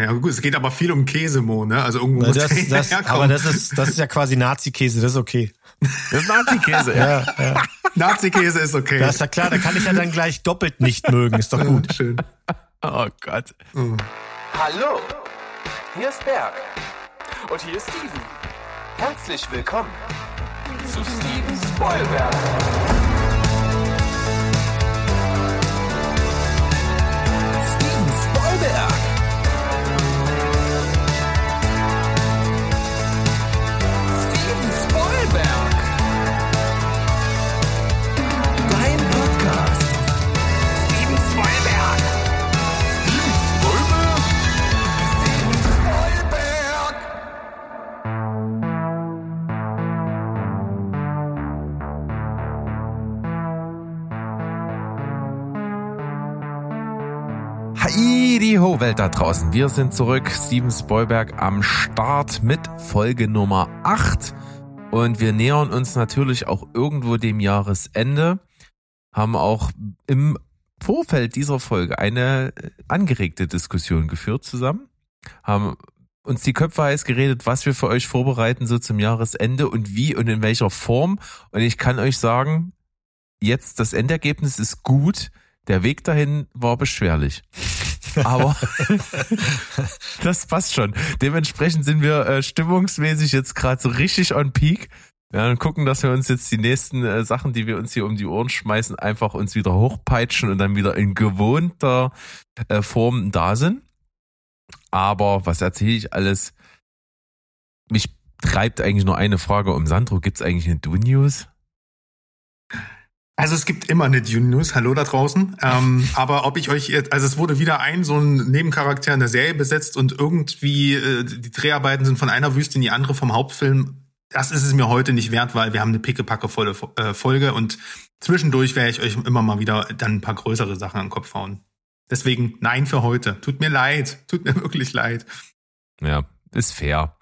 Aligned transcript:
Ja 0.00 0.12
gut, 0.12 0.30
es 0.30 0.40
geht 0.40 0.54
aber 0.56 0.70
viel 0.70 0.90
um 0.92 1.04
Käsemo, 1.04 1.66
ne? 1.66 1.82
Also 1.82 1.98
irgendwo 1.98 2.22
Na, 2.22 2.28
muss 2.28 2.36
das, 2.38 2.48
der 2.48 2.78
das, 2.78 2.90
herkommen. 2.90 3.12
aber 3.14 3.28
das 3.28 3.44
ist, 3.44 3.76
das 3.76 3.90
ist 3.90 3.98
ja 3.98 4.06
quasi 4.06 4.34
Nazi-Käse, 4.36 5.00
das 5.02 5.12
ist 5.12 5.18
okay. 5.18 5.52
Das 6.10 6.22
ist 6.22 6.28
Nazi-Käse, 6.28 6.96
ja. 6.96 7.20
Ja, 7.20 7.34
ja. 7.38 7.62
Nazi-Käse 7.94 8.60
ist 8.60 8.74
okay. 8.74 8.98
Das 8.98 9.16
ist 9.16 9.20
ja 9.20 9.26
klar, 9.26 9.50
da 9.50 9.58
kann 9.58 9.76
ich 9.76 9.84
ja 9.84 9.92
dann 9.92 10.10
gleich 10.10 10.42
doppelt 10.42 10.80
nicht 10.80 11.10
mögen, 11.10 11.38
ist 11.38 11.52
doch 11.52 11.64
gut. 11.64 11.92
Schön. 11.96 12.16
Oh 12.82 13.06
Gott. 13.20 13.54
Hallo, 13.74 15.00
hier 15.98 16.08
ist 16.08 16.24
Berg. 16.24 16.54
Und 17.50 17.60
hier 17.60 17.76
ist 17.76 17.88
Steven. 17.90 18.20
Herzlich 18.96 19.46
willkommen 19.52 19.90
zu 20.86 21.00
Steven 21.04 21.74
Spoilberg. 21.74 22.34
Steven 27.76 28.12
Spoilberg. 28.22 29.09
Heidi 58.40 58.54
ho, 58.54 58.80
Welt 58.80 58.98
da 58.98 59.10
draußen. 59.10 59.52
Wir 59.52 59.68
sind 59.68 59.92
zurück. 59.92 60.30
Steven 60.30 60.70
Spoilberg 60.70 61.42
am 61.42 61.62
Start 61.62 62.42
mit 62.42 62.58
Folge 62.78 63.28
Nummer 63.28 63.68
8. 63.82 64.34
Und 64.90 65.20
wir 65.20 65.34
nähern 65.34 65.70
uns 65.70 65.94
natürlich 65.94 66.46
auch 66.46 66.66
irgendwo 66.72 67.18
dem 67.18 67.38
Jahresende. 67.38 68.40
Haben 69.12 69.36
auch 69.36 69.70
im 70.06 70.38
Vorfeld 70.82 71.36
dieser 71.36 71.60
Folge 71.60 71.98
eine 71.98 72.54
äh, 72.56 72.70
angeregte 72.88 73.46
Diskussion 73.46 74.08
geführt 74.08 74.42
zusammen. 74.42 74.88
Haben 75.42 75.76
uns 76.22 76.40
die 76.40 76.54
Köpfe 76.54 76.84
heiß 76.84 77.04
geredet, 77.04 77.44
was 77.44 77.66
wir 77.66 77.74
für 77.74 77.88
euch 77.88 78.06
vorbereiten 78.06 78.66
so 78.66 78.78
zum 78.78 78.98
Jahresende 79.00 79.68
und 79.68 79.94
wie 79.94 80.16
und 80.16 80.30
in 80.30 80.40
welcher 80.40 80.70
Form. 80.70 81.18
Und 81.50 81.60
ich 81.60 81.76
kann 81.76 81.98
euch 81.98 82.16
sagen, 82.16 82.72
jetzt 83.42 83.80
das 83.80 83.92
Endergebnis 83.92 84.58
ist 84.58 84.82
gut. 84.82 85.30
Der 85.68 85.82
Weg 85.82 86.04
dahin 86.04 86.46
war 86.54 86.78
beschwerlich. 86.78 87.42
Aber 88.24 88.56
das 90.22 90.46
passt 90.46 90.74
schon. 90.74 90.94
Dementsprechend 91.20 91.84
sind 91.84 92.02
wir 92.02 92.26
äh, 92.26 92.42
stimmungsmäßig 92.42 93.32
jetzt 93.32 93.54
gerade 93.54 93.80
so 93.80 93.88
richtig 93.88 94.34
on 94.34 94.52
peak. 94.52 94.88
Ja, 95.32 95.48
und 95.48 95.60
gucken, 95.60 95.86
dass 95.86 96.02
wir 96.02 96.10
uns 96.10 96.26
jetzt 96.26 96.50
die 96.50 96.58
nächsten 96.58 97.04
äh, 97.04 97.24
Sachen, 97.24 97.52
die 97.52 97.66
wir 97.68 97.76
uns 97.76 97.92
hier 97.92 98.04
um 98.04 98.16
die 98.16 98.26
Ohren 98.26 98.48
schmeißen, 98.48 98.98
einfach 98.98 99.34
uns 99.34 99.54
wieder 99.54 99.72
hochpeitschen 99.72 100.50
und 100.50 100.58
dann 100.58 100.74
wieder 100.74 100.96
in 100.96 101.14
gewohnter 101.14 102.12
äh, 102.68 102.82
Form 102.82 103.30
da 103.30 103.54
sind. 103.54 103.82
Aber 104.90 105.46
was 105.46 105.60
erzähle 105.60 105.92
ich 105.92 106.12
alles? 106.12 106.52
Mich 107.90 108.08
treibt 108.42 108.80
eigentlich 108.80 109.04
nur 109.04 109.16
eine 109.16 109.38
Frage 109.38 109.72
um 109.72 109.86
Sandro. 109.86 110.18
Gibt's 110.20 110.42
eigentlich 110.42 110.66
eine 110.66 110.80
Do-News? 110.80 111.46
Also 113.40 113.54
es 113.54 113.64
gibt 113.64 113.88
immer 113.88 114.04
eine 114.04 114.20
Dune 114.20 114.48
News, 114.48 114.74
hallo 114.74 114.92
da 114.92 115.04
draußen. 115.04 115.56
Ähm, 115.62 116.06
aber 116.14 116.44
ob 116.44 116.58
ich 116.58 116.68
euch 116.68 116.88
jetzt, 116.88 117.12
also 117.12 117.26
es 117.26 117.38
wurde 117.38 117.58
wieder 117.58 117.80
ein 117.80 118.04
so 118.04 118.18
ein 118.18 118.50
Nebencharakter 118.50 119.14
in 119.14 119.20
der 119.20 119.30
Serie 119.30 119.54
besetzt 119.54 119.96
und 119.96 120.12
irgendwie 120.12 120.94
äh, 120.94 121.24
die 121.24 121.50
Dreharbeiten 121.50 122.04
sind 122.04 122.18
von 122.18 122.28
einer 122.28 122.54
Wüste 122.54 122.74
in 122.74 122.82
die 122.82 122.90
andere 122.90 123.14
vom 123.14 123.32
Hauptfilm. 123.32 124.04
Das 124.28 124.50
ist 124.50 124.62
es 124.62 124.74
mir 124.74 124.88
heute 124.88 125.14
nicht 125.14 125.30
wert, 125.30 125.54
weil 125.54 125.72
wir 125.72 125.80
haben 125.80 125.88
eine 125.88 126.00
pickepackevolle 126.00 126.76
äh, 126.96 127.14
Folge 127.14 127.54
und 127.54 127.78
zwischendurch 128.20 128.76
werde 128.76 128.90
ich 128.90 129.00
euch 129.00 129.16
immer 129.24 129.42
mal 129.42 129.58
wieder 129.58 129.88
dann 129.96 130.16
ein 130.16 130.20
paar 130.20 130.34
größere 130.34 130.76
Sachen 130.76 131.00
an 131.00 131.06
den 131.06 131.10
Kopf 131.10 131.32
hauen. 131.32 131.60
Deswegen 132.10 132.56
nein 132.60 132.86
für 132.86 133.02
heute. 133.02 133.40
Tut 133.40 133.60
mir 133.60 133.70
leid, 133.70 134.18
tut 134.28 134.44
mir 134.44 134.54
wirklich 134.62 134.92
leid. 134.92 135.24
Ja, 136.02 136.24
ist 136.52 136.72
fair. 136.72 137.16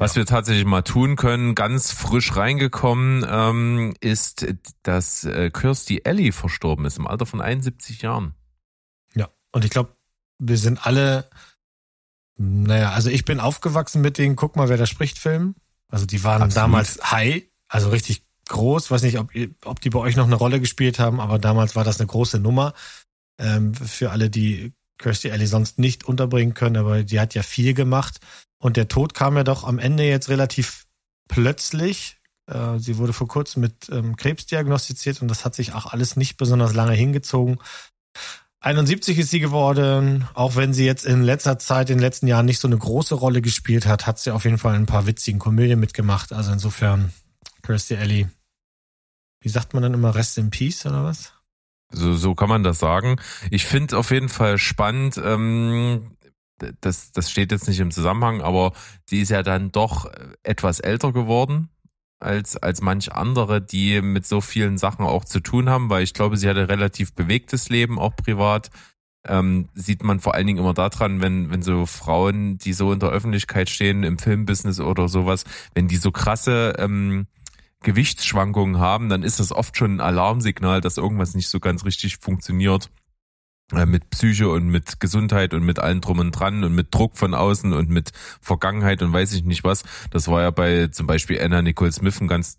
Was 0.00 0.16
wir 0.16 0.24
tatsächlich 0.24 0.64
mal 0.64 0.80
tun 0.80 1.14
können, 1.14 1.54
ganz 1.54 1.92
frisch 1.92 2.34
reingekommen, 2.34 3.22
ähm, 3.28 3.92
ist, 4.00 4.46
dass 4.82 5.24
äh, 5.24 5.50
Kirstie 5.50 6.06
Ellie 6.06 6.32
verstorben 6.32 6.86
ist 6.86 6.96
im 6.96 7.06
Alter 7.06 7.26
von 7.26 7.42
71 7.42 8.00
Jahren. 8.00 8.34
Ja, 9.14 9.28
und 9.52 9.62
ich 9.62 9.70
glaube, 9.70 9.94
wir 10.38 10.56
sind 10.56 10.86
alle, 10.86 11.28
naja, 12.38 12.92
also 12.92 13.10
ich 13.10 13.26
bin 13.26 13.40
aufgewachsen 13.40 14.00
mit 14.00 14.16
den 14.16 14.36
Guck 14.36 14.56
mal, 14.56 14.70
wer 14.70 14.78
da 14.78 14.86
spricht 14.86 15.18
Filmen. 15.18 15.54
Also 15.90 16.06
die 16.06 16.24
waren 16.24 16.40
Absolut. 16.40 16.56
damals 16.56 17.10
high, 17.10 17.42
also 17.68 17.90
richtig 17.90 18.22
groß. 18.48 18.90
Weiß 18.90 19.02
nicht, 19.02 19.18
ob, 19.18 19.30
ob 19.66 19.82
die 19.82 19.90
bei 19.90 19.98
euch 19.98 20.16
noch 20.16 20.26
eine 20.26 20.36
Rolle 20.36 20.60
gespielt 20.60 20.98
haben, 20.98 21.20
aber 21.20 21.38
damals 21.38 21.76
war 21.76 21.84
das 21.84 22.00
eine 22.00 22.06
große 22.06 22.40
Nummer. 22.40 22.72
Ähm, 23.38 23.74
für 23.74 24.12
alle, 24.12 24.30
die 24.30 24.72
Kirstie 24.96 25.28
Ellie 25.28 25.46
sonst 25.46 25.78
nicht 25.78 26.04
unterbringen 26.04 26.54
können, 26.54 26.78
aber 26.78 27.02
die 27.02 27.20
hat 27.20 27.34
ja 27.34 27.42
viel 27.42 27.74
gemacht. 27.74 28.18
Und 28.60 28.76
der 28.76 28.88
Tod 28.88 29.14
kam 29.14 29.36
ja 29.36 29.44
doch 29.44 29.64
am 29.64 29.78
Ende 29.78 30.04
jetzt 30.04 30.28
relativ 30.28 30.86
plötzlich. 31.28 32.20
Äh, 32.46 32.78
sie 32.78 32.98
wurde 32.98 33.12
vor 33.12 33.26
kurzem 33.26 33.62
mit 33.62 33.88
ähm, 33.90 34.16
Krebs 34.16 34.46
diagnostiziert 34.46 35.22
und 35.22 35.28
das 35.28 35.44
hat 35.44 35.54
sich 35.54 35.72
auch 35.72 35.86
alles 35.86 36.16
nicht 36.16 36.36
besonders 36.36 36.74
lange 36.74 36.92
hingezogen. 36.92 37.58
71 38.60 39.18
ist 39.18 39.30
sie 39.30 39.40
geworden, 39.40 40.28
auch 40.34 40.56
wenn 40.56 40.74
sie 40.74 40.84
jetzt 40.84 41.06
in 41.06 41.22
letzter 41.22 41.58
Zeit, 41.58 41.88
in 41.88 41.96
den 41.96 42.02
letzten 42.02 42.26
Jahren 42.26 42.44
nicht 42.44 42.60
so 42.60 42.68
eine 42.68 42.76
große 42.76 43.14
Rolle 43.14 43.40
gespielt 43.40 43.86
hat, 43.86 44.06
hat 44.06 44.18
sie 44.18 44.32
auf 44.32 44.44
jeden 44.44 44.58
Fall 44.58 44.74
ein 44.74 44.84
paar 44.84 45.06
witzigen 45.06 45.38
Komödien 45.38 45.80
mitgemacht. 45.80 46.34
Also 46.34 46.52
insofern, 46.52 47.14
Kirstie 47.62 47.94
Ellie, 47.94 48.28
wie 49.40 49.48
sagt 49.48 49.72
man 49.72 49.82
dann 49.82 49.94
immer, 49.94 50.14
Rest 50.14 50.36
in 50.36 50.50
Peace 50.50 50.84
oder 50.84 51.04
was? 51.04 51.32
So, 51.90 52.14
so 52.14 52.34
kann 52.34 52.50
man 52.50 52.62
das 52.62 52.78
sagen. 52.78 53.18
Ich 53.50 53.64
finde 53.64 53.96
auf 53.96 54.10
jeden 54.10 54.28
Fall 54.28 54.58
spannend, 54.58 55.18
ähm, 55.22 56.10
das, 56.80 57.12
das 57.12 57.30
steht 57.30 57.52
jetzt 57.52 57.68
nicht 57.68 57.80
im 57.80 57.90
Zusammenhang, 57.90 58.40
aber 58.40 58.72
sie 59.06 59.20
ist 59.20 59.30
ja 59.30 59.42
dann 59.42 59.72
doch 59.72 60.10
etwas 60.42 60.80
älter 60.80 61.12
geworden 61.12 61.68
als, 62.20 62.56
als 62.56 62.82
manch 62.82 63.12
andere, 63.12 63.62
die 63.62 64.02
mit 64.02 64.26
so 64.26 64.40
vielen 64.40 64.78
Sachen 64.78 65.06
auch 65.06 65.24
zu 65.24 65.40
tun 65.40 65.70
haben, 65.70 65.90
weil 65.90 66.02
ich 66.04 66.14
glaube, 66.14 66.36
sie 66.36 66.48
hatte 66.48 66.68
relativ 66.68 67.14
bewegtes 67.14 67.68
Leben, 67.68 67.98
auch 67.98 68.14
privat. 68.14 68.70
Ähm, 69.26 69.68
sieht 69.74 70.02
man 70.02 70.20
vor 70.20 70.34
allen 70.34 70.46
Dingen 70.46 70.58
immer 70.58 70.72
daran, 70.72 71.20
wenn, 71.20 71.50
wenn 71.50 71.62
so 71.62 71.84
Frauen, 71.84 72.56
die 72.56 72.72
so 72.72 72.92
in 72.92 73.00
der 73.00 73.10
Öffentlichkeit 73.10 73.68
stehen, 73.68 74.02
im 74.02 74.18
Filmbusiness 74.18 74.80
oder 74.80 75.08
sowas, 75.08 75.44
wenn 75.74 75.88
die 75.88 75.96
so 75.96 76.10
krasse 76.10 76.74
ähm, 76.78 77.26
Gewichtsschwankungen 77.82 78.78
haben, 78.78 79.08
dann 79.08 79.22
ist 79.22 79.40
das 79.40 79.52
oft 79.52 79.76
schon 79.76 79.96
ein 79.96 80.00
Alarmsignal, 80.00 80.80
dass 80.80 80.96
irgendwas 80.96 81.34
nicht 81.34 81.48
so 81.48 81.60
ganz 81.60 81.84
richtig 81.84 82.18
funktioniert 82.18 82.90
mit 83.72 84.10
Psyche 84.10 84.48
und 84.48 84.68
mit 84.68 85.00
Gesundheit 85.00 85.54
und 85.54 85.64
mit 85.64 85.78
allem 85.78 86.00
drum 86.00 86.18
und 86.18 86.32
dran 86.32 86.64
und 86.64 86.74
mit 86.74 86.94
Druck 86.94 87.16
von 87.16 87.34
außen 87.34 87.72
und 87.72 87.88
mit 87.88 88.10
Vergangenheit 88.40 89.02
und 89.02 89.12
weiß 89.12 89.32
ich 89.32 89.44
nicht 89.44 89.64
was. 89.64 89.84
Das 90.10 90.28
war 90.28 90.42
ja 90.42 90.50
bei 90.50 90.88
zum 90.88 91.06
Beispiel 91.06 91.40
Anna 91.40 91.62
Nicole 91.62 91.92
Smith 91.92 92.20
ein 92.20 92.28
ganz 92.28 92.58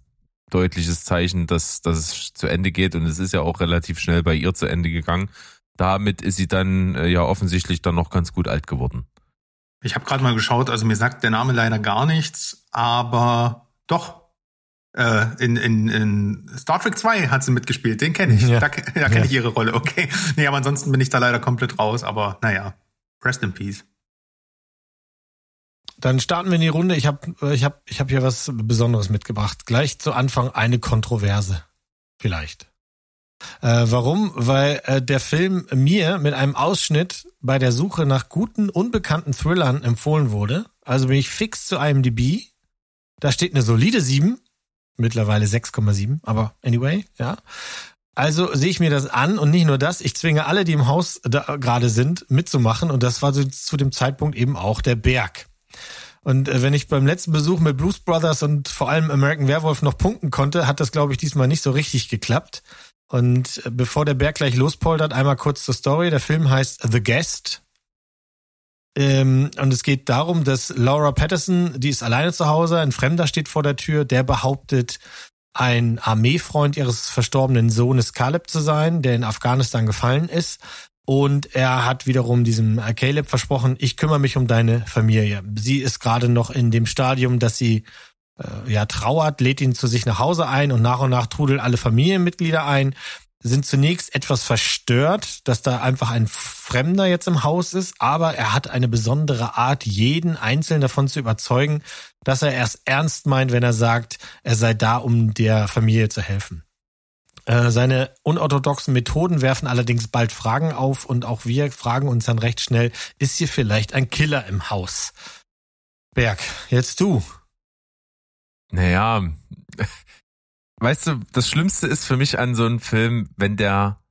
deutliches 0.49 1.03
Zeichen, 1.03 1.47
dass, 1.47 1.81
dass 1.81 1.97
es 1.97 2.33
zu 2.33 2.47
Ende 2.47 2.71
geht 2.71 2.95
und 2.95 3.05
es 3.05 3.19
ist 3.19 3.33
ja 3.33 3.41
auch 3.41 3.59
relativ 3.59 3.99
schnell 3.99 4.23
bei 4.23 4.33
ihr 4.35 4.53
zu 4.53 4.67
Ende 4.67 4.89
gegangen. 4.89 5.29
Damit 5.77 6.21
ist 6.21 6.35
sie 6.35 6.47
dann 6.47 6.95
äh, 6.95 7.07
ja 7.07 7.23
offensichtlich 7.23 7.81
dann 7.81 7.95
noch 7.95 8.09
ganz 8.09 8.33
gut 8.33 8.47
alt 8.47 8.67
geworden. 8.67 9.07
Ich 9.83 9.95
habe 9.95 10.05
gerade 10.05 10.21
mal 10.21 10.35
geschaut, 10.35 10.69
also 10.69 10.85
mir 10.85 10.95
sagt 10.95 11.23
der 11.23 11.31
Name 11.31 11.53
leider 11.53 11.79
gar 11.79 12.05
nichts, 12.05 12.67
aber 12.71 13.67
doch. 13.87 14.20
Äh, 14.93 15.25
in, 15.43 15.55
in, 15.55 15.87
in 15.87 16.51
Star 16.57 16.79
Trek 16.81 16.97
2 16.97 17.29
hat 17.29 17.43
sie 17.43 17.51
mitgespielt, 17.51 18.01
den 18.01 18.11
kenne 18.13 18.33
ich. 18.33 18.41
Ja. 18.41 18.59
Da, 18.59 18.67
da 18.67 18.71
kenne 19.07 19.19
Ja. 19.19 19.23
ich 19.25 19.31
ihre 19.31 19.47
Rolle, 19.49 19.73
okay. 19.73 20.09
Nee, 20.35 20.47
aber 20.47 20.57
ansonsten 20.57 20.91
bin 20.91 20.99
ich 20.99 21.09
da 21.09 21.17
leider 21.19 21.39
komplett 21.39 21.79
raus, 21.79 22.03
aber 22.03 22.39
naja. 22.41 22.73
Rest 23.23 23.41
in 23.43 23.53
Peace. 23.53 23.85
Dann 25.97 26.19
starten 26.19 26.49
wir 26.49 26.55
in 26.55 26.61
die 26.61 26.67
Runde. 26.67 26.95
Ich 26.95 27.05
habe 27.05 27.33
ich 27.53 27.63
hab, 27.63 27.83
ich 27.89 27.99
hab 27.99 28.09
hier 28.09 28.23
was 28.23 28.49
Besonderes 28.53 29.09
mitgebracht. 29.09 29.65
Gleich 29.67 29.99
zu 29.99 30.13
Anfang 30.13 30.49
eine 30.49 30.79
Kontroverse. 30.79 31.63
Vielleicht. 32.19 32.67
Äh, 33.61 33.85
warum? 33.85 34.31
Weil 34.35 34.81
äh, 34.85 35.01
der 35.01 35.19
Film 35.19 35.67
mir 35.73 36.17
mit 36.17 36.33
einem 36.33 36.55
Ausschnitt 36.55 37.27
bei 37.39 37.59
der 37.59 37.71
Suche 37.71 38.05
nach 38.05 38.29
guten, 38.29 38.69
unbekannten 38.69 39.31
Thrillern 39.31 39.83
empfohlen 39.83 40.31
wurde. 40.31 40.65
Also 40.83 41.07
bin 41.07 41.17
ich 41.17 41.29
fix 41.29 41.67
zu 41.67 41.75
IMDb. 41.77 42.41
Da 43.19 43.31
steht 43.31 43.53
eine 43.53 43.61
solide 43.61 44.01
7. 44.01 44.39
Mittlerweile 44.97 45.45
6,7. 45.45 46.19
Aber 46.23 46.55
anyway, 46.61 47.05
ja. 47.17 47.37
Also 48.13 48.53
sehe 48.53 48.69
ich 48.69 48.79
mir 48.79 48.89
das 48.89 49.07
an 49.07 49.39
und 49.39 49.51
nicht 49.51 49.65
nur 49.65 49.77
das, 49.77 50.01
ich 50.01 50.15
zwinge 50.15 50.45
alle, 50.45 50.65
die 50.65 50.73
im 50.73 50.87
Haus 50.87 51.21
gerade 51.23 51.89
sind, 51.89 52.29
mitzumachen. 52.29 52.91
Und 52.91 53.03
das 53.03 53.21
war 53.21 53.33
zu 53.33 53.77
dem 53.77 53.91
Zeitpunkt 53.91 54.35
eben 54.35 54.57
auch 54.57 54.81
der 54.81 54.95
Berg. 54.95 55.47
Und 56.23 56.49
äh, 56.49 56.61
wenn 56.61 56.73
ich 56.73 56.87
beim 56.87 57.05
letzten 57.05 57.31
Besuch 57.31 57.59
mit 57.59 57.77
Blues 57.77 57.99
Brothers 57.99 58.43
und 58.43 58.67
vor 58.67 58.89
allem 58.89 59.09
American 59.09 59.47
Werewolf 59.47 59.81
noch 59.81 59.97
punkten 59.97 60.29
konnte, 60.29 60.67
hat 60.67 60.79
das, 60.79 60.91
glaube 60.91 61.13
ich, 61.13 61.17
diesmal 61.17 61.47
nicht 61.47 61.63
so 61.63 61.71
richtig 61.71 62.09
geklappt. 62.09 62.63
Und 63.07 63.65
äh, 63.65 63.71
bevor 63.71 64.05
der 64.05 64.13
Berg 64.13 64.35
gleich 64.35 64.55
lospoltert, 64.55 65.13
einmal 65.13 65.35
kurz 65.35 65.63
zur 65.63 65.73
Story. 65.73 66.09
Der 66.09 66.19
Film 66.19 66.49
heißt 66.49 66.87
The 66.91 67.01
Guest. 67.01 67.63
Ähm, 68.97 69.51
und 69.59 69.73
es 69.73 69.83
geht 69.83 70.09
darum, 70.09 70.43
dass 70.43 70.73
Laura 70.75 71.11
Patterson, 71.11 71.79
die 71.79 71.89
ist 71.89 72.03
alleine 72.03 72.33
zu 72.33 72.47
Hause, 72.47 72.79
ein 72.79 72.91
Fremder 72.91 73.27
steht 73.27 73.47
vor 73.47 73.63
der 73.63 73.75
Tür, 73.75 74.05
der 74.05 74.23
behauptet, 74.23 74.99
ein 75.53 75.99
Armeefreund 75.99 76.77
ihres 76.77 77.09
verstorbenen 77.09 77.69
Sohnes 77.69 78.13
Caleb 78.13 78.49
zu 78.49 78.59
sein, 78.59 79.01
der 79.01 79.15
in 79.15 79.23
Afghanistan 79.23 79.85
gefallen 79.85 80.29
ist. 80.29 80.61
Und 81.05 81.55
er 81.55 81.85
hat 81.85 82.07
wiederum 82.07 82.43
diesem 82.43 82.79
Caleb 82.95 83.27
versprochen, 83.27 83.75
ich 83.79 83.97
kümmere 83.97 84.19
mich 84.19 84.37
um 84.37 84.47
deine 84.47 84.85
Familie. 84.85 85.43
Sie 85.55 85.79
ist 85.79 85.99
gerade 85.99 86.29
noch 86.29 86.51
in 86.51 86.71
dem 86.71 86.85
Stadium, 86.85 87.39
dass 87.39 87.57
sie 87.57 87.83
äh, 88.37 88.71
ja 88.71 88.85
trauert, 88.85 89.41
lädt 89.41 89.61
ihn 89.61 89.75
zu 89.75 89.87
sich 89.87 90.05
nach 90.05 90.19
Hause 90.19 90.47
ein 90.47 90.71
und 90.71 90.81
nach 90.81 90.99
und 90.99 91.09
nach 91.09 91.27
trudeln 91.27 91.59
alle 91.59 91.77
Familienmitglieder 91.77 92.65
ein 92.65 92.95
sind 93.43 93.65
zunächst 93.65 94.13
etwas 94.13 94.43
verstört, 94.43 95.47
dass 95.47 95.61
da 95.61 95.81
einfach 95.81 96.11
ein 96.11 96.27
Fremder 96.27 97.05
jetzt 97.05 97.27
im 97.27 97.43
Haus 97.43 97.73
ist, 97.73 97.95
aber 97.99 98.35
er 98.35 98.53
hat 98.53 98.69
eine 98.69 98.87
besondere 98.87 99.57
Art, 99.57 99.85
jeden 99.85 100.37
Einzelnen 100.37 100.81
davon 100.81 101.07
zu 101.07 101.19
überzeugen, 101.19 101.83
dass 102.23 102.41
er 102.41 102.53
erst 102.53 102.81
ernst 102.85 103.25
meint, 103.25 103.51
wenn 103.51 103.63
er 103.63 103.73
sagt, 103.73 104.19
er 104.43 104.55
sei 104.55 104.73
da, 104.73 104.97
um 104.97 105.33
der 105.33 105.67
Familie 105.67 106.09
zu 106.09 106.21
helfen. 106.21 106.63
Äh, 107.45 107.71
seine 107.71 108.13
unorthodoxen 108.21 108.93
Methoden 108.93 109.41
werfen 109.41 109.67
allerdings 109.67 110.07
bald 110.07 110.31
Fragen 110.31 110.71
auf 110.71 111.05
und 111.05 111.25
auch 111.25 111.45
wir 111.45 111.71
fragen 111.71 112.07
uns 112.07 112.25
dann 112.25 112.37
recht 112.37 112.61
schnell, 112.61 112.91
ist 113.17 113.37
hier 113.37 113.47
vielleicht 113.47 113.93
ein 113.93 114.09
Killer 114.09 114.45
im 114.45 114.69
Haus? 114.69 115.13
Berg, 116.13 116.39
jetzt 116.69 116.99
du. 116.99 117.23
Naja, 118.71 119.23
weißt 120.81 121.07
du, 121.07 121.19
das 121.31 121.49
Schlimmste 121.49 121.87
ist 121.87 122.05
für 122.05 122.17
mich 122.17 122.39
an 122.39 122.55
so 122.55 122.65
einem 122.65 122.79
Film, 122.79 123.29
wenn 123.37 123.55
der 123.55 124.01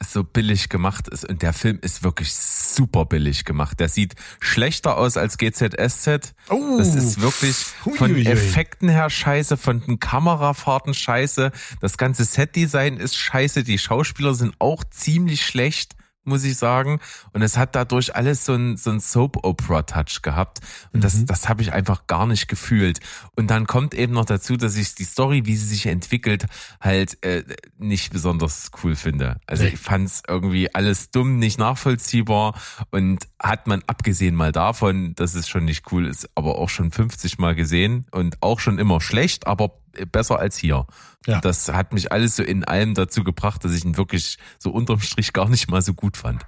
so 0.00 0.22
billig 0.22 0.68
gemacht 0.68 1.08
ist. 1.08 1.28
Und 1.28 1.42
der 1.42 1.52
Film 1.52 1.78
ist 1.82 2.04
wirklich 2.04 2.32
super 2.34 3.04
billig 3.04 3.44
gemacht. 3.44 3.80
Der 3.80 3.88
sieht 3.88 4.14
schlechter 4.40 4.96
aus 4.96 5.16
als 5.16 5.38
GZSZ. 5.38 6.34
Oh. 6.50 6.76
Das 6.78 6.94
ist 6.94 7.20
wirklich 7.20 7.56
von. 7.96 8.14
Effekten 8.14 8.88
her 8.88 9.10
scheiße, 9.10 9.56
von 9.56 9.80
den 9.80 9.98
Kamerafahrten 9.98 10.94
scheiße. 10.94 11.50
Das 11.80 11.98
ganze 11.98 12.24
Setdesign 12.24 12.98
ist 12.98 13.16
scheiße. 13.16 13.64
Die 13.64 13.78
Schauspieler 13.78 14.34
sind 14.34 14.54
auch 14.60 14.84
ziemlich 14.84 15.44
schlecht 15.44 15.97
muss 16.28 16.44
ich 16.44 16.56
sagen. 16.56 17.00
Und 17.32 17.42
es 17.42 17.56
hat 17.56 17.74
dadurch 17.74 18.14
alles 18.14 18.44
so 18.44 18.54
ein, 18.54 18.76
so 18.76 18.90
ein 18.90 19.00
Soap-Opera-Touch 19.00 20.22
gehabt. 20.22 20.60
Und 20.92 21.02
das, 21.02 21.14
Mhm. 21.16 21.26
das 21.26 21.48
habe 21.48 21.62
ich 21.62 21.72
einfach 21.72 22.06
gar 22.06 22.26
nicht 22.26 22.48
gefühlt. 22.48 23.00
Und 23.36 23.50
dann 23.50 23.66
kommt 23.66 23.94
eben 23.94 24.12
noch 24.12 24.24
dazu, 24.24 24.56
dass 24.56 24.76
ich 24.76 24.94
die 24.94 25.04
Story, 25.04 25.42
wie 25.46 25.56
sie 25.56 25.66
sich 25.66 25.86
entwickelt, 25.86 26.46
halt 26.80 27.22
äh, 27.24 27.44
nicht 27.78 28.12
besonders 28.12 28.70
cool 28.82 28.94
finde. 28.96 29.40
Also 29.46 29.64
ich 29.64 29.78
fand's 29.78 30.22
irgendwie 30.28 30.74
alles 30.74 31.10
dumm, 31.10 31.38
nicht 31.38 31.58
nachvollziehbar 31.58 32.54
und 32.90 33.26
hat 33.40 33.66
man 33.66 33.82
abgesehen 33.86 34.34
mal 34.34 34.52
davon, 34.52 35.14
dass 35.14 35.34
es 35.34 35.48
schon 35.48 35.64
nicht 35.64 35.90
cool 35.92 36.06
ist, 36.06 36.28
aber 36.34 36.58
auch 36.58 36.68
schon 36.68 36.90
50 36.90 37.38
Mal 37.38 37.54
gesehen 37.54 38.06
und 38.10 38.42
auch 38.42 38.60
schon 38.60 38.78
immer 38.78 39.00
schlecht, 39.00 39.46
aber 39.46 39.72
besser 40.06 40.38
als 40.38 40.56
hier. 40.56 40.86
Ja. 41.26 41.40
Das 41.40 41.68
hat 41.68 41.92
mich 41.92 42.12
alles 42.12 42.36
so 42.36 42.42
in 42.42 42.64
allem 42.64 42.94
dazu 42.94 43.24
gebracht, 43.24 43.64
dass 43.64 43.72
ich 43.72 43.84
ihn 43.84 43.96
wirklich 43.96 44.38
so 44.58 44.70
unterm 44.70 45.00
Strich 45.00 45.32
gar 45.32 45.48
nicht 45.48 45.70
mal 45.70 45.82
so 45.82 45.94
gut 45.94 46.16
fand. 46.16 46.44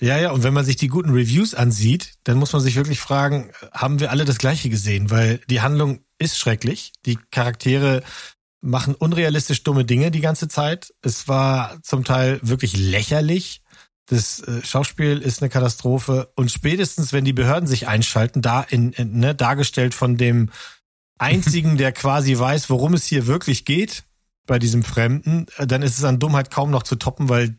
Ja, 0.00 0.18
ja, 0.18 0.30
und 0.30 0.42
wenn 0.42 0.54
man 0.54 0.64
sich 0.64 0.76
die 0.76 0.88
guten 0.88 1.10
Reviews 1.10 1.54
ansieht, 1.54 2.14
dann 2.24 2.38
muss 2.38 2.52
man 2.54 2.62
sich 2.62 2.76
wirklich 2.76 3.00
fragen, 3.00 3.50
haben 3.72 4.00
wir 4.00 4.10
alle 4.10 4.24
das 4.24 4.38
Gleiche 4.38 4.70
gesehen? 4.70 5.10
Weil 5.10 5.40
die 5.50 5.60
Handlung 5.60 6.00
ist 6.18 6.38
schrecklich. 6.38 6.92
Die 7.04 7.18
Charaktere 7.30 8.02
machen 8.62 8.94
unrealistisch 8.94 9.62
dumme 9.62 9.84
Dinge 9.84 10.10
die 10.10 10.20
ganze 10.20 10.48
Zeit. 10.48 10.94
Es 11.02 11.28
war 11.28 11.82
zum 11.82 12.04
Teil 12.04 12.40
wirklich 12.42 12.76
lächerlich. 12.76 13.62
Das 14.06 14.40
äh, 14.40 14.62
Schauspiel 14.64 15.18
ist 15.18 15.42
eine 15.42 15.50
Katastrophe. 15.50 16.32
Und 16.34 16.50
spätestens, 16.50 17.12
wenn 17.12 17.24
die 17.24 17.32
Behörden 17.32 17.66
sich 17.66 17.86
einschalten, 17.86 18.42
da 18.42 18.62
in, 18.62 18.92
in 18.92 19.18
ne, 19.18 19.34
dargestellt 19.34 19.94
von 19.94 20.16
dem 20.16 20.50
einzigen, 21.20 21.76
der 21.76 21.92
quasi 21.92 22.38
weiß, 22.38 22.70
worum 22.70 22.94
es 22.94 23.06
hier 23.06 23.26
wirklich 23.26 23.64
geht, 23.64 24.04
bei 24.46 24.58
diesem 24.58 24.82
Fremden, 24.82 25.46
äh, 25.58 25.66
dann 25.66 25.82
ist 25.82 25.98
es 25.98 26.04
an 26.04 26.18
Dummheit 26.18 26.50
kaum 26.50 26.70
noch 26.70 26.82
zu 26.82 26.96
toppen, 26.96 27.28
weil 27.28 27.56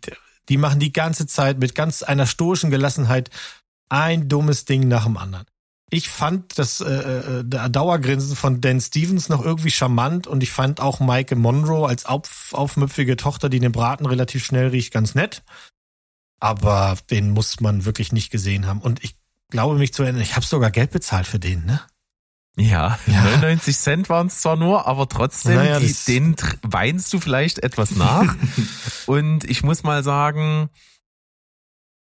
die 0.50 0.58
machen 0.58 0.80
die 0.80 0.92
ganze 0.92 1.28
Zeit 1.28 1.60
mit 1.60 1.76
ganz 1.76 2.04
einer 2.04 2.28
stoischen 2.28 2.72
Gelassenheit 2.72 3.30
ein 3.90 4.28
dummes 4.28 4.66
Ding 4.66 4.88
nach 4.88 5.06
dem 5.06 5.18
anderen. 5.18 5.46
Ich 5.90 6.10
fand 6.10 6.58
das 6.58 6.80
äh, 6.80 7.42
äh, 7.42 7.70
Dauergrinsen 7.70 8.36
von 8.36 8.62
Dan 8.62 8.80
Stevens 8.80 9.30
noch 9.30 9.44
irgendwie 9.44 9.72
charmant 9.72 10.26
und 10.26 10.42
ich 10.42 10.52
fand 10.52 10.80
auch 10.80 11.00
Maike 11.02 11.36
Monroe 11.36 11.88
als 11.88 12.06
auf, 12.06 12.54
aufmüpfige 12.54 13.18
Tochter, 13.18 13.50
die 13.50 13.60
den 13.60 13.74
Braten 13.74 14.06
relativ 14.06 14.46
schnell 14.46 14.68
riecht, 14.68 14.94
ganz 14.94 15.16
nett. 15.16 15.44
Aber 16.40 16.98
den 17.10 17.32
muss 17.32 17.60
man 17.60 17.86
wirklich 17.86 18.14
nicht 18.14 18.32
gesehen 18.32 18.68
haben. 18.68 18.82
Und 18.82 19.04
ich 19.04 19.16
glaube 19.50 19.78
mich 19.78 19.94
zu 19.94 20.04
erinnern, 20.04 20.22
ich 20.22 20.36
habe 20.36 20.46
sogar 20.46 20.72
Geld 20.72 20.92
bezahlt 20.92 21.28
für 21.28 21.40
den, 21.40 21.66
ne? 21.66 21.82
Ja, 22.58 23.00
Ja. 23.08 23.24
99 23.24 23.78
Cent 23.78 24.10
waren 24.10 24.28
es 24.28 24.42
zwar 24.42 24.56
nur, 24.58 24.86
aber 24.88 25.08
trotzdem, 25.08 25.56
Naja, 25.56 25.80
die, 25.80 25.96
den 26.08 26.36
weinst 26.64 27.12
du 27.14 27.20
vielleicht 27.20 27.60
etwas 27.60 27.92
nach. 27.96 28.36
Und 29.08 29.46
ich 29.46 29.64
muss 29.64 29.84
mal 29.84 30.04
sagen, 30.04 30.70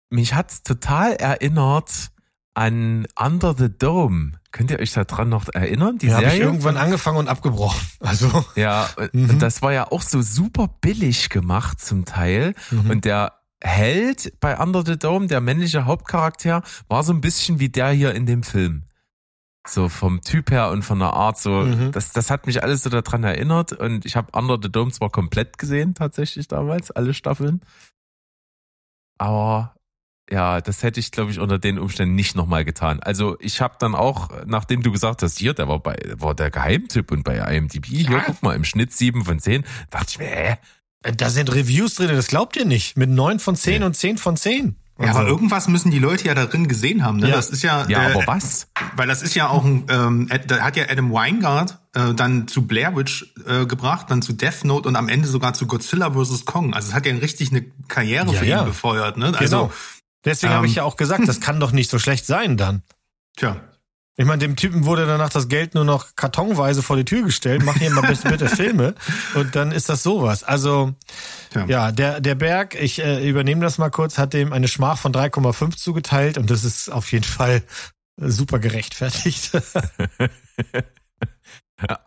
mich 0.09 0.33
hat's 0.33 0.63
total 0.63 1.13
erinnert 1.13 2.09
an 2.53 3.07
Under 3.17 3.55
the 3.57 3.69
Dome. 3.69 4.33
Könnt 4.51 4.71
ihr 4.71 4.79
euch 4.79 4.91
daran 4.91 5.29
noch 5.29 5.47
erinnern? 5.53 5.97
Die 5.97 6.07
Die 6.07 6.13
habe 6.13 6.25
ich 6.27 6.39
irgendwann 6.39 6.75
angefangen 6.75 7.17
und 7.17 7.29
abgebrochen. 7.29 7.79
Also 8.01 8.45
Ja, 8.55 8.89
und 8.97 9.13
Mhm. 9.13 9.39
das 9.39 9.61
war 9.61 9.71
ja 9.71 9.89
auch 9.89 10.01
so 10.01 10.21
super 10.21 10.67
billig 10.81 11.29
gemacht 11.29 11.79
zum 11.79 12.03
Teil. 12.03 12.53
Mhm. 12.71 12.89
Und 12.89 13.05
der 13.05 13.37
Held 13.63 14.33
bei 14.41 14.57
Under 14.59 14.83
the 14.85 14.97
Dome, 14.99 15.27
der 15.27 15.39
männliche 15.39 15.85
Hauptcharakter, 15.85 16.61
war 16.89 17.03
so 17.03 17.13
ein 17.13 17.21
bisschen 17.21 17.59
wie 17.59 17.69
der 17.69 17.91
hier 17.91 18.13
in 18.15 18.25
dem 18.25 18.43
Film. 18.43 18.87
So 19.67 19.89
vom 19.89 20.21
Typ 20.21 20.49
her 20.49 20.69
und 20.71 20.81
von 20.83 20.97
der 20.99 21.13
Art, 21.13 21.37
so, 21.37 21.51
Mhm. 21.61 21.91
das, 21.91 22.13
das 22.13 22.31
hat 22.31 22.47
mich 22.47 22.63
alles 22.63 22.81
so 22.83 22.89
daran 22.89 23.23
erinnert. 23.23 23.73
Und 23.73 24.05
ich 24.05 24.15
habe 24.15 24.35
Under 24.37 24.57
the 24.61 24.71
Dome 24.71 24.91
zwar 24.91 25.09
komplett 25.11 25.57
gesehen, 25.59 25.93
tatsächlich 25.93 26.47
damals, 26.47 26.89
alle 26.91 27.13
Staffeln. 27.13 27.61
Aber 29.17 29.75
ja, 30.31 30.61
das 30.61 30.81
hätte 30.81 30.99
ich, 30.99 31.11
glaube 31.11 31.29
ich, 31.31 31.39
unter 31.39 31.59
den 31.59 31.77
Umständen 31.77 32.15
nicht 32.15 32.35
nochmal 32.35 32.63
getan. 32.65 33.01
Also 33.01 33.37
ich 33.39 33.61
habe 33.61 33.75
dann 33.79 33.95
auch, 33.95 34.29
nachdem 34.45 34.81
du 34.81 34.91
gesagt 34.91 35.21
hast, 35.23 35.37
hier, 35.37 35.53
der 35.53 35.67
war 35.67 35.79
bei, 35.79 35.97
war 36.15 36.33
der 36.33 36.49
Geheimtipp 36.49 37.11
und 37.11 37.23
bei 37.23 37.37
IMDb, 37.37 37.85
hier, 37.85 38.23
guck 38.25 38.41
mal, 38.41 38.55
im 38.55 38.63
Schnitt 38.63 38.93
sieben 38.93 39.25
von 39.25 39.39
zehn, 39.39 39.63
dachte 39.89 40.07
ich 40.09 40.19
mir, 40.19 40.25
hä? 40.27 40.57
da 41.17 41.29
sind 41.29 41.53
Reviews 41.53 41.95
drin, 41.95 42.09
das 42.09 42.27
glaubt 42.27 42.55
ihr 42.55 42.65
nicht. 42.65 42.95
Mit 42.97 43.09
neun 43.09 43.39
von 43.39 43.55
zehn 43.55 43.81
Ja. 43.81 43.87
und 43.87 43.95
zehn 43.95 44.17
von 44.17 44.37
zehn. 44.37 44.75
Ja, 45.03 45.11
aber 45.11 45.27
irgendwas 45.27 45.67
müssen 45.67 45.91
die 45.91 45.99
Leute 45.99 46.25
ja 46.27 46.33
da 46.33 46.45
drin 46.45 46.67
gesehen 46.67 47.03
haben. 47.05 47.17
Ne? 47.17 47.29
Ja. 47.29 47.35
Das 47.35 47.49
ist 47.49 47.63
ja, 47.63 47.85
Ja, 47.87 48.09
äh, 48.09 48.13
aber 48.13 48.27
was? 48.27 48.67
weil 48.95 49.07
das 49.07 49.21
ist 49.21 49.35
ja 49.35 49.47
auch 49.49 49.63
ein, 49.65 49.85
ähm, 49.89 50.29
da 50.47 50.59
hat 50.59 50.77
ja 50.77 50.85
Adam 50.89 51.11
Weingart 51.11 51.79
äh, 51.93 52.13
dann 52.13 52.47
zu 52.47 52.67
Blair 52.67 52.95
Witch 52.95 53.33
äh, 53.47 53.65
gebracht, 53.65 54.07
dann 54.09 54.21
zu 54.21 54.33
Death 54.33 54.63
Note 54.63 54.87
und 54.87 54.95
am 54.95 55.09
Ende 55.09 55.27
sogar 55.27 55.53
zu 55.53 55.67
Godzilla 55.67 56.11
vs. 56.11 56.45
Kong. 56.45 56.73
Also 56.73 56.89
es 56.89 56.93
hat 56.93 57.05
ja 57.05 57.13
richtig 57.15 57.51
eine 57.51 57.65
Karriere 57.87 58.31
Ja, 58.33 58.39
für 58.39 58.45
ihn 58.45 58.65
befeuert. 58.65 59.17
Ne? 59.17 59.33
Also, 59.37 59.39
Genau. 59.39 59.71
Deswegen 60.23 60.53
habe 60.53 60.65
ähm, 60.65 60.69
ich 60.71 60.75
ja 60.75 60.83
auch 60.83 60.97
gesagt, 60.97 61.27
das 61.27 61.41
kann 61.41 61.59
doch 61.59 61.71
nicht 61.71 61.89
so 61.89 61.97
schlecht 61.99 62.25
sein 62.25 62.55
dann. 62.57 62.83
tja. 63.37 63.57
Ich 64.17 64.25
meine, 64.25 64.39
dem 64.39 64.55
Typen 64.57 64.85
wurde 64.85 65.05
danach 65.05 65.29
das 65.29 65.47
Geld 65.47 65.73
nur 65.73 65.85
noch 65.85 66.15
kartonweise 66.15 66.83
vor 66.83 66.97
die 66.97 67.05
Tür 67.05 67.23
gestellt. 67.23 67.63
Mach 67.63 67.77
hier 67.77 67.89
mal 67.91 68.01
bitte, 68.01 68.29
bitte 68.29 68.49
Filme. 68.49 68.93
Und 69.35 69.55
dann 69.55 69.71
ist 69.71 69.87
das 69.89 70.03
sowas. 70.03 70.43
Also, 70.43 70.93
Tja. 71.51 71.65
ja, 71.67 71.91
der, 71.91 72.19
der 72.19 72.35
Berg, 72.35 72.75
ich 72.75 73.01
äh, 73.01 73.27
übernehme 73.27 73.61
das 73.61 73.77
mal 73.77 73.89
kurz, 73.89 74.17
hat 74.17 74.33
dem 74.33 74.51
eine 74.53 74.67
Schmach 74.67 74.97
von 74.97 75.13
3,5 75.13 75.77
zugeteilt 75.77 76.37
und 76.37 76.49
das 76.51 76.63
ist 76.65 76.89
auf 76.89 77.11
jeden 77.11 77.23
Fall 77.23 77.63
super 78.17 78.59
gerechtfertigt. 78.59 79.51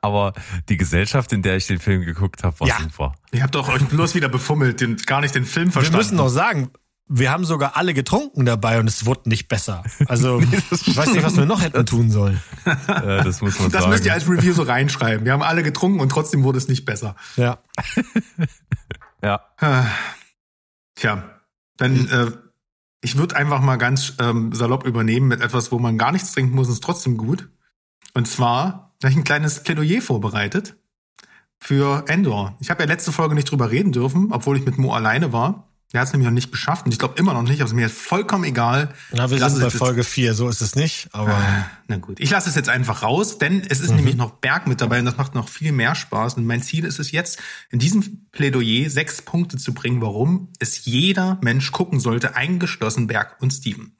Aber 0.02 0.34
die 0.68 0.76
Gesellschaft, 0.76 1.32
in 1.32 1.42
der 1.42 1.56
ich 1.56 1.66
den 1.66 1.80
Film 1.80 2.04
geguckt 2.04 2.44
habe, 2.44 2.60
war 2.60 2.68
Ja. 2.68 2.78
super. 2.80 3.14
Ihr 3.32 3.42
habt 3.42 3.54
doch 3.56 3.68
euch 3.68 3.82
bloß 3.84 4.14
wieder 4.14 4.28
befummelt, 4.28 4.80
den, 4.80 4.96
gar 4.98 5.20
nicht 5.20 5.34
den 5.34 5.44
Film 5.44 5.66
Wir 5.68 5.72
verstanden. 5.72 5.96
müssen 5.98 6.16
noch 6.16 6.28
sagen, 6.28 6.70
wir 7.06 7.30
haben 7.30 7.44
sogar 7.44 7.76
alle 7.76 7.94
getrunken 7.94 8.44
dabei 8.44 8.80
und 8.80 8.86
es 8.86 9.04
wurde 9.04 9.28
nicht 9.28 9.48
besser. 9.48 9.84
Also, 10.06 10.40
ich 10.70 10.96
weiß 10.96 11.12
nicht, 11.12 11.22
was 11.22 11.36
wir 11.36 11.46
noch 11.46 11.62
hätten 11.62 11.86
tun 11.86 12.10
sollen. 12.10 12.40
Äh, 12.64 13.22
das 13.24 13.40
muss 13.40 13.58
man 13.58 13.70
das 13.70 13.82
sagen. 13.82 13.92
müsst 13.92 14.06
ihr 14.06 14.12
als 14.12 14.28
Review 14.28 14.52
so 14.54 14.62
reinschreiben. 14.62 15.24
Wir 15.24 15.32
haben 15.32 15.42
alle 15.42 15.62
getrunken 15.62 16.00
und 16.00 16.08
trotzdem 16.08 16.44
wurde 16.44 16.58
es 16.58 16.68
nicht 16.68 16.84
besser. 16.84 17.14
Ja. 17.36 17.58
ja. 19.22 19.40
Ah, 19.58 19.84
Tja, 20.94 21.40
dann 21.76 22.08
äh, 22.08 22.30
ich 23.00 23.18
würde 23.18 23.36
einfach 23.36 23.60
mal 23.60 23.76
ganz 23.76 24.14
ähm, 24.18 24.52
salopp 24.52 24.86
übernehmen 24.86 25.28
mit 25.28 25.40
etwas, 25.40 25.72
wo 25.72 25.78
man 25.78 25.98
gar 25.98 26.12
nichts 26.12 26.32
trinken 26.32 26.54
muss, 26.54 26.68
ist 26.68 26.82
trotzdem 26.82 27.16
gut. 27.16 27.48
Und 28.14 28.26
zwar 28.28 28.94
habe 29.02 29.10
ich 29.10 29.16
ein 29.16 29.24
kleines 29.24 29.62
Plädoyer 29.62 30.00
vorbereitet 30.00 30.76
für 31.58 32.04
Endor. 32.08 32.56
Ich 32.60 32.70
habe 32.70 32.82
ja 32.82 32.88
letzte 32.88 33.12
Folge 33.12 33.34
nicht 33.34 33.50
drüber 33.50 33.70
reden 33.70 33.92
dürfen, 33.92 34.32
obwohl 34.32 34.56
ich 34.56 34.64
mit 34.64 34.78
Mo 34.78 34.92
alleine 34.94 35.32
war. 35.32 35.68
Der 35.94 36.00
hat 36.00 36.08
es 36.08 36.12
nämlich 36.12 36.26
noch 36.26 36.34
nicht 36.34 36.50
geschafft 36.50 36.86
und 36.86 36.92
ich 36.92 36.98
glaube 36.98 37.14
immer 37.18 37.34
noch 37.34 37.44
nicht, 37.44 37.60
aber 37.60 37.66
es 37.66 37.70
ist 37.70 37.76
mir 37.76 37.82
jetzt 37.82 37.96
vollkommen 37.96 38.42
egal. 38.42 38.92
Na, 39.12 39.30
wir 39.30 39.38
sind 39.38 39.60
bei 39.60 39.70
Folge 39.70 40.02
4, 40.02 40.34
so 40.34 40.48
ist 40.48 40.60
es 40.60 40.74
nicht, 40.74 41.08
aber 41.12 41.40
Na 41.86 41.98
gut, 41.98 42.18
ich 42.18 42.30
lasse 42.30 42.48
es 42.48 42.56
jetzt 42.56 42.68
einfach 42.68 43.04
raus, 43.04 43.38
denn 43.38 43.62
es 43.68 43.78
ist 43.78 43.92
nämlich 43.92 44.16
noch 44.16 44.32
Berg 44.32 44.66
mit 44.66 44.80
dabei 44.80 44.98
und 44.98 45.04
das 45.04 45.16
macht 45.16 45.36
noch 45.36 45.48
viel 45.48 45.70
mehr 45.70 45.94
Spaß. 45.94 46.34
Und 46.34 46.46
mein 46.46 46.62
Ziel 46.62 46.84
ist 46.84 46.98
es 46.98 47.12
jetzt, 47.12 47.38
in 47.70 47.78
diesem 47.78 48.26
Plädoyer 48.32 48.90
sechs 48.90 49.22
Punkte 49.22 49.56
zu 49.56 49.72
bringen, 49.72 50.02
warum 50.02 50.48
es 50.58 50.84
jeder 50.84 51.38
Mensch 51.42 51.70
gucken 51.70 52.00
sollte, 52.00 52.34
eingeschlossen 52.34 53.06
Berg 53.06 53.36
und 53.40 53.52
Steven. 53.52 53.96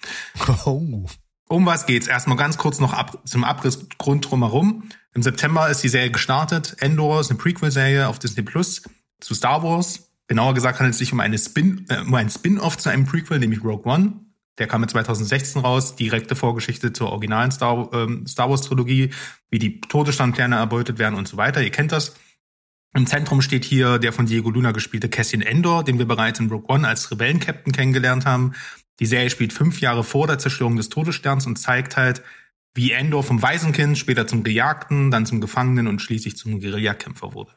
oh. 0.67 1.07
Um 1.47 1.67
was 1.67 1.87
geht's? 1.87 2.09
Erstmal 2.09 2.37
ganz 2.37 2.59
kurz 2.59 2.81
noch 2.81 2.93
ab, 2.93 3.23
zum 3.25 3.45
Abrissgrund 3.45 4.29
drumherum. 4.29 4.89
Im 5.13 5.23
September 5.23 5.69
ist 5.69 5.85
die 5.85 5.89
Serie 5.89 6.11
gestartet. 6.11 6.75
Endor 6.81 7.21
ist 7.21 7.31
eine 7.31 7.39
Prequel-Serie 7.39 8.09
auf 8.09 8.19
Disney 8.19 8.43
Plus 8.43 8.83
zu 9.21 9.35
Star 9.35 9.63
Wars. 9.63 10.04
Genauer 10.27 10.55
gesagt 10.55 10.79
handelt 10.79 10.95
es 10.95 10.99
sich 10.99 11.13
um, 11.13 11.21
eine 11.21 11.39
Spin, 11.39 11.87
äh, 11.89 12.01
um 12.01 12.15
einen 12.15 12.31
Spin-off 12.31 12.79
zu 12.79 12.89
einem 12.89 13.07
Prequel, 13.07 13.39
nämlich 13.39 13.63
Rogue 13.63 13.91
One. 13.91 14.21
Der 14.59 14.69
kam 14.69 14.83
in 14.83 14.89
2016 14.89 15.63
raus, 15.63 15.97
direkte 15.97 16.37
Vorgeschichte 16.37 16.93
zur 16.93 17.11
originalen 17.11 17.51
Star, 17.51 17.91
ähm, 17.93 18.27
Star 18.27 18.49
Wars 18.49 18.63
Trilogie, 18.63 19.11
wie 19.51 19.59
die 19.59 19.81
Todesstandpläne 19.81 20.57
erbeutet 20.57 20.99
werden 20.99 21.17
und 21.17 21.27
so 21.27 21.37
weiter. 21.37 21.63
Ihr 21.63 21.71
kennt 21.71 21.93
das. 21.93 22.15
Im 22.97 23.07
Zentrum 23.07 23.43
steht 23.43 23.65
hier 23.65 23.99
der 23.99 24.13
von 24.13 24.27
Diego 24.27 24.51
Luna 24.51 24.71
gespielte 24.71 25.09
Cassian 25.09 25.43
Endor, 25.43 25.83
den 25.83 25.99
wir 25.99 26.07
bereits 26.07 26.39
in 26.39 26.49
Rogue 26.49 26.73
One 26.73 26.87
als 26.87 27.11
Rebellenkapitän 27.11 27.73
kennengelernt 27.73 28.25
haben. 28.25 28.53
Die 29.01 29.07
Serie 29.07 29.31
spielt 29.31 29.53
fünf 29.53 29.81
Jahre 29.81 30.05
vor 30.05 30.29
der 30.29 30.39
Zerstörung 30.39 30.77
des 30.77 30.89
Todessterns 30.89 31.47
und 31.47 31.57
zeigt 31.57 31.97
halt, 31.97 32.23
wie 32.73 32.93
Endor 32.93 33.25
vom 33.25 33.43
Waisenkind 33.43 33.99
später 33.99 34.29
zum 34.29 34.45
Gejagten, 34.45 35.11
dann 35.11 35.27
zum 35.27 35.41
Gefangenen 35.41 35.89
und 35.89 36.01
schließlich 36.01 36.37
zum 36.37 36.61
Guerillakämpfer 36.61 37.35
wurde. 37.35 37.53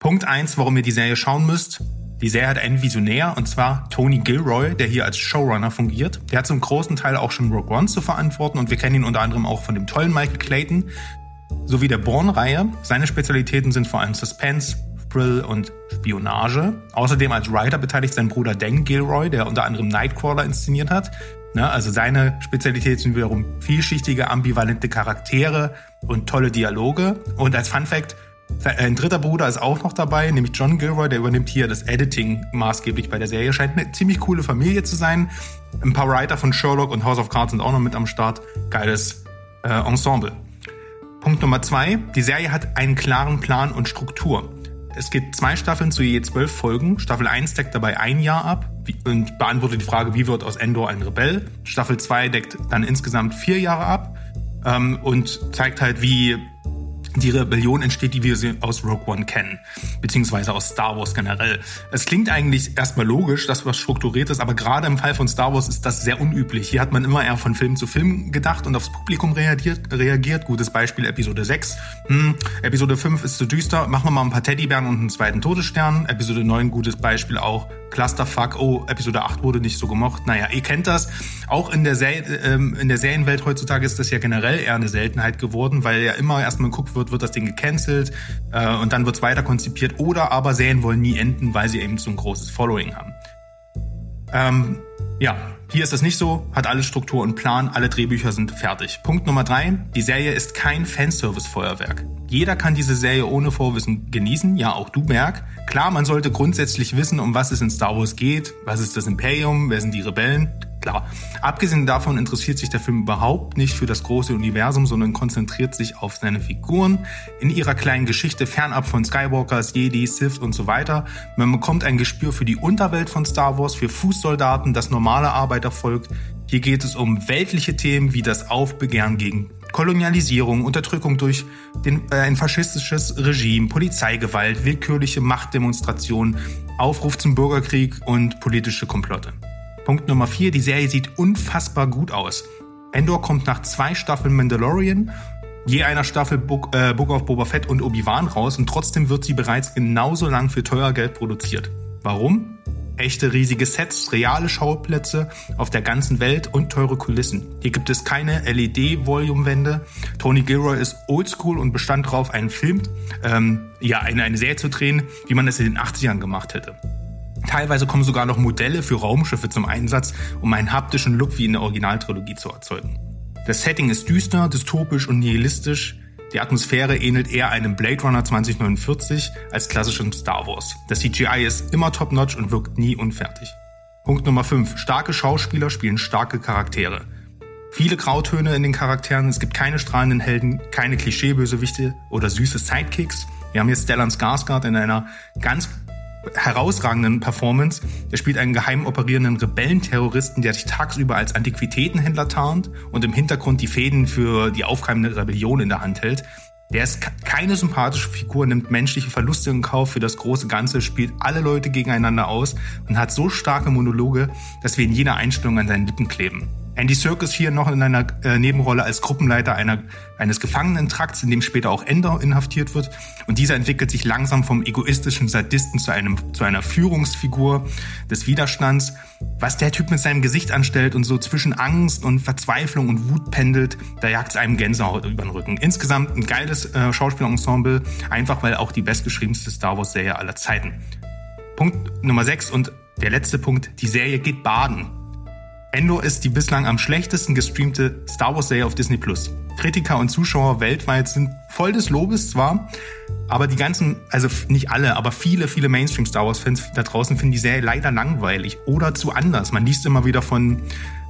Punkt 0.00 0.26
eins, 0.26 0.56
warum 0.56 0.74
ihr 0.78 0.82
die 0.82 0.92
Serie 0.92 1.14
schauen 1.14 1.44
müsst. 1.44 1.82
Die 2.22 2.30
Serie 2.30 2.48
hat 2.48 2.58
einen 2.58 2.80
Visionär, 2.80 3.34
und 3.36 3.46
zwar 3.46 3.86
Tony 3.90 4.20
Gilroy, 4.20 4.74
der 4.74 4.86
hier 4.86 5.04
als 5.04 5.18
Showrunner 5.18 5.70
fungiert. 5.70 6.22
Der 6.32 6.38
hat 6.38 6.46
zum 6.46 6.58
großen 6.58 6.96
Teil 6.96 7.16
auch 7.16 7.30
schon 7.30 7.52
Rogue 7.52 7.76
One 7.76 7.86
zu 7.86 8.00
verantworten 8.00 8.58
und 8.58 8.70
wir 8.70 8.78
kennen 8.78 8.94
ihn 8.94 9.04
unter 9.04 9.20
anderem 9.20 9.44
auch 9.44 9.62
von 9.62 9.74
dem 9.74 9.86
tollen 9.86 10.14
Michael 10.14 10.38
Clayton 10.38 10.84
sowie 11.66 11.86
der 11.86 11.98
Bourne-Reihe. 11.98 12.66
Seine 12.82 13.06
Spezialitäten 13.06 13.72
sind 13.72 13.86
vor 13.86 14.00
allem 14.00 14.14
Suspense, 14.14 14.78
Thrill 15.10 15.42
und 15.42 15.70
Spionage. 15.92 16.72
Außerdem 16.94 17.30
als 17.30 17.52
Writer 17.52 17.76
beteiligt 17.76 18.14
sein 18.14 18.28
Bruder 18.28 18.54
Dan 18.54 18.84
Gilroy, 18.84 19.28
der 19.28 19.46
unter 19.46 19.64
anderem 19.64 19.88
Nightcrawler 19.88 20.44
inszeniert 20.44 20.88
hat. 20.88 21.10
Ne, 21.52 21.68
also 21.68 21.90
seine 21.90 22.38
Spezialität 22.40 23.00
sind 23.00 23.16
wiederum 23.16 23.44
vielschichtige, 23.60 24.30
ambivalente 24.30 24.88
Charaktere 24.88 25.74
und 26.00 26.26
tolle 26.26 26.50
Dialoge. 26.50 27.22
Und 27.36 27.54
als 27.54 27.68
Fun 27.68 27.84
Fact, 27.84 28.16
ein 28.64 28.94
dritter 28.94 29.18
Bruder 29.18 29.48
ist 29.48 29.60
auch 29.60 29.82
noch 29.82 29.92
dabei, 29.92 30.30
nämlich 30.30 30.52
John 30.54 30.78
Gilroy, 30.78 31.08
der 31.08 31.18
übernimmt 31.18 31.48
hier 31.48 31.66
das 31.66 31.82
Editing 31.82 32.44
maßgeblich 32.52 33.08
bei 33.08 33.18
der 33.18 33.28
Serie. 33.28 33.52
Scheint 33.52 33.78
eine 33.78 33.90
ziemlich 33.92 34.20
coole 34.20 34.42
Familie 34.42 34.82
zu 34.82 34.96
sein. 34.96 35.30
Ein 35.82 35.92
paar 35.92 36.08
Writer 36.08 36.36
von 36.36 36.52
Sherlock 36.52 36.90
und 36.90 37.04
House 37.04 37.18
of 37.18 37.28
Cards 37.28 37.52
sind 37.52 37.60
auch 37.60 37.72
noch 37.72 37.80
mit 37.80 37.94
am 37.94 38.06
Start. 38.06 38.42
Geiles 38.70 39.24
äh, 39.62 39.68
Ensemble. 39.68 40.32
Punkt 41.20 41.42
Nummer 41.42 41.62
zwei. 41.62 41.98
Die 42.14 42.22
Serie 42.22 42.52
hat 42.52 42.76
einen 42.76 42.94
klaren 42.94 43.40
Plan 43.40 43.72
und 43.72 43.88
Struktur. 43.88 44.50
Es 44.96 45.10
gibt 45.10 45.36
zwei 45.36 45.54
Staffeln 45.56 45.92
zu 45.92 46.02
je 46.02 46.20
zwölf 46.20 46.50
Folgen. 46.50 46.98
Staffel 46.98 47.26
1 47.26 47.54
deckt 47.54 47.74
dabei 47.74 47.98
ein 47.98 48.20
Jahr 48.20 48.44
ab 48.44 48.68
und 49.04 49.38
beantwortet 49.38 49.80
die 49.80 49.84
Frage, 49.84 50.14
wie 50.14 50.26
wird 50.26 50.42
aus 50.42 50.56
Endor 50.56 50.88
ein 50.88 51.02
Rebell. 51.02 51.46
Staffel 51.64 51.96
2 51.96 52.28
deckt 52.28 52.58
dann 52.70 52.82
insgesamt 52.82 53.34
vier 53.34 53.60
Jahre 53.60 53.84
ab 53.84 54.16
ähm, 54.64 54.98
und 55.02 55.54
zeigt 55.54 55.80
halt, 55.80 56.02
wie 56.02 56.36
die 57.16 57.30
Rebellion 57.30 57.82
entsteht, 57.82 58.14
die 58.14 58.22
wir 58.22 58.56
aus 58.60 58.84
Rogue 58.84 59.06
One 59.06 59.24
kennen, 59.24 59.58
beziehungsweise 60.00 60.52
aus 60.52 60.68
Star 60.68 60.96
Wars 60.96 61.14
generell. 61.14 61.60
Es 61.90 62.04
klingt 62.04 62.30
eigentlich 62.30 62.76
erstmal 62.76 63.06
logisch, 63.06 63.46
dass 63.46 63.66
was 63.66 63.76
strukturiert 63.76 64.30
ist, 64.30 64.40
aber 64.40 64.54
gerade 64.54 64.86
im 64.86 64.98
Fall 64.98 65.14
von 65.14 65.28
Star 65.28 65.52
Wars 65.52 65.68
ist 65.68 65.84
das 65.86 66.02
sehr 66.02 66.20
unüblich. 66.20 66.68
Hier 66.68 66.80
hat 66.80 66.92
man 66.92 67.04
immer 67.04 67.24
eher 67.24 67.36
von 67.36 67.54
Film 67.54 67.76
zu 67.76 67.86
Film 67.86 68.32
gedacht 68.32 68.66
und 68.66 68.76
aufs 68.76 68.90
Publikum 68.92 69.32
reagiert. 69.32 69.92
reagiert. 69.92 70.44
Gutes 70.44 70.70
Beispiel 70.70 71.06
Episode 71.06 71.44
6. 71.44 71.76
Hm, 72.06 72.34
Episode 72.62 72.96
5 72.96 73.24
ist 73.24 73.38
zu 73.38 73.46
düster, 73.46 73.88
machen 73.88 74.06
wir 74.06 74.10
mal 74.10 74.22
ein 74.22 74.30
paar 74.30 74.42
Teddybären 74.42 74.86
und 74.86 74.98
einen 74.98 75.10
zweiten 75.10 75.40
Todesstern. 75.40 76.06
Episode 76.06 76.44
9, 76.44 76.70
gutes 76.70 76.96
Beispiel 76.96 77.38
auch. 77.38 77.68
Clusterfuck, 77.90 78.58
oh, 78.58 78.86
Episode 78.88 79.22
8 79.22 79.42
wurde 79.42 79.60
nicht 79.60 79.78
so 79.78 79.88
gemocht. 79.88 80.26
Naja, 80.26 80.48
ihr 80.52 80.62
kennt 80.62 80.86
das. 80.86 81.08
Auch 81.48 81.72
in 81.72 81.84
der, 81.84 81.96
Ser 81.96 82.44
ähm, 82.44 82.76
in 82.80 82.88
der 82.88 82.98
Serienwelt 82.98 83.44
heutzutage 83.44 83.84
ist 83.84 83.98
das 83.98 84.10
ja 84.10 84.18
generell 84.18 84.60
eher 84.60 84.76
eine 84.76 84.88
Seltenheit 84.88 85.38
geworden, 85.38 85.84
weil 85.84 86.02
ja 86.02 86.12
immer 86.12 86.40
erstmal 86.40 86.70
geguckt 86.70 86.94
wird, 86.94 87.09
wird 87.10 87.22
das 87.22 87.30
Ding 87.32 87.46
gecancelt 87.46 88.12
äh, 88.52 88.74
und 88.76 88.92
dann 88.92 89.06
wird 89.06 89.16
es 89.16 89.22
weiter 89.22 89.42
konzipiert. 89.42 89.98
Oder 89.98 90.32
aber 90.32 90.54
Serien 90.54 90.82
wollen 90.82 91.00
nie 91.00 91.18
enden, 91.18 91.54
weil 91.54 91.68
sie 91.68 91.80
eben 91.80 91.98
so 91.98 92.10
ein 92.10 92.16
großes 92.16 92.50
Following 92.50 92.94
haben. 92.94 93.12
Ähm, 94.32 94.78
ja, 95.18 95.36
hier 95.70 95.84
ist 95.84 95.92
das 95.92 96.02
nicht 96.02 96.16
so, 96.16 96.46
hat 96.52 96.66
alle 96.66 96.82
Struktur 96.82 97.22
und 97.22 97.34
Plan, 97.36 97.68
alle 97.68 97.88
Drehbücher 97.88 98.32
sind 98.32 98.50
fertig. 98.50 99.00
Punkt 99.02 99.26
Nummer 99.26 99.44
drei, 99.44 99.78
die 99.94 100.02
Serie 100.02 100.32
ist 100.32 100.54
kein 100.54 100.86
Fanservice-Feuerwerk. 100.86 102.06
Jeder 102.28 102.56
kann 102.56 102.74
diese 102.74 102.96
Serie 102.96 103.26
ohne 103.26 103.50
Vorwissen 103.50 104.10
genießen, 104.10 104.56
ja 104.56 104.72
auch 104.72 104.88
du, 104.88 105.02
Berg. 105.02 105.44
Klar, 105.66 105.90
man 105.90 106.04
sollte 106.04 106.30
grundsätzlich 106.30 106.96
wissen, 106.96 107.20
um 107.20 107.34
was 107.34 107.52
es 107.52 107.60
in 107.60 107.70
Star 107.70 107.96
Wars 107.96 108.16
geht, 108.16 108.54
was 108.64 108.80
ist 108.80 108.96
das 108.96 109.06
Imperium, 109.06 109.68
wer 109.68 109.80
sind 109.80 109.94
die 109.94 110.00
Rebellen, 110.00 110.48
klar. 110.80 111.06
Abgesehen 111.42 111.86
davon 111.86 112.18
interessiert 112.18 112.58
sich 112.58 112.70
der 112.70 112.80
Film 112.80 113.02
überhaupt 113.02 113.56
nicht 113.56 113.74
für 113.74 113.86
das 113.86 114.02
große 114.02 114.34
Universum, 114.34 114.86
sondern 114.86 115.12
konzentriert 115.12 115.74
sich 115.74 115.96
auf 115.98 116.16
seine 116.16 116.40
Figuren 116.40 117.06
in 117.40 117.50
ihrer 117.50 117.74
kleinen 117.74 118.06
Geschichte 118.06 118.46
fernab 118.46 118.86
von 118.86 119.04
Skywalkers, 119.04 119.74
Jedi, 119.74 120.06
Sith 120.06 120.38
und 120.38 120.54
so 120.54 120.66
weiter. 120.66 121.04
Man 121.36 121.52
bekommt 121.52 121.84
ein 121.84 121.98
Gespür 121.98 122.32
für 122.32 122.44
die 122.44 122.56
Unterwelt 122.56 123.10
von 123.10 123.24
Star 123.24 123.58
Wars, 123.58 123.74
für 123.74 123.88
Fußsoldaten, 123.88 124.74
das 124.74 124.90
normale 124.90 125.30
Arbeitervolk. 125.30 126.08
Hier 126.46 126.60
geht 126.60 126.82
es 126.82 126.96
um 126.96 127.28
weltliche 127.28 127.76
Themen 127.76 128.12
wie 128.12 128.22
das 128.22 128.50
Aufbegehren 128.50 129.18
gegen 129.18 129.50
Kolonialisierung, 129.72 130.64
Unterdrückung 130.64 131.16
durch 131.16 131.44
den, 131.84 132.02
äh, 132.10 132.16
ein 132.16 132.36
faschistisches 132.36 133.16
Regime, 133.16 133.68
Polizeigewalt, 133.68 134.64
willkürliche 134.64 135.20
Machtdemonstrationen, 135.20 136.36
Aufruf 136.78 137.18
zum 137.18 137.34
Bürgerkrieg 137.34 137.94
und 138.06 138.40
politische 138.40 138.86
Komplotte. 138.86 139.32
Punkt 139.90 140.06
Nummer 140.06 140.28
vier, 140.28 140.52
die 140.52 140.60
Serie 140.60 140.88
sieht 140.88 141.18
unfassbar 141.18 141.88
gut 141.88 142.12
aus. 142.12 142.44
Endor 142.92 143.22
kommt 143.22 143.48
nach 143.48 143.62
zwei 143.62 143.96
Staffeln 143.96 144.32
Mandalorian, 144.36 145.10
je 145.66 145.82
einer 145.82 146.04
Staffel 146.04 146.38
Book, 146.38 146.72
äh, 146.76 146.94
Book 146.94 147.10
of 147.10 147.24
Boba 147.24 147.44
Fett 147.44 147.66
und 147.68 147.82
Obi-Wan 147.82 148.28
raus 148.28 148.56
und 148.56 148.68
trotzdem 148.68 149.08
wird 149.08 149.24
sie 149.24 149.34
bereits 149.34 149.74
genauso 149.74 150.28
lang 150.28 150.48
für 150.48 150.62
teuer 150.62 150.92
Geld 150.92 151.14
produziert. 151.14 151.72
Warum? 152.04 152.58
echte 152.98 153.32
riesige 153.32 153.66
Sets, 153.66 154.12
reale 154.12 154.48
Schauplätze 154.48 155.28
auf 155.56 155.70
der 155.70 155.82
ganzen 155.82 156.20
Welt 156.20 156.46
und 156.52 156.70
teure 156.70 156.96
Kulissen. 156.96 157.56
Hier 157.60 157.72
gibt 157.72 157.90
es 157.90 158.04
keine 158.04 158.42
LED-Volume-Wände. 158.42 159.86
Tony 160.18 160.42
Gilroy 160.42 160.78
ist 160.78 160.98
oldschool 161.08 161.58
und 161.58 161.72
bestand 161.72 162.06
darauf, 162.06 162.30
einen 162.30 162.50
Film, 162.50 162.82
ähm, 163.24 163.70
ja, 163.80 164.00
eine, 164.00 164.22
eine 164.22 164.36
Serie 164.36 164.56
zu 164.56 164.68
drehen, 164.68 165.02
wie 165.26 165.34
man 165.34 165.48
es 165.48 165.58
in 165.58 165.64
den 165.64 165.78
80ern 165.78 166.20
gemacht 166.20 166.54
hätte. 166.54 166.76
Teilweise 167.50 167.84
kommen 167.84 168.04
sogar 168.04 168.26
noch 168.26 168.36
Modelle 168.36 168.80
für 168.80 168.94
Raumschiffe 168.94 169.48
zum 169.48 169.64
Einsatz, 169.64 170.14
um 170.40 170.52
einen 170.52 170.70
haptischen 170.70 171.18
Look 171.18 171.36
wie 171.36 171.46
in 171.46 171.52
der 171.54 171.62
Originaltrilogie 171.62 172.36
zu 172.36 172.48
erzeugen. 172.48 172.96
Das 173.44 173.62
Setting 173.64 173.90
ist 173.90 174.08
düster, 174.08 174.48
dystopisch 174.48 175.08
und 175.08 175.18
nihilistisch. 175.18 175.98
Die 176.32 176.38
Atmosphäre 176.38 176.96
ähnelt 176.96 177.28
eher 177.28 177.50
einem 177.50 177.74
Blade 177.74 178.02
Runner 178.02 178.24
2049 178.24 179.32
als 179.50 179.68
klassischem 179.68 180.12
Star 180.12 180.46
Wars. 180.46 180.76
Das 180.88 181.00
CGI 181.00 181.44
ist 181.44 181.74
immer 181.74 181.90
top-notch 181.90 182.36
und 182.36 182.52
wirkt 182.52 182.78
nie 182.78 182.94
unfertig. 182.94 183.52
Punkt 184.04 184.24
Nummer 184.26 184.44
5. 184.44 184.78
Starke 184.78 185.12
Schauspieler 185.12 185.70
spielen 185.70 185.98
starke 185.98 186.38
Charaktere. 186.38 187.00
Viele 187.72 187.96
Grautöne 187.96 188.54
in 188.54 188.62
den 188.62 188.72
Charakteren, 188.72 189.28
es 189.28 189.40
gibt 189.40 189.54
keine 189.54 189.80
strahlenden 189.80 190.20
Helden, 190.20 190.60
keine 190.70 190.96
Klischeebösewichte 190.96 191.94
oder 192.10 192.30
süße 192.30 192.60
Sidekicks. 192.60 193.26
Wir 193.50 193.60
haben 193.60 193.66
hier 193.66 193.76
Stellan 193.76 194.10
Skarsgård 194.10 194.64
in 194.64 194.76
einer 194.76 195.08
ganz 195.40 195.68
herausragenden 196.34 197.20
Performance. 197.20 197.82
Er 198.10 198.18
spielt 198.18 198.38
einen 198.38 198.52
geheim 198.52 198.86
operierenden 198.86 199.36
Rebellenterroristen, 199.36 200.42
der 200.42 200.54
sich 200.54 200.66
tagsüber 200.66 201.16
als 201.16 201.34
Antiquitätenhändler 201.34 202.28
tarnt 202.28 202.70
und 202.92 203.04
im 203.04 203.12
Hintergrund 203.12 203.60
die 203.60 203.66
Fäden 203.66 204.06
für 204.06 204.50
die 204.50 204.64
aufkeimende 204.64 205.16
Rebellion 205.16 205.60
in 205.60 205.68
der 205.68 205.80
Hand 205.80 206.02
hält. 206.02 206.24
Der 206.72 206.84
ist 206.84 207.00
keine 207.24 207.56
sympathische 207.56 208.08
Figur, 208.08 208.46
nimmt 208.46 208.70
menschliche 208.70 209.10
Verluste 209.10 209.50
in 209.50 209.60
Kauf 209.60 209.90
für 209.90 210.00
das 210.00 210.16
große 210.16 210.46
Ganze, 210.46 210.80
spielt 210.80 211.12
alle 211.18 211.40
Leute 211.40 211.70
gegeneinander 211.70 212.28
aus 212.28 212.54
und 212.88 212.96
hat 212.96 213.10
so 213.10 213.28
starke 213.28 213.70
Monologe, 213.70 214.28
dass 214.62 214.78
wir 214.78 214.84
in 214.84 214.92
jeder 214.92 215.16
Einstellung 215.16 215.58
an 215.58 215.66
seinen 215.66 215.86
Lippen 215.88 216.06
kleben. 216.06 216.48
Andy 216.76 216.94
Serkis 216.94 217.32
hier 217.32 217.50
noch 217.50 217.70
in 217.70 217.82
einer 217.82 218.06
äh, 218.24 218.38
Nebenrolle 218.38 218.82
als 218.82 219.00
Gruppenleiter 219.00 219.54
einer, 219.54 219.82
eines 220.18 220.40
Gefangenentrakts, 220.40 221.22
in 221.22 221.30
dem 221.30 221.42
später 221.42 221.70
auch 221.70 221.82
Endor 221.82 222.22
inhaftiert 222.22 222.74
wird. 222.74 222.90
Und 223.26 223.38
dieser 223.38 223.54
entwickelt 223.54 223.90
sich 223.90 224.04
langsam 224.04 224.44
vom 224.44 224.62
egoistischen 224.62 225.28
Sadisten 225.28 225.78
zu, 225.78 225.90
einem, 225.90 226.16
zu 226.32 226.44
einer 226.44 226.62
Führungsfigur 226.62 227.66
des 228.10 228.26
Widerstands. 228.26 228.94
Was 229.38 229.56
der 229.56 229.72
Typ 229.72 229.90
mit 229.90 230.00
seinem 230.00 230.22
Gesicht 230.22 230.52
anstellt 230.52 230.94
und 230.94 231.04
so 231.04 231.18
zwischen 231.18 231.52
Angst 231.52 232.04
und 232.04 232.20
Verzweiflung 232.20 232.88
und 232.88 233.10
Wut 233.10 233.30
pendelt, 233.30 233.76
da 234.00 234.08
jagt 234.08 234.30
es 234.30 234.36
einem 234.36 234.56
Gänsehaut 234.56 235.04
über 235.04 235.24
den 235.24 235.30
Rücken. 235.30 235.56
Insgesamt 235.58 236.16
ein 236.16 236.24
geiles 236.24 236.74
äh, 236.74 236.92
Schauspielensemble, 236.92 237.82
einfach 238.08 238.42
weil 238.42 238.54
auch 238.54 238.72
die 238.72 238.82
bestgeschriebenste 238.82 239.50
Star 239.50 239.76
Wars-Serie 239.76 240.18
aller 240.18 240.36
Zeiten. 240.36 240.74
Punkt 241.56 242.02
Nummer 242.02 242.24
6 242.24 242.50
und 242.50 242.72
der 243.02 243.10
letzte 243.10 243.38
Punkt, 243.38 243.70
die 243.80 243.88
Serie 243.88 244.18
geht 244.18 244.42
baden. 244.42 244.99
Endor 245.72 246.02
ist 246.02 246.24
die 246.24 246.28
bislang 246.28 246.66
am 246.66 246.78
schlechtesten 246.78 247.34
gestreamte 247.34 248.02
Star 248.08 248.34
Wars 248.34 248.48
Serie 248.48 248.66
auf 248.66 248.74
Disney 248.74 248.96
Plus. 248.96 249.30
Kritiker 249.56 249.98
und 249.98 250.08
Zuschauer 250.08 250.58
weltweit 250.58 251.08
sind 251.08 251.30
voll 251.50 251.72
des 251.72 251.90
Lobes 251.90 252.30
zwar, 252.30 252.68
aber 253.28 253.46
die 253.46 253.56
ganzen, 253.56 253.96
also 254.10 254.28
nicht 254.48 254.70
alle, 254.70 254.96
aber 254.96 255.12
viele, 255.12 255.46
viele 255.46 255.68
Mainstream 255.68 256.06
Star 256.06 256.26
Wars 256.26 256.40
Fans 256.40 256.72
da 256.74 256.82
draußen 256.82 257.16
finden 257.16 257.32
die 257.32 257.38
Serie 257.38 257.60
leider 257.60 257.92
langweilig 257.92 258.58
oder 258.66 258.94
zu 258.94 259.12
anders. 259.12 259.52
Man 259.52 259.64
liest 259.64 259.86
immer 259.86 260.04
wieder 260.04 260.22
von 260.22 260.62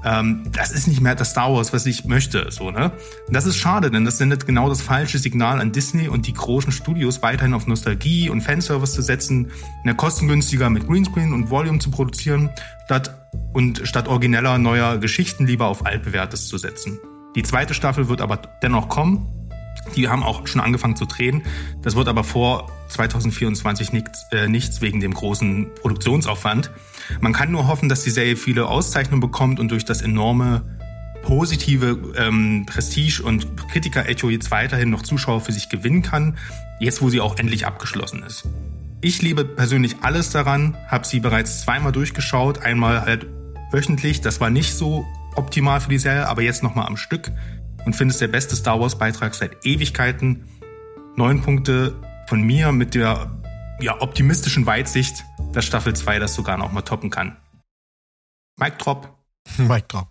ähm, 0.04 0.44
das 0.52 0.70
ist 0.70 0.88
nicht 0.88 1.00
mehr 1.00 1.14
das 1.14 1.30
Star 1.30 1.52
Wars, 1.52 1.72
was 1.72 1.86
ich 1.86 2.04
möchte. 2.04 2.50
So, 2.50 2.70
ne? 2.70 2.92
Das 3.28 3.46
ist 3.46 3.56
schade, 3.56 3.90
denn 3.90 4.04
das 4.04 4.18
sendet 4.18 4.46
genau 4.46 4.68
das 4.68 4.82
falsche 4.82 5.18
Signal 5.18 5.60
an 5.60 5.72
Disney 5.72 6.08
und 6.08 6.26
die 6.26 6.32
großen 6.32 6.72
Studios 6.72 7.22
weiterhin 7.22 7.54
auf 7.54 7.66
Nostalgie 7.66 8.30
und 8.30 8.40
Fanservice 8.40 8.92
zu 8.92 9.02
setzen, 9.02 9.50
eine 9.84 9.94
kostengünstiger 9.94 10.70
mit 10.70 10.86
Greenscreen 10.86 11.32
und 11.32 11.50
Volume 11.50 11.78
zu 11.78 11.90
produzieren, 11.90 12.50
statt 12.86 13.19
und 13.52 13.82
statt 13.84 14.08
origineller 14.08 14.58
neuer 14.58 14.98
Geschichten 14.98 15.46
lieber 15.46 15.66
auf 15.66 15.86
altbewährtes 15.86 16.48
zu 16.48 16.58
setzen. 16.58 16.98
Die 17.36 17.42
zweite 17.42 17.74
Staffel 17.74 18.08
wird 18.08 18.20
aber 18.20 18.38
dennoch 18.62 18.88
kommen. 18.88 19.28
Die 19.96 20.08
haben 20.08 20.22
auch 20.22 20.46
schon 20.46 20.60
angefangen 20.60 20.96
zu 20.96 21.06
drehen. 21.06 21.42
Das 21.82 21.96
wird 21.96 22.08
aber 22.08 22.24
vor 22.24 22.70
2024 22.88 23.92
nichts, 23.92 24.26
äh, 24.32 24.48
nichts 24.48 24.80
wegen 24.80 25.00
dem 25.00 25.14
großen 25.14 25.70
Produktionsaufwand. 25.80 26.70
Man 27.20 27.32
kann 27.32 27.50
nur 27.50 27.66
hoffen, 27.66 27.88
dass 27.88 28.02
die 28.02 28.10
Serie 28.10 28.36
viele 28.36 28.66
Auszeichnungen 28.66 29.20
bekommt 29.20 29.60
und 29.60 29.70
durch 29.70 29.84
das 29.84 30.02
enorme 30.02 30.62
positive 31.22 32.14
ähm, 32.16 32.64
Prestige 32.66 33.22
und 33.22 33.56
Kritiker-Echo 33.68 34.30
jetzt 34.30 34.50
weiterhin 34.50 34.90
noch 34.90 35.02
Zuschauer 35.02 35.40
für 35.40 35.52
sich 35.52 35.68
gewinnen 35.68 36.02
kann, 36.02 36.36
jetzt 36.80 37.02
wo 37.02 37.10
sie 37.10 37.20
auch 37.20 37.38
endlich 37.38 37.66
abgeschlossen 37.66 38.22
ist. 38.22 38.48
Ich 39.02 39.22
liebe 39.22 39.46
persönlich 39.46 39.96
alles 40.02 40.28
daran, 40.30 40.76
habe 40.88 41.06
sie 41.06 41.20
bereits 41.20 41.62
zweimal 41.62 41.90
durchgeschaut, 41.90 42.58
einmal 42.58 43.00
halt 43.00 43.26
wöchentlich, 43.72 44.20
das 44.20 44.40
war 44.40 44.50
nicht 44.50 44.74
so 44.74 45.06
optimal 45.36 45.80
für 45.80 45.88
die 45.88 45.98
Serie, 45.98 46.28
aber 46.28 46.42
jetzt 46.42 46.62
nochmal 46.62 46.86
am 46.86 46.98
Stück 46.98 47.32
und 47.86 47.96
finde 47.96 48.12
es 48.12 48.18
der 48.18 48.28
beste 48.28 48.56
Star 48.56 48.78
Wars 48.78 48.98
Beitrag 48.98 49.34
seit 49.34 49.64
Ewigkeiten. 49.64 50.44
Neun 51.16 51.40
Punkte 51.40 51.94
von 52.28 52.42
mir 52.42 52.72
mit 52.72 52.94
der 52.94 53.40
ja, 53.80 53.98
optimistischen 54.02 54.66
Weitsicht, 54.66 55.24
dass 55.52 55.64
Staffel 55.64 55.96
2 55.96 56.18
das 56.18 56.34
sogar 56.34 56.58
noch 56.58 56.70
mal 56.70 56.82
toppen 56.82 57.08
kann. 57.08 57.38
Mike 58.58 58.76
Drop. 58.76 59.16
Mike 59.56 59.86
Drop. 59.88 60.08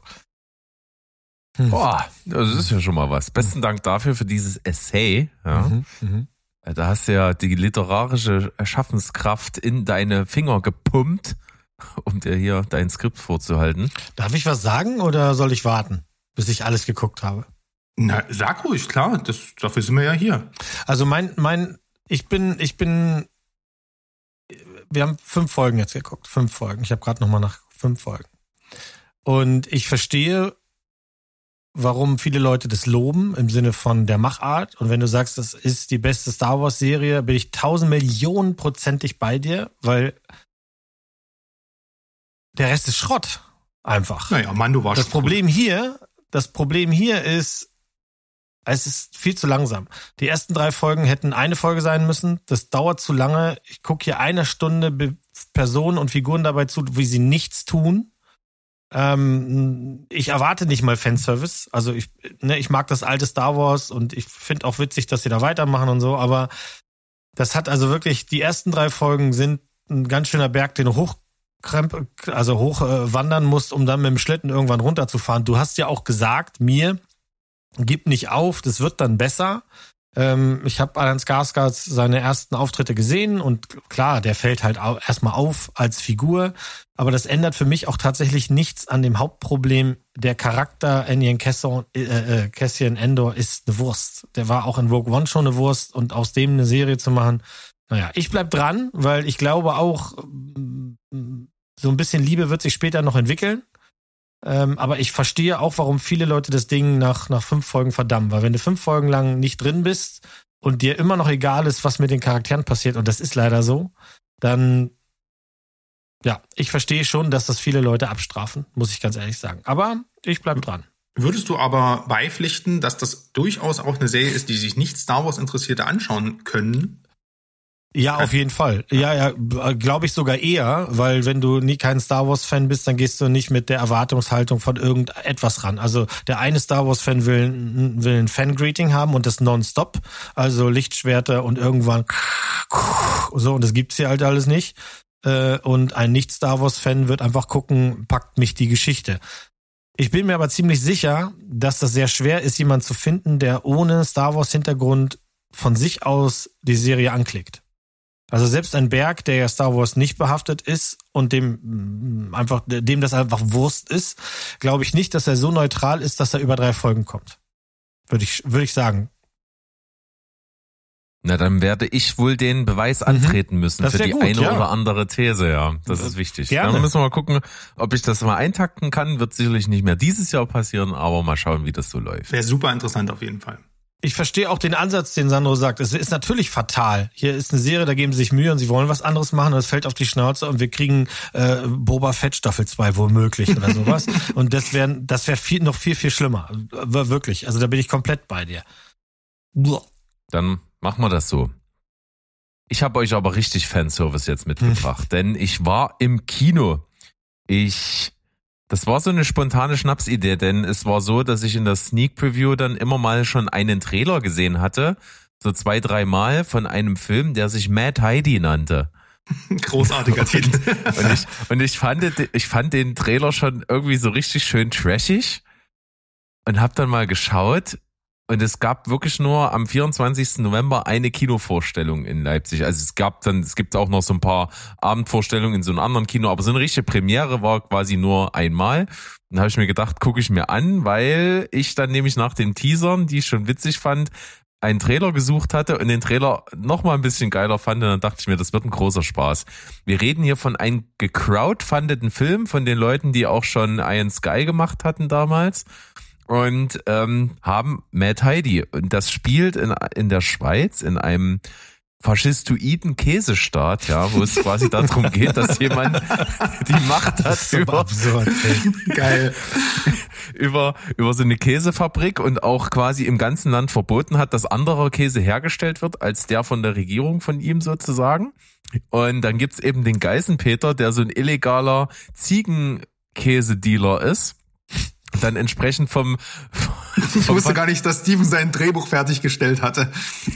Boah, 1.57 2.05
das 2.25 2.55
ist 2.55 2.71
ja 2.71 2.79
schon 2.79 2.95
mal 2.95 3.11
was. 3.11 3.29
Besten 3.29 3.61
Dank 3.61 3.83
dafür 3.83 4.15
für 4.15 4.25
dieses 4.25 4.57
Essay. 4.57 5.29
Ja. 5.45 5.61
Mhm, 5.61 5.85
mhm. 6.01 6.27
Da 6.63 6.87
hast 6.87 7.07
du 7.07 7.13
ja 7.13 7.33
die 7.33 7.55
literarische 7.55 8.53
Schaffenskraft 8.63 9.57
in 9.57 9.85
deine 9.85 10.25
Finger 10.25 10.61
gepumpt, 10.61 11.35
um 12.03 12.19
dir 12.19 12.35
hier 12.35 12.63
dein 12.69 12.89
Skript 12.89 13.17
vorzuhalten. 13.17 13.91
Darf 14.15 14.33
ich 14.33 14.45
was 14.45 14.61
sagen 14.61 15.01
oder 15.01 15.35
soll 15.35 15.51
ich 15.51 15.65
warten, 15.65 16.03
bis 16.35 16.49
ich 16.49 16.65
alles 16.65 16.85
geguckt 16.85 17.23
habe? 17.23 17.45
Na, 17.95 18.23
sag 18.29 18.63
ruhig, 18.63 18.87
klar, 18.87 19.17
das, 19.17 19.55
dafür 19.59 19.81
sind 19.81 19.95
wir 19.95 20.03
ja 20.03 20.13
hier. 20.13 20.49
Also 20.85 21.05
mein, 21.05 21.33
mein, 21.35 21.77
ich 22.07 22.27
bin, 22.27 22.57
ich 22.59 22.77
bin, 22.77 23.27
wir 24.89 25.03
haben 25.03 25.17
fünf 25.21 25.51
Folgen 25.51 25.79
jetzt 25.79 25.93
geguckt, 25.93 26.27
fünf 26.27 26.53
Folgen. 26.53 26.83
Ich 26.83 26.91
habe 26.91 27.01
gerade 27.01 27.21
noch 27.21 27.27
mal 27.27 27.39
nach 27.39 27.59
fünf 27.69 28.01
Folgen. 28.01 28.29
Und 29.23 29.67
ich 29.67 29.87
verstehe, 29.87 30.55
warum 31.83 32.19
viele 32.19 32.39
Leute 32.39 32.67
das 32.67 32.85
loben 32.85 33.35
im 33.35 33.49
Sinne 33.49 33.73
von 33.73 34.05
der 34.05 34.17
Machart. 34.17 34.75
Und 34.79 34.89
wenn 34.89 34.99
du 34.99 35.07
sagst, 35.07 35.37
das 35.37 35.53
ist 35.53 35.91
die 35.91 35.97
beste 35.97 36.31
Star 36.31 36.59
Wars 36.61 36.79
Serie, 36.79 37.23
bin 37.23 37.35
ich 37.35 37.51
tausend 37.51 37.89
Millionen 37.89 38.55
prozentig 38.55 39.19
bei 39.19 39.39
dir, 39.39 39.71
weil 39.81 40.13
der 42.53 42.69
Rest 42.69 42.87
ist 42.87 42.97
Schrott. 42.97 43.41
Einfach. 43.83 44.29
Naja, 44.29 44.53
Mando 44.53 44.83
war 44.83 44.95
Das 44.95 45.05
schon 45.05 45.11
Problem 45.11 45.47
hier, 45.47 45.99
das 46.31 46.49
Problem 46.49 46.91
hier 46.91 47.23
ist, 47.23 47.69
es 48.65 48.85
ist 48.85 49.17
viel 49.17 49.35
zu 49.35 49.47
langsam. 49.47 49.87
Die 50.19 50.27
ersten 50.27 50.53
drei 50.53 50.71
Folgen 50.71 51.03
hätten 51.03 51.33
eine 51.33 51.55
Folge 51.55 51.81
sein 51.81 52.05
müssen. 52.05 52.39
Das 52.45 52.69
dauert 52.69 52.99
zu 52.99 53.13
lange. 53.13 53.57
Ich 53.63 53.81
gucke 53.81 54.03
hier 54.03 54.19
eine 54.19 54.45
Stunde 54.45 55.17
Personen 55.53 55.97
und 55.97 56.11
Figuren 56.11 56.43
dabei 56.43 56.65
zu, 56.65 56.83
wie 56.91 57.05
sie 57.05 57.19
nichts 57.19 57.65
tun. 57.65 58.11
Ähm, 58.91 60.07
ich 60.09 60.29
erwarte 60.29 60.65
nicht 60.65 60.81
mal 60.81 60.97
Fanservice. 60.97 61.69
Also 61.71 61.93
ich, 61.93 62.09
ne, 62.41 62.57
ich 62.57 62.69
mag 62.69 62.87
das 62.87 63.03
alte 63.03 63.25
Star 63.25 63.55
Wars 63.55 63.91
und 63.91 64.13
ich 64.13 64.25
finde 64.25 64.65
auch 64.65 64.79
witzig, 64.79 65.07
dass 65.07 65.23
sie 65.23 65.29
da 65.29 65.41
weitermachen 65.41 65.89
und 65.89 66.01
so, 66.01 66.15
aber 66.17 66.49
das 67.35 67.55
hat 67.55 67.69
also 67.69 67.89
wirklich, 67.89 68.25
die 68.25 68.41
ersten 68.41 68.71
drei 68.71 68.89
Folgen 68.89 69.33
sind 69.33 69.61
ein 69.89 70.07
ganz 70.07 70.27
schöner 70.27 70.49
Berg, 70.49 70.75
den 70.75 70.85
du 70.85 70.95
hochkremp, 70.95 72.07
also 72.27 72.57
hoch 72.57 72.81
äh, 72.81 73.13
wandern 73.13 73.45
musst, 73.45 73.73
um 73.73 73.85
dann 73.85 74.01
mit 74.01 74.11
dem 74.11 74.17
Schlitten 74.17 74.49
irgendwann 74.49 74.79
runterzufahren. 74.79 75.45
Du 75.45 75.57
hast 75.57 75.77
ja 75.77 75.87
auch 75.87 76.03
gesagt, 76.03 76.59
mir, 76.59 76.99
gib 77.77 78.07
nicht 78.07 78.29
auf, 78.29 78.61
das 78.61 78.79
wird 78.79 78.99
dann 79.01 79.17
besser. 79.17 79.63
Ähm, 80.15 80.61
ich 80.65 80.79
habe 80.79 80.99
Alan 80.99 81.19
Skarsgård 81.19 81.73
seine 81.73 82.19
ersten 82.19 82.55
Auftritte 82.55 82.95
gesehen 82.95 83.41
und 83.41 83.67
klar, 83.89 84.21
der 84.21 84.35
fällt 84.35 84.63
halt 84.63 84.77
erstmal 84.77 85.33
auf 85.33 85.71
als 85.75 86.01
Figur, 86.01 86.53
aber 86.97 87.11
das 87.11 87.25
ändert 87.25 87.55
für 87.55 87.65
mich 87.65 87.87
auch 87.87 87.97
tatsächlich 87.97 88.49
nichts 88.49 88.87
an 88.87 89.03
dem 89.03 89.19
Hauptproblem. 89.19 89.97
Der 90.17 90.35
Charakter 90.35 91.05
Enian 91.07 91.37
Cassian, 91.37 91.85
äh, 91.95 92.01
äh, 92.01 92.49
Cassian 92.49 92.97
Endor 92.97 93.35
ist 93.35 93.67
eine 93.67 93.77
Wurst. 93.77 94.27
Der 94.35 94.49
war 94.49 94.65
auch 94.65 94.79
in 94.79 94.89
Rogue 94.89 95.13
One 95.13 95.27
schon 95.27 95.47
eine 95.47 95.55
Wurst 95.55 95.93
und 95.93 96.13
aus 96.13 96.33
dem 96.33 96.53
eine 96.53 96.65
Serie 96.65 96.97
zu 96.97 97.11
machen, 97.11 97.43
naja, 97.89 98.11
ich 98.13 98.29
bleib 98.29 98.51
dran, 98.51 98.89
weil 98.93 99.27
ich 99.27 99.37
glaube 99.37 99.75
auch, 99.75 100.13
mm, 100.23 100.93
so 101.79 101.89
ein 101.89 101.97
bisschen 101.97 102.23
Liebe 102.23 102.49
wird 102.49 102.61
sich 102.61 102.73
später 102.73 103.01
noch 103.01 103.15
entwickeln. 103.15 103.63
Ähm, 104.45 104.79
aber 104.79 104.99
ich 104.99 105.11
verstehe 105.11 105.59
auch, 105.59 105.77
warum 105.77 105.99
viele 105.99 106.25
Leute 106.25 106.51
das 106.51 106.67
Ding 106.67 106.97
nach, 106.97 107.29
nach 107.29 107.43
fünf 107.43 107.65
Folgen 107.65 107.91
verdammen. 107.91 108.31
Weil 108.31 108.43
wenn 108.43 108.53
du 108.53 108.59
fünf 108.59 108.81
Folgen 108.81 109.09
lang 109.09 109.39
nicht 109.39 109.57
drin 109.57 109.83
bist 109.83 110.27
und 110.61 110.81
dir 110.81 110.97
immer 110.97 111.17
noch 111.17 111.29
egal 111.29 111.67
ist, 111.67 111.83
was 111.83 111.99
mit 111.99 112.11
den 112.11 112.19
Charakteren 112.19 112.63
passiert, 112.63 112.95
und 112.95 113.07
das 113.07 113.19
ist 113.19 113.35
leider 113.35 113.63
so, 113.63 113.91
dann, 114.39 114.91
ja, 116.23 116.41
ich 116.55 116.71
verstehe 116.71 117.03
schon, 117.03 117.31
dass 117.31 117.45
das 117.45 117.59
viele 117.59 117.81
Leute 117.81 118.09
abstrafen, 118.09 118.65
muss 118.73 118.91
ich 118.91 119.01
ganz 119.01 119.17
ehrlich 119.17 119.37
sagen. 119.37 119.61
Aber 119.65 120.03
ich 120.23 120.41
bleib 120.41 120.61
dran. 120.61 120.85
Würdest 121.15 121.49
du 121.49 121.57
aber 121.57 122.05
beipflichten, 122.07 122.79
dass 122.79 122.97
das 122.97 123.33
durchaus 123.33 123.79
auch 123.79 123.97
eine 123.97 124.07
Serie 124.07 124.31
ist, 124.31 124.47
die 124.47 124.55
sich 124.55 124.77
nicht 124.77 124.97
Star 124.97 125.25
Wars 125.25 125.37
Interessierte 125.37 125.85
anschauen 125.85 126.45
können? 126.45 127.03
Ja, 127.95 128.17
auf 128.17 128.33
jeden 128.33 128.51
Fall. 128.51 128.85
Ja, 128.91 129.15
ja, 129.15 129.31
glaube 129.73 130.05
ich 130.05 130.13
sogar 130.13 130.37
eher, 130.37 130.87
weil 130.91 131.25
wenn 131.25 131.41
du 131.41 131.59
nie 131.59 131.77
kein 131.77 131.99
Star 131.99 132.27
Wars 132.27 132.45
Fan 132.45 132.67
bist, 132.67 132.85
dann 132.85 132.97
gehst 132.97 133.19
du 133.19 133.29
nicht 133.29 133.49
mit 133.49 133.67
der 133.69 133.79
Erwartungshaltung 133.79 134.59
von 134.59 134.75
irgendetwas 134.75 135.63
ran. 135.63 135.79
Also 135.79 136.05
der 136.27 136.37
eine 136.39 136.59
Star 136.59 136.85
Wars 136.85 137.01
Fan 137.01 137.25
will, 137.25 137.51
will 138.03 138.19
ein 138.19 138.27
Fan-Greeting 138.27 138.93
haben 138.93 139.15
und 139.15 139.25
das 139.25 139.41
nonstop, 139.41 139.97
also 140.35 140.69
Lichtschwerter 140.69 141.43
und 141.43 141.57
irgendwann 141.57 142.05
so 143.33 143.55
und 143.55 143.63
das 143.63 143.73
gibt's 143.73 143.97
hier 143.97 144.09
halt 144.09 144.21
alles 144.21 144.45
nicht. 144.45 144.77
Äh, 145.25 145.57
Und 145.59 145.93
ein 145.93 146.11
Nicht-Star 146.11 146.61
Wars 146.61 146.77
Fan 146.77 147.07
wird 147.07 147.21
einfach 147.21 147.47
gucken, 147.47 148.05
packt 148.07 148.37
mich 148.37 148.53
die 148.53 148.67
Geschichte. 148.67 149.19
Ich 149.97 150.11
bin 150.11 150.27
mir 150.27 150.35
aber 150.35 150.47
ziemlich 150.47 150.79
sicher, 150.79 151.33
dass 151.45 151.79
das 151.79 151.91
sehr 151.91 152.07
schwer 152.07 152.41
ist, 152.41 152.57
jemand 152.57 152.83
zu 152.83 152.93
finden, 152.93 153.39
der 153.39 153.65
ohne 153.65 154.05
Star 154.05 154.35
Wars 154.35 154.51
Hintergrund 154.51 155.19
von 155.51 155.75
sich 155.75 156.03
aus 156.03 156.49
die 156.61 156.75
Serie 156.75 157.11
anklickt. 157.11 157.63
Also 158.29 158.45
selbst 158.45 158.75
ein 158.75 158.89
Berg, 158.89 159.25
der 159.25 159.35
ja 159.35 159.47
Star 159.47 159.75
Wars 159.75 159.95
nicht 159.95 160.17
behaftet 160.17 160.61
ist 160.61 160.97
und 161.11 161.33
dem 161.33 161.59
mm, 162.29 162.35
einfach 162.35 162.61
dem 162.67 163.01
das 163.01 163.13
einfach 163.13 163.41
Wurst 163.43 163.89
ist, 163.89 164.19
glaube 164.59 164.83
ich 164.83 164.93
nicht, 164.93 165.13
dass 165.13 165.27
er 165.27 165.35
so 165.35 165.51
neutral 165.51 166.01
ist, 166.01 166.19
dass 166.19 166.33
er 166.33 166.39
über 166.39 166.55
drei 166.55 166.73
Folgen 166.73 167.05
kommt. 167.05 167.39
Würde 168.07 168.23
ich 168.23 168.43
würde 168.45 168.63
ich 168.63 168.73
sagen. 168.73 169.09
Na, 171.21 171.35
dann 171.35 171.61
werde 171.61 171.85
ich 171.85 172.17
wohl 172.17 172.37
den 172.37 172.65
Beweis 172.65 173.03
antreten 173.03 173.57
müssen 173.57 173.81
Mhm. 173.81 173.85
Das 173.85 173.95
für 173.95 174.03
die 174.03 174.11
gut, 174.11 174.23
eine 174.23 174.41
ja. 174.41 174.55
oder 174.55 174.69
andere 174.69 175.05
These, 175.07 175.49
ja. 175.49 175.75
Das 175.85 175.99
ist 175.99 176.15
wichtig. 176.15 176.47
Gerne. 176.47 176.71
Dann 176.71 176.81
müssen 176.81 176.95
wir 176.95 177.01
mal 177.01 177.09
gucken, 177.09 177.41
ob 177.75 177.93
ich 177.93 178.01
das 178.01 178.21
mal 178.21 178.35
eintakten 178.35 178.89
kann. 178.89 179.19
Wird 179.19 179.33
sicherlich 179.33 179.67
nicht 179.67 179.83
mehr 179.83 179.97
dieses 179.97 180.31
Jahr 180.31 180.45
passieren, 180.45 180.93
aber 180.93 181.21
mal 181.23 181.35
schauen, 181.35 181.65
wie 181.65 181.73
das 181.73 181.89
so 181.89 181.99
läuft. 181.99 182.31
Wäre 182.31 182.43
super 182.43 182.71
interessant 182.71 183.11
auf 183.11 183.21
jeden 183.21 183.41
Fall. 183.41 183.59
Ich 184.01 184.13
verstehe 184.13 184.49
auch 184.49 184.59
den 184.59 184.73
Ansatz, 184.73 185.13
den 185.13 185.27
Sandro 185.29 185.55
sagt. 185.55 185.81
Es 185.81 185.91
ist 185.91 186.09
natürlich 186.09 186.49
fatal. 186.49 187.09
Hier 187.13 187.35
ist 187.35 187.51
eine 187.51 187.61
Serie, 187.61 187.85
da 187.85 187.93
geben 187.93 188.13
sie 188.13 188.19
sich 188.19 188.31
Mühe 188.31 188.49
und 188.51 188.57
sie 188.57 188.69
wollen 188.69 188.87
was 188.87 189.01
anderes 189.01 189.33
machen 189.33 189.51
und 189.53 189.59
es 189.59 189.65
fällt 189.65 189.85
auf 189.85 189.93
die 189.93 190.05
Schnauze 190.05 190.47
und 190.47 190.61
wir 190.61 190.69
kriegen 190.69 191.09
äh, 191.33 191.57
Boba 191.67 192.13
Fett 192.13 192.33
Staffel 192.35 192.65
2 192.65 192.95
womöglich 192.95 193.49
oder 193.57 193.73
sowas. 193.73 194.05
und 194.35 194.53
das 194.53 194.71
wäre 194.71 195.01
das 195.01 195.27
wäre 195.27 195.35
viel, 195.35 195.61
noch 195.61 195.75
viel, 195.75 195.95
viel 195.95 196.11
schlimmer. 196.11 196.49
Wir- 196.71 197.09
Wirklich. 197.09 197.47
Also 197.47 197.59
da 197.59 197.67
bin 197.67 197.79
ich 197.79 197.89
komplett 197.89 198.27
bei 198.29 198.45
dir. 198.45 198.63
Dann 200.31 200.59
machen 200.79 201.01
wir 201.03 201.09
das 201.09 201.27
so. 201.27 201.49
Ich 202.69 202.83
habe 202.83 202.99
euch 202.99 203.13
aber 203.13 203.35
richtig 203.35 203.67
Fanservice 203.67 204.27
jetzt 204.31 204.47
mitgebracht, 204.47 205.07
denn 205.11 205.35
ich 205.35 205.65
war 205.65 205.95
im 205.99 206.25
Kino. 206.25 206.85
Ich, 207.47 208.13
das 208.69 208.87
war 208.87 208.99
so 209.01 209.09
eine 209.09 209.25
spontane 209.25 209.77
Schnapsidee, 209.77 210.37
denn 210.37 210.63
es 210.63 210.85
war 210.85 211.01
so, 211.01 211.23
dass 211.23 211.43
ich 211.43 211.55
in 211.55 211.65
der 211.65 211.75
Sneak 211.75 212.15
Preview 212.15 212.55
dann 212.55 212.77
immer 212.77 212.97
mal 212.97 213.25
schon 213.25 213.49
einen 213.49 213.79
Trailer 213.81 214.21
gesehen 214.21 214.61
hatte, 214.61 214.95
so 215.43 215.51
zwei, 215.51 215.79
drei 215.79 216.05
Mal 216.05 216.43
von 216.43 216.65
einem 216.65 216.95
Film, 216.95 217.33
der 217.33 217.49
sich 217.49 217.67
Mad 217.69 218.01
Heidi 218.01 218.39
nannte. 218.39 218.89
Großartiger 219.61 220.25
Titel. 220.25 220.57
Und 220.85 221.13
ich, 221.13 221.25
und 221.49 221.61
ich 221.61 221.77
fand, 221.77 222.01
den- 222.03 222.29
ich 222.31 222.47
fand 222.47 222.73
den 222.73 222.95
Trailer 222.95 223.31
schon 223.31 223.63
irgendwie 223.67 223.97
so 223.97 224.09
richtig 224.09 224.43
schön 224.43 224.71
trashig 224.71 225.43
und 226.47 226.59
hab 226.59 226.73
dann 226.75 226.89
mal 226.89 227.05
geschaut 227.05 227.77
Und 228.29 228.43
es 228.43 228.59
gab 228.59 228.87
wirklich 228.87 229.17
nur 229.17 229.51
am 229.51 229.65
24. 229.65 230.37
November 230.37 230.85
eine 230.85 231.09
Kinovorstellung 231.09 232.05
in 232.05 232.21
Leipzig. 232.21 232.63
Also 232.63 232.83
es 232.83 232.93
gab 232.93 233.21
dann, 233.21 233.39
es 233.39 233.55
gibt 233.55 233.75
auch 233.75 233.89
noch 233.89 234.03
so 234.03 234.13
ein 234.13 234.19
paar 234.19 234.49
Abendvorstellungen 234.77 235.55
in 235.55 235.63
so 235.63 235.71
einem 235.71 235.79
anderen 235.79 236.05
Kino, 236.05 236.29
aber 236.29 236.43
so 236.43 236.51
eine 236.51 236.59
richtige 236.59 236.83
Premiere 236.83 237.41
war 237.41 237.67
quasi 237.67 237.97
nur 237.97 238.35
einmal. 238.35 238.85
Dann 239.31 239.39
habe 239.39 239.47
ich 239.47 239.57
mir 239.57 239.65
gedacht, 239.65 239.99
gucke 239.99 240.19
ich 240.19 240.29
mir 240.29 240.49
an, 240.49 240.85
weil 240.85 241.47
ich 241.51 241.73
dann 241.73 241.89
nämlich 241.89 242.17
nach 242.17 242.35
den 242.35 242.53
Teasern, 242.53 243.07
die 243.07 243.17
ich 243.17 243.25
schon 243.25 243.47
witzig 243.47 243.79
fand, 243.79 244.11
einen 244.61 244.77
Trailer 244.77 245.11
gesucht 245.11 245.55
hatte 245.55 245.79
und 245.79 245.87
den 245.87 246.01
Trailer 246.01 246.43
noch 246.55 246.83
mal 246.83 246.93
ein 246.93 247.01
bisschen 247.01 247.31
geiler 247.31 247.57
fand. 247.57 247.81
Und 247.81 247.89
dann 247.89 247.99
dachte 247.99 248.17
ich 248.19 248.27
mir, 248.27 248.37
das 248.37 248.53
wird 248.53 248.63
ein 248.63 248.69
großer 248.69 249.01
Spaß. 249.01 249.45
Wir 249.85 250.01
reden 250.01 250.23
hier 250.23 250.35
von 250.35 250.55
einem 250.55 250.83
gecrowdfundeten 250.99 252.11
Film 252.11 252.45
von 252.45 252.63
den 252.63 252.77
Leuten, 252.77 253.11
die 253.11 253.25
auch 253.25 253.43
schon 253.43 253.79
Iron 253.79 254.11
Sky 254.11 254.45
gemacht 254.45 254.83
hatten 254.83 255.07
damals 255.07 255.65
und 256.29 256.79
ähm, 256.85 257.31
haben 257.41 257.83
Mad 257.89 258.23
Heidi. 258.23 258.63
Und 258.71 258.93
das 258.93 259.11
spielt 259.11 259.55
in, 259.55 259.73
in 259.95 260.09
der 260.09 260.21
Schweiz 260.21 260.83
in 260.83 260.99
einem 260.99 261.39
faschistoiden 262.01 262.95
Käsestaat, 262.95 263.87
ja, 263.87 264.13
wo 264.13 264.21
es 264.21 264.35
quasi 264.35 264.69
darum 264.71 265.09
geht, 265.09 265.35
dass 265.35 265.57
jemand 265.57 265.99
die 266.67 266.87
Macht 266.87 267.23
hat 267.25 267.39
So 267.39 267.57
über, 267.57 267.79
absurd. 267.79 268.29
Geil. 268.93 269.33
über, 270.35 270.75
über 270.97 271.15
so 271.15 271.23
eine 271.23 271.35
Käsefabrik 271.35 272.19
und 272.19 272.43
auch 272.43 272.69
quasi 272.69 273.05
im 273.05 273.17
ganzen 273.17 273.51
Land 273.51 273.71
verboten 273.71 274.19
hat, 274.19 274.31
dass 274.35 274.45
anderer 274.45 274.91
Käse 274.91 275.19
hergestellt 275.19 275.81
wird 275.81 276.03
als 276.03 276.27
der 276.27 276.43
von 276.43 276.61
der 276.61 276.75
Regierung 276.75 277.21
von 277.21 277.39
ihm 277.39 277.59
sozusagen. 277.59 278.33
Und 278.91 279.21
dann 279.21 279.39
gibt's 279.39 279.57
eben 279.57 279.83
den 279.83 279.99
Geißenpeter, 279.99 280.75
der 280.75 280.91
so 280.91 281.01
ein 281.01 281.09
illegaler 281.09 281.89
Ziegenkäsedealer 282.13 284.03
ist. 284.03 284.38
Dann 285.21 285.35
entsprechend 285.35 285.89
vom, 285.89 286.17
Ich 287.15 287.25
vom 287.25 287.35
wusste 287.35 287.53
gar 287.53 287.65
nicht, 287.65 287.85
dass 287.85 288.01
Steven 288.01 288.23
sein 288.23 288.51
Drehbuch 288.51 288.87
fertiggestellt 288.87 289.61
hatte. 289.61 289.91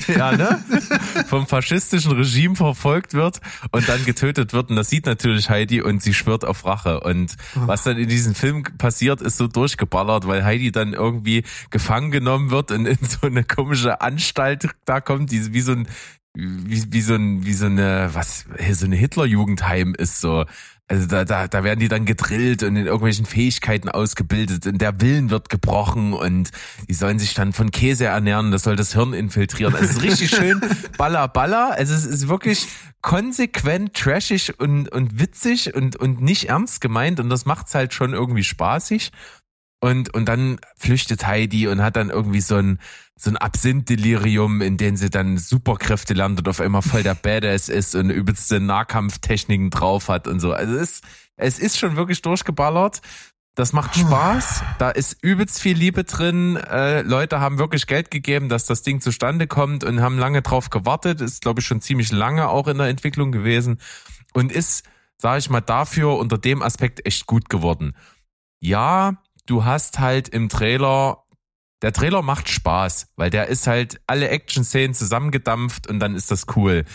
ja, 0.07 0.31
ne? 0.31 0.63
vom 1.27 1.47
faschistischen 1.47 2.11
Regime 2.11 2.55
verfolgt 2.55 3.13
wird 3.13 3.39
und 3.71 3.87
dann 3.87 4.03
getötet 4.05 4.53
wird. 4.53 4.69
Und 4.69 4.75
das 4.75 4.89
sieht 4.89 5.05
natürlich 5.05 5.49
Heidi 5.49 5.81
und 5.81 6.01
sie 6.01 6.13
schwört 6.13 6.45
auf 6.45 6.65
Rache. 6.65 7.01
Und 7.01 7.35
was 7.55 7.83
dann 7.83 7.97
in 7.97 8.09
diesem 8.09 8.35
Film 8.35 8.63
passiert, 8.77 9.21
ist 9.21 9.37
so 9.37 9.47
durchgeballert, 9.47 10.27
weil 10.27 10.43
Heidi 10.43 10.71
dann 10.71 10.93
irgendwie 10.93 11.43
gefangen 11.69 12.11
genommen 12.11 12.49
wird 12.51 12.71
und 12.71 12.85
in 12.85 12.97
so 13.01 13.27
eine 13.27 13.43
komische 13.43 14.01
Anstalt 14.01 14.69
da 14.85 15.01
kommt, 15.01 15.31
die 15.31 15.53
wie 15.53 15.61
so 15.61 15.73
ein 15.73 15.87
wie, 16.35 16.91
wie 16.91 17.01
so 17.01 17.13
ein 17.13 17.45
wie 17.45 17.53
so 17.53 17.67
eine 17.67 18.09
was 18.13 18.45
so 18.71 18.85
eine 18.85 18.95
Hitlerjugendheim 18.95 19.93
ist 19.95 20.19
so 20.19 20.45
also 20.89 21.07
da, 21.07 21.23
da, 21.23 21.47
da 21.47 21.63
werden 21.63 21.79
die 21.79 21.87
dann 21.87 22.05
gedrillt 22.05 22.61
und 22.61 22.75
in 22.75 22.85
irgendwelchen 22.85 23.25
Fähigkeiten 23.25 23.87
ausgebildet 23.87 24.67
und 24.67 24.79
der 24.81 24.99
Willen 24.99 25.29
wird 25.29 25.49
gebrochen 25.49 26.13
und 26.13 26.51
die 26.89 26.93
sollen 26.93 27.19
sich 27.19 27.33
dann 27.33 27.53
von 27.53 27.71
Käse 27.71 28.05
ernähren, 28.05 28.51
das 28.51 28.63
soll 28.63 28.75
das 28.75 28.93
Hirn 28.93 29.13
infiltrieren. 29.13 29.73
Also 29.73 29.85
es 29.85 29.91
ist 29.97 30.03
richtig 30.03 30.29
schön 30.35 30.61
baller 30.97 31.27
baller. 31.29 31.71
Also 31.71 31.93
es 31.93 32.05
ist 32.05 32.27
wirklich 32.27 32.67
konsequent 33.01 33.93
trashig 33.93 34.59
und, 34.59 34.89
und 34.89 35.19
witzig 35.19 35.73
und, 35.73 35.95
und 35.95 36.21
nicht 36.21 36.49
ernst 36.49 36.81
gemeint 36.81 37.19
und 37.19 37.29
das 37.29 37.45
macht's 37.45 37.73
halt 37.75 37.93
schon 37.93 38.13
irgendwie 38.13 38.43
spaßig. 38.43 39.11
Und, 39.83 40.13
und 40.13 40.29
dann 40.29 40.61
flüchtet 40.77 41.27
Heidi 41.27 41.67
und 41.67 41.81
hat 41.81 41.97
dann 41.97 42.09
irgendwie 42.09 42.39
so 42.39 42.55
ein, 42.55 42.79
so 43.17 43.29
ein 43.29 43.35
Absinth-Delirium, 43.35 44.61
in 44.61 44.77
dem 44.77 44.95
sie 44.95 45.09
dann 45.09 45.37
Superkräfte 45.37 46.13
lernt 46.13 46.39
und 46.39 46.47
auf 46.47 46.61
einmal 46.61 46.81
voll 46.81 47.03
der 47.03 47.15
Badass 47.15 47.67
ist 47.67 47.93
und 47.93 48.09
übelste 48.09 48.61
Nahkampftechniken 48.61 49.71
drauf 49.71 50.07
hat 50.07 50.25
und 50.29 50.39
so. 50.39 50.53
Also 50.53 50.75
es, 50.75 51.01
es 51.35 51.59
ist 51.59 51.77
schon 51.77 51.97
wirklich 51.97 52.21
durchgeballert. 52.21 53.01
Das 53.55 53.73
macht 53.73 53.97
Spaß. 53.97 54.63
Da 54.79 54.89
ist 54.89 55.21
übelst 55.21 55.59
viel 55.59 55.75
Liebe 55.75 56.05
drin. 56.05 56.55
Äh, 56.55 57.01
Leute 57.01 57.41
haben 57.41 57.57
wirklich 57.57 57.85
Geld 57.85 58.09
gegeben, 58.09 58.47
dass 58.47 58.65
das 58.65 58.83
Ding 58.83 59.01
zustande 59.01 59.47
kommt 59.47 59.83
und 59.83 59.99
haben 59.99 60.17
lange 60.17 60.41
drauf 60.41 60.69
gewartet. 60.69 61.19
Ist, 61.19 61.41
glaube 61.41 61.59
ich, 61.59 61.67
schon 61.67 61.81
ziemlich 61.81 62.13
lange 62.13 62.47
auch 62.47 62.69
in 62.69 62.77
der 62.77 62.87
Entwicklung 62.87 63.33
gewesen 63.33 63.81
und 64.31 64.49
ist, 64.53 64.85
sage 65.17 65.39
ich 65.39 65.49
mal, 65.49 65.59
dafür 65.59 66.17
unter 66.19 66.37
dem 66.37 66.61
Aspekt 66.61 67.05
echt 67.05 67.27
gut 67.27 67.49
geworden. 67.49 67.97
Ja, 68.61 69.17
du 69.45 69.65
hast 69.65 69.99
halt 69.99 70.29
im 70.29 70.49
Trailer 70.49 71.23
der 71.83 71.91
Trailer 71.91 72.21
macht 72.21 72.47
Spaß, 72.47 73.09
weil 73.17 73.29
der 73.29 73.47
ist 73.47 73.67
halt 73.67 73.99
alle 74.07 74.29
Action-Szenen 74.29 74.93
zusammengedampft 74.93 75.85
und 75.87 75.99
dann 75.99 76.15
ist 76.15 76.31
das 76.31 76.45
cool. 76.55 76.85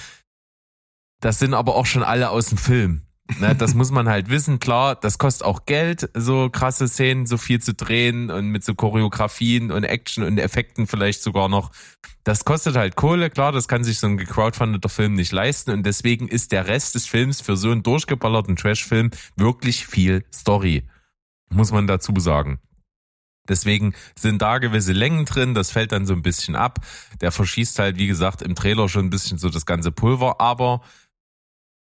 Das 1.21 1.39
sind 1.39 1.53
aber 1.53 1.75
auch 1.77 1.85
schon 1.85 2.03
alle 2.03 2.31
aus 2.31 2.47
dem 2.47 2.57
Film. 2.57 3.03
Ne, 3.39 3.55
das 3.55 3.75
muss 3.75 3.91
man 3.91 4.09
halt 4.09 4.31
wissen. 4.31 4.59
Klar, 4.59 4.97
das 4.97 5.19
kostet 5.19 5.47
auch 5.47 5.67
Geld, 5.67 6.09
so 6.15 6.49
krasse 6.49 6.89
Szenen, 6.89 7.27
so 7.27 7.37
viel 7.37 7.61
zu 7.61 7.75
drehen 7.75 8.31
und 8.31 8.47
mit 8.47 8.65
so 8.65 8.75
Choreografien 8.75 9.71
und 9.71 9.85
Action 9.85 10.25
und 10.25 10.39
Effekten 10.39 10.87
vielleicht 10.87 11.23
sogar 11.23 11.51
noch. 11.51 11.71
Das 12.25 12.47
kostet 12.47 12.77
halt 12.77 12.97
Kohle, 12.97 13.29
klar, 13.29 13.53
das 13.53 13.69
kann 13.69 13.85
sich 13.85 13.99
so 13.99 14.07
ein 14.07 14.17
gecrowdfundeter 14.17 14.89
Film 14.89 15.13
nicht 15.13 15.33
leisten 15.33 15.73
und 15.73 15.85
deswegen 15.85 16.29
ist 16.29 16.53
der 16.53 16.67
Rest 16.67 16.95
des 16.95 17.07
Films 17.07 17.43
für 17.43 17.59
so 17.59 17.71
einen 17.71 17.83
durchgeballerten 17.83 18.57
Trash-Film 18.57 19.11
wirklich 19.37 19.87
viel 19.87 20.25
Story. 20.33 20.85
Muss 21.51 21.73
man 21.73 21.87
dazu 21.87 22.13
sagen. 22.19 22.61
Deswegen 23.49 23.95
sind 24.19 24.43
da 24.43 24.59
gewisse 24.59 24.93
Längen 24.93 25.25
drin, 25.25 25.55
das 25.55 25.71
fällt 25.71 25.93
dann 25.93 26.07
so 26.07 26.13
ein 26.13 26.23
bisschen 26.23 26.55
ab. 26.55 26.81
Der 27.21 27.33
verschießt 27.33 27.79
halt, 27.79 27.97
wie 27.97 28.07
gesagt, 28.07 28.43
im 28.43 28.55
Trailer 28.55 28.89
schon 28.89 29.07
ein 29.07 29.11
bisschen 29.11 29.39
so 29.39 29.49
das 29.49 29.65
ganze 29.65 29.91
Pulver, 29.91 30.41
aber 30.41 30.83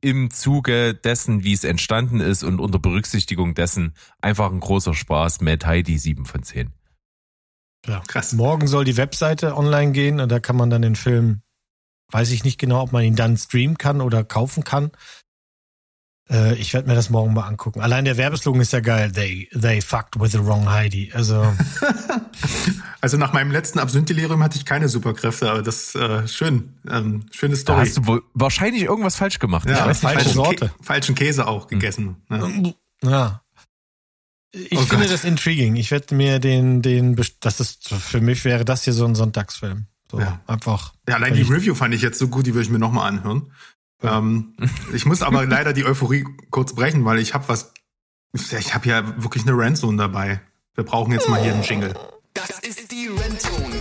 im 0.00 0.30
Zuge 0.30 0.94
dessen, 0.94 1.44
wie 1.44 1.52
es 1.52 1.64
entstanden 1.64 2.20
ist 2.20 2.42
und 2.42 2.58
unter 2.58 2.78
Berücksichtigung 2.78 3.54
dessen, 3.54 3.94
einfach 4.22 4.50
ein 4.50 4.60
großer 4.60 4.94
Spaß. 4.94 5.42
Mad 5.42 5.66
Heidi 5.66 5.98
7 5.98 6.24
von 6.24 6.42
10. 6.42 6.72
Ja. 7.86 8.02
Krass. 8.06 8.32
Morgen 8.32 8.66
soll 8.66 8.84
die 8.84 8.96
Webseite 8.96 9.56
online 9.56 9.92
gehen 9.92 10.20
und 10.20 10.30
da 10.30 10.40
kann 10.40 10.56
man 10.56 10.70
dann 10.70 10.82
den 10.82 10.96
Film, 10.96 11.42
weiß 12.10 12.30
ich 12.30 12.44
nicht 12.44 12.58
genau, 12.58 12.82
ob 12.82 12.92
man 12.92 13.04
ihn 13.04 13.16
dann 13.16 13.36
streamen 13.36 13.78
kann 13.78 14.00
oder 14.00 14.24
kaufen 14.24 14.64
kann. 14.64 14.90
Äh, 16.30 16.54
ich 16.54 16.72
werde 16.74 16.88
mir 16.88 16.94
das 16.94 17.10
morgen 17.10 17.32
mal 17.34 17.46
angucken. 17.46 17.80
Allein 17.80 18.04
der 18.04 18.16
Werbeslogan 18.16 18.60
ist 18.62 18.72
ja 18.72 18.80
geil. 18.80 19.10
They, 19.12 19.48
they 19.58 19.80
fucked 19.80 20.20
with 20.20 20.32
the 20.32 20.38
wrong 20.44 20.70
Heidi. 20.70 21.10
Also, 21.12 21.52
Also 23.00 23.16
nach 23.16 23.32
meinem 23.32 23.50
letzten 23.50 23.78
Absinth-Delirium 23.78 24.42
hatte 24.42 24.58
ich 24.58 24.64
keine 24.66 24.88
Superkräfte, 24.88 25.50
aber 25.50 25.62
das 25.62 25.94
äh, 25.94 26.28
schön. 26.28 26.74
Ähm, 26.88 27.24
schöne 27.30 27.54
Da 27.54 27.60
Story. 27.60 27.86
hast 27.86 27.96
du 27.96 28.06
wohl 28.06 28.22
wahrscheinlich 28.34 28.82
irgendwas 28.82 29.16
falsch 29.16 29.38
gemacht. 29.38 29.68
ja, 29.68 29.72
ich 29.72 29.80
weiß 29.86 29.86
nicht, 29.88 30.00
falsche 30.02 30.18
falschen, 30.24 30.34
Sorte. 30.34 30.68
Kä 30.68 30.84
falschen 30.84 31.14
Käse 31.14 31.46
auch 31.46 31.66
gegessen. 31.66 32.16
Ja. 32.30 32.48
ja. 33.10 33.42
Ich 34.52 34.72
Oh 34.78 34.82
finde 34.82 35.04
Gott. 35.06 35.14
das 35.14 35.24
intriguing. 35.24 35.76
Ich 35.76 35.90
werde 35.90 36.14
mir 36.14 36.40
den, 36.40 36.82
den, 36.82 37.16
das 37.40 37.60
ist, 37.60 37.88
für 37.88 38.20
mich 38.20 38.44
wäre 38.44 38.64
das 38.64 38.84
hier 38.84 38.92
so 38.92 39.04
ein 39.06 39.14
Sonntagsfilm. 39.14 39.86
So, 40.10 40.20
Ja. 40.20 40.40
einfach. 40.46 40.92
Ja, 41.08 41.14
allein 41.16 41.34
die 41.34 41.42
Review 41.42 41.74
fand 41.74 41.94
ich 41.94 42.02
jetzt 42.02 42.18
so 42.18 42.28
gut, 42.28 42.46
die 42.46 42.52
würde 42.54 42.64
ich 42.64 42.70
mir 42.70 42.78
nochmal 42.80 43.08
anhören. 43.08 43.52
Ähm, 44.02 44.54
ich 44.94 45.06
muss 45.06 45.22
aber 45.22 45.46
leider 45.46 45.72
die 45.72 45.84
Euphorie 45.84 46.24
kurz 46.50 46.74
brechen, 46.74 47.04
weil 47.04 47.18
ich 47.18 47.34
habe 47.34 47.48
was. 47.48 47.72
Ich 48.32 48.74
habe 48.74 48.88
ja 48.88 49.22
wirklich 49.22 49.44
eine 49.44 49.56
Randzone 49.56 49.96
dabei. 49.96 50.40
Wir 50.74 50.84
brauchen 50.84 51.12
jetzt 51.12 51.28
mal 51.28 51.42
hier 51.42 51.52
einen 51.52 51.64
Jingle. 51.64 51.94
Das 52.32 52.60
ist 52.60 52.92
die 52.92 53.08
Hohn. 53.08 53.80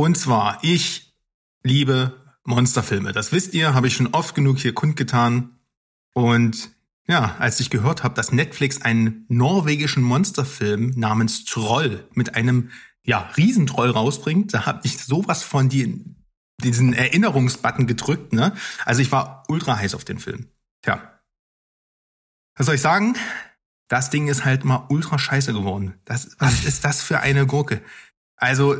Und 0.00 0.16
zwar, 0.16 0.58
ich 0.62 1.12
liebe 1.62 2.14
Monsterfilme. 2.44 3.12
Das 3.12 3.32
wisst 3.32 3.52
ihr, 3.52 3.74
habe 3.74 3.86
ich 3.86 3.94
schon 3.94 4.08
oft 4.14 4.34
genug 4.34 4.58
hier 4.58 4.72
kundgetan. 4.72 5.58
Und 6.14 6.70
ja, 7.10 7.36
als 7.38 7.60
ich 7.60 7.70
gehört 7.70 8.04
habe, 8.04 8.14
dass 8.14 8.32
Netflix 8.32 8.82
einen 8.82 9.24
norwegischen 9.28 10.02
Monsterfilm 10.02 10.92
namens 10.96 11.44
Troll 11.44 12.08
mit 12.14 12.34
einem 12.36 12.70
ja, 13.04 13.30
Riesentroll 13.36 13.90
rausbringt, 13.90 14.54
da 14.54 14.66
habe 14.66 14.80
ich 14.84 14.98
sowas 14.98 15.42
von 15.42 15.68
die, 15.68 16.04
diesen 16.62 16.92
Erinnerungsbutton 16.92 17.86
gedrückt. 17.86 18.32
Ne? 18.32 18.54
Also 18.84 19.02
ich 19.02 19.10
war 19.10 19.42
ultra 19.48 19.76
heiß 19.76 19.94
auf 19.94 20.04
den 20.04 20.18
Film. 20.18 20.46
Tja. 20.82 21.20
Was 22.56 22.66
soll 22.66 22.76
ich 22.76 22.80
sagen? 22.80 23.16
Das 23.88 24.10
Ding 24.10 24.28
ist 24.28 24.44
halt 24.44 24.64
mal 24.64 24.86
ultra 24.88 25.18
scheiße 25.18 25.52
geworden. 25.52 25.94
Das, 26.04 26.36
was 26.38 26.64
ist 26.64 26.84
das 26.84 27.02
für 27.02 27.20
eine 27.20 27.46
Gurke? 27.46 27.82
Also, 28.36 28.76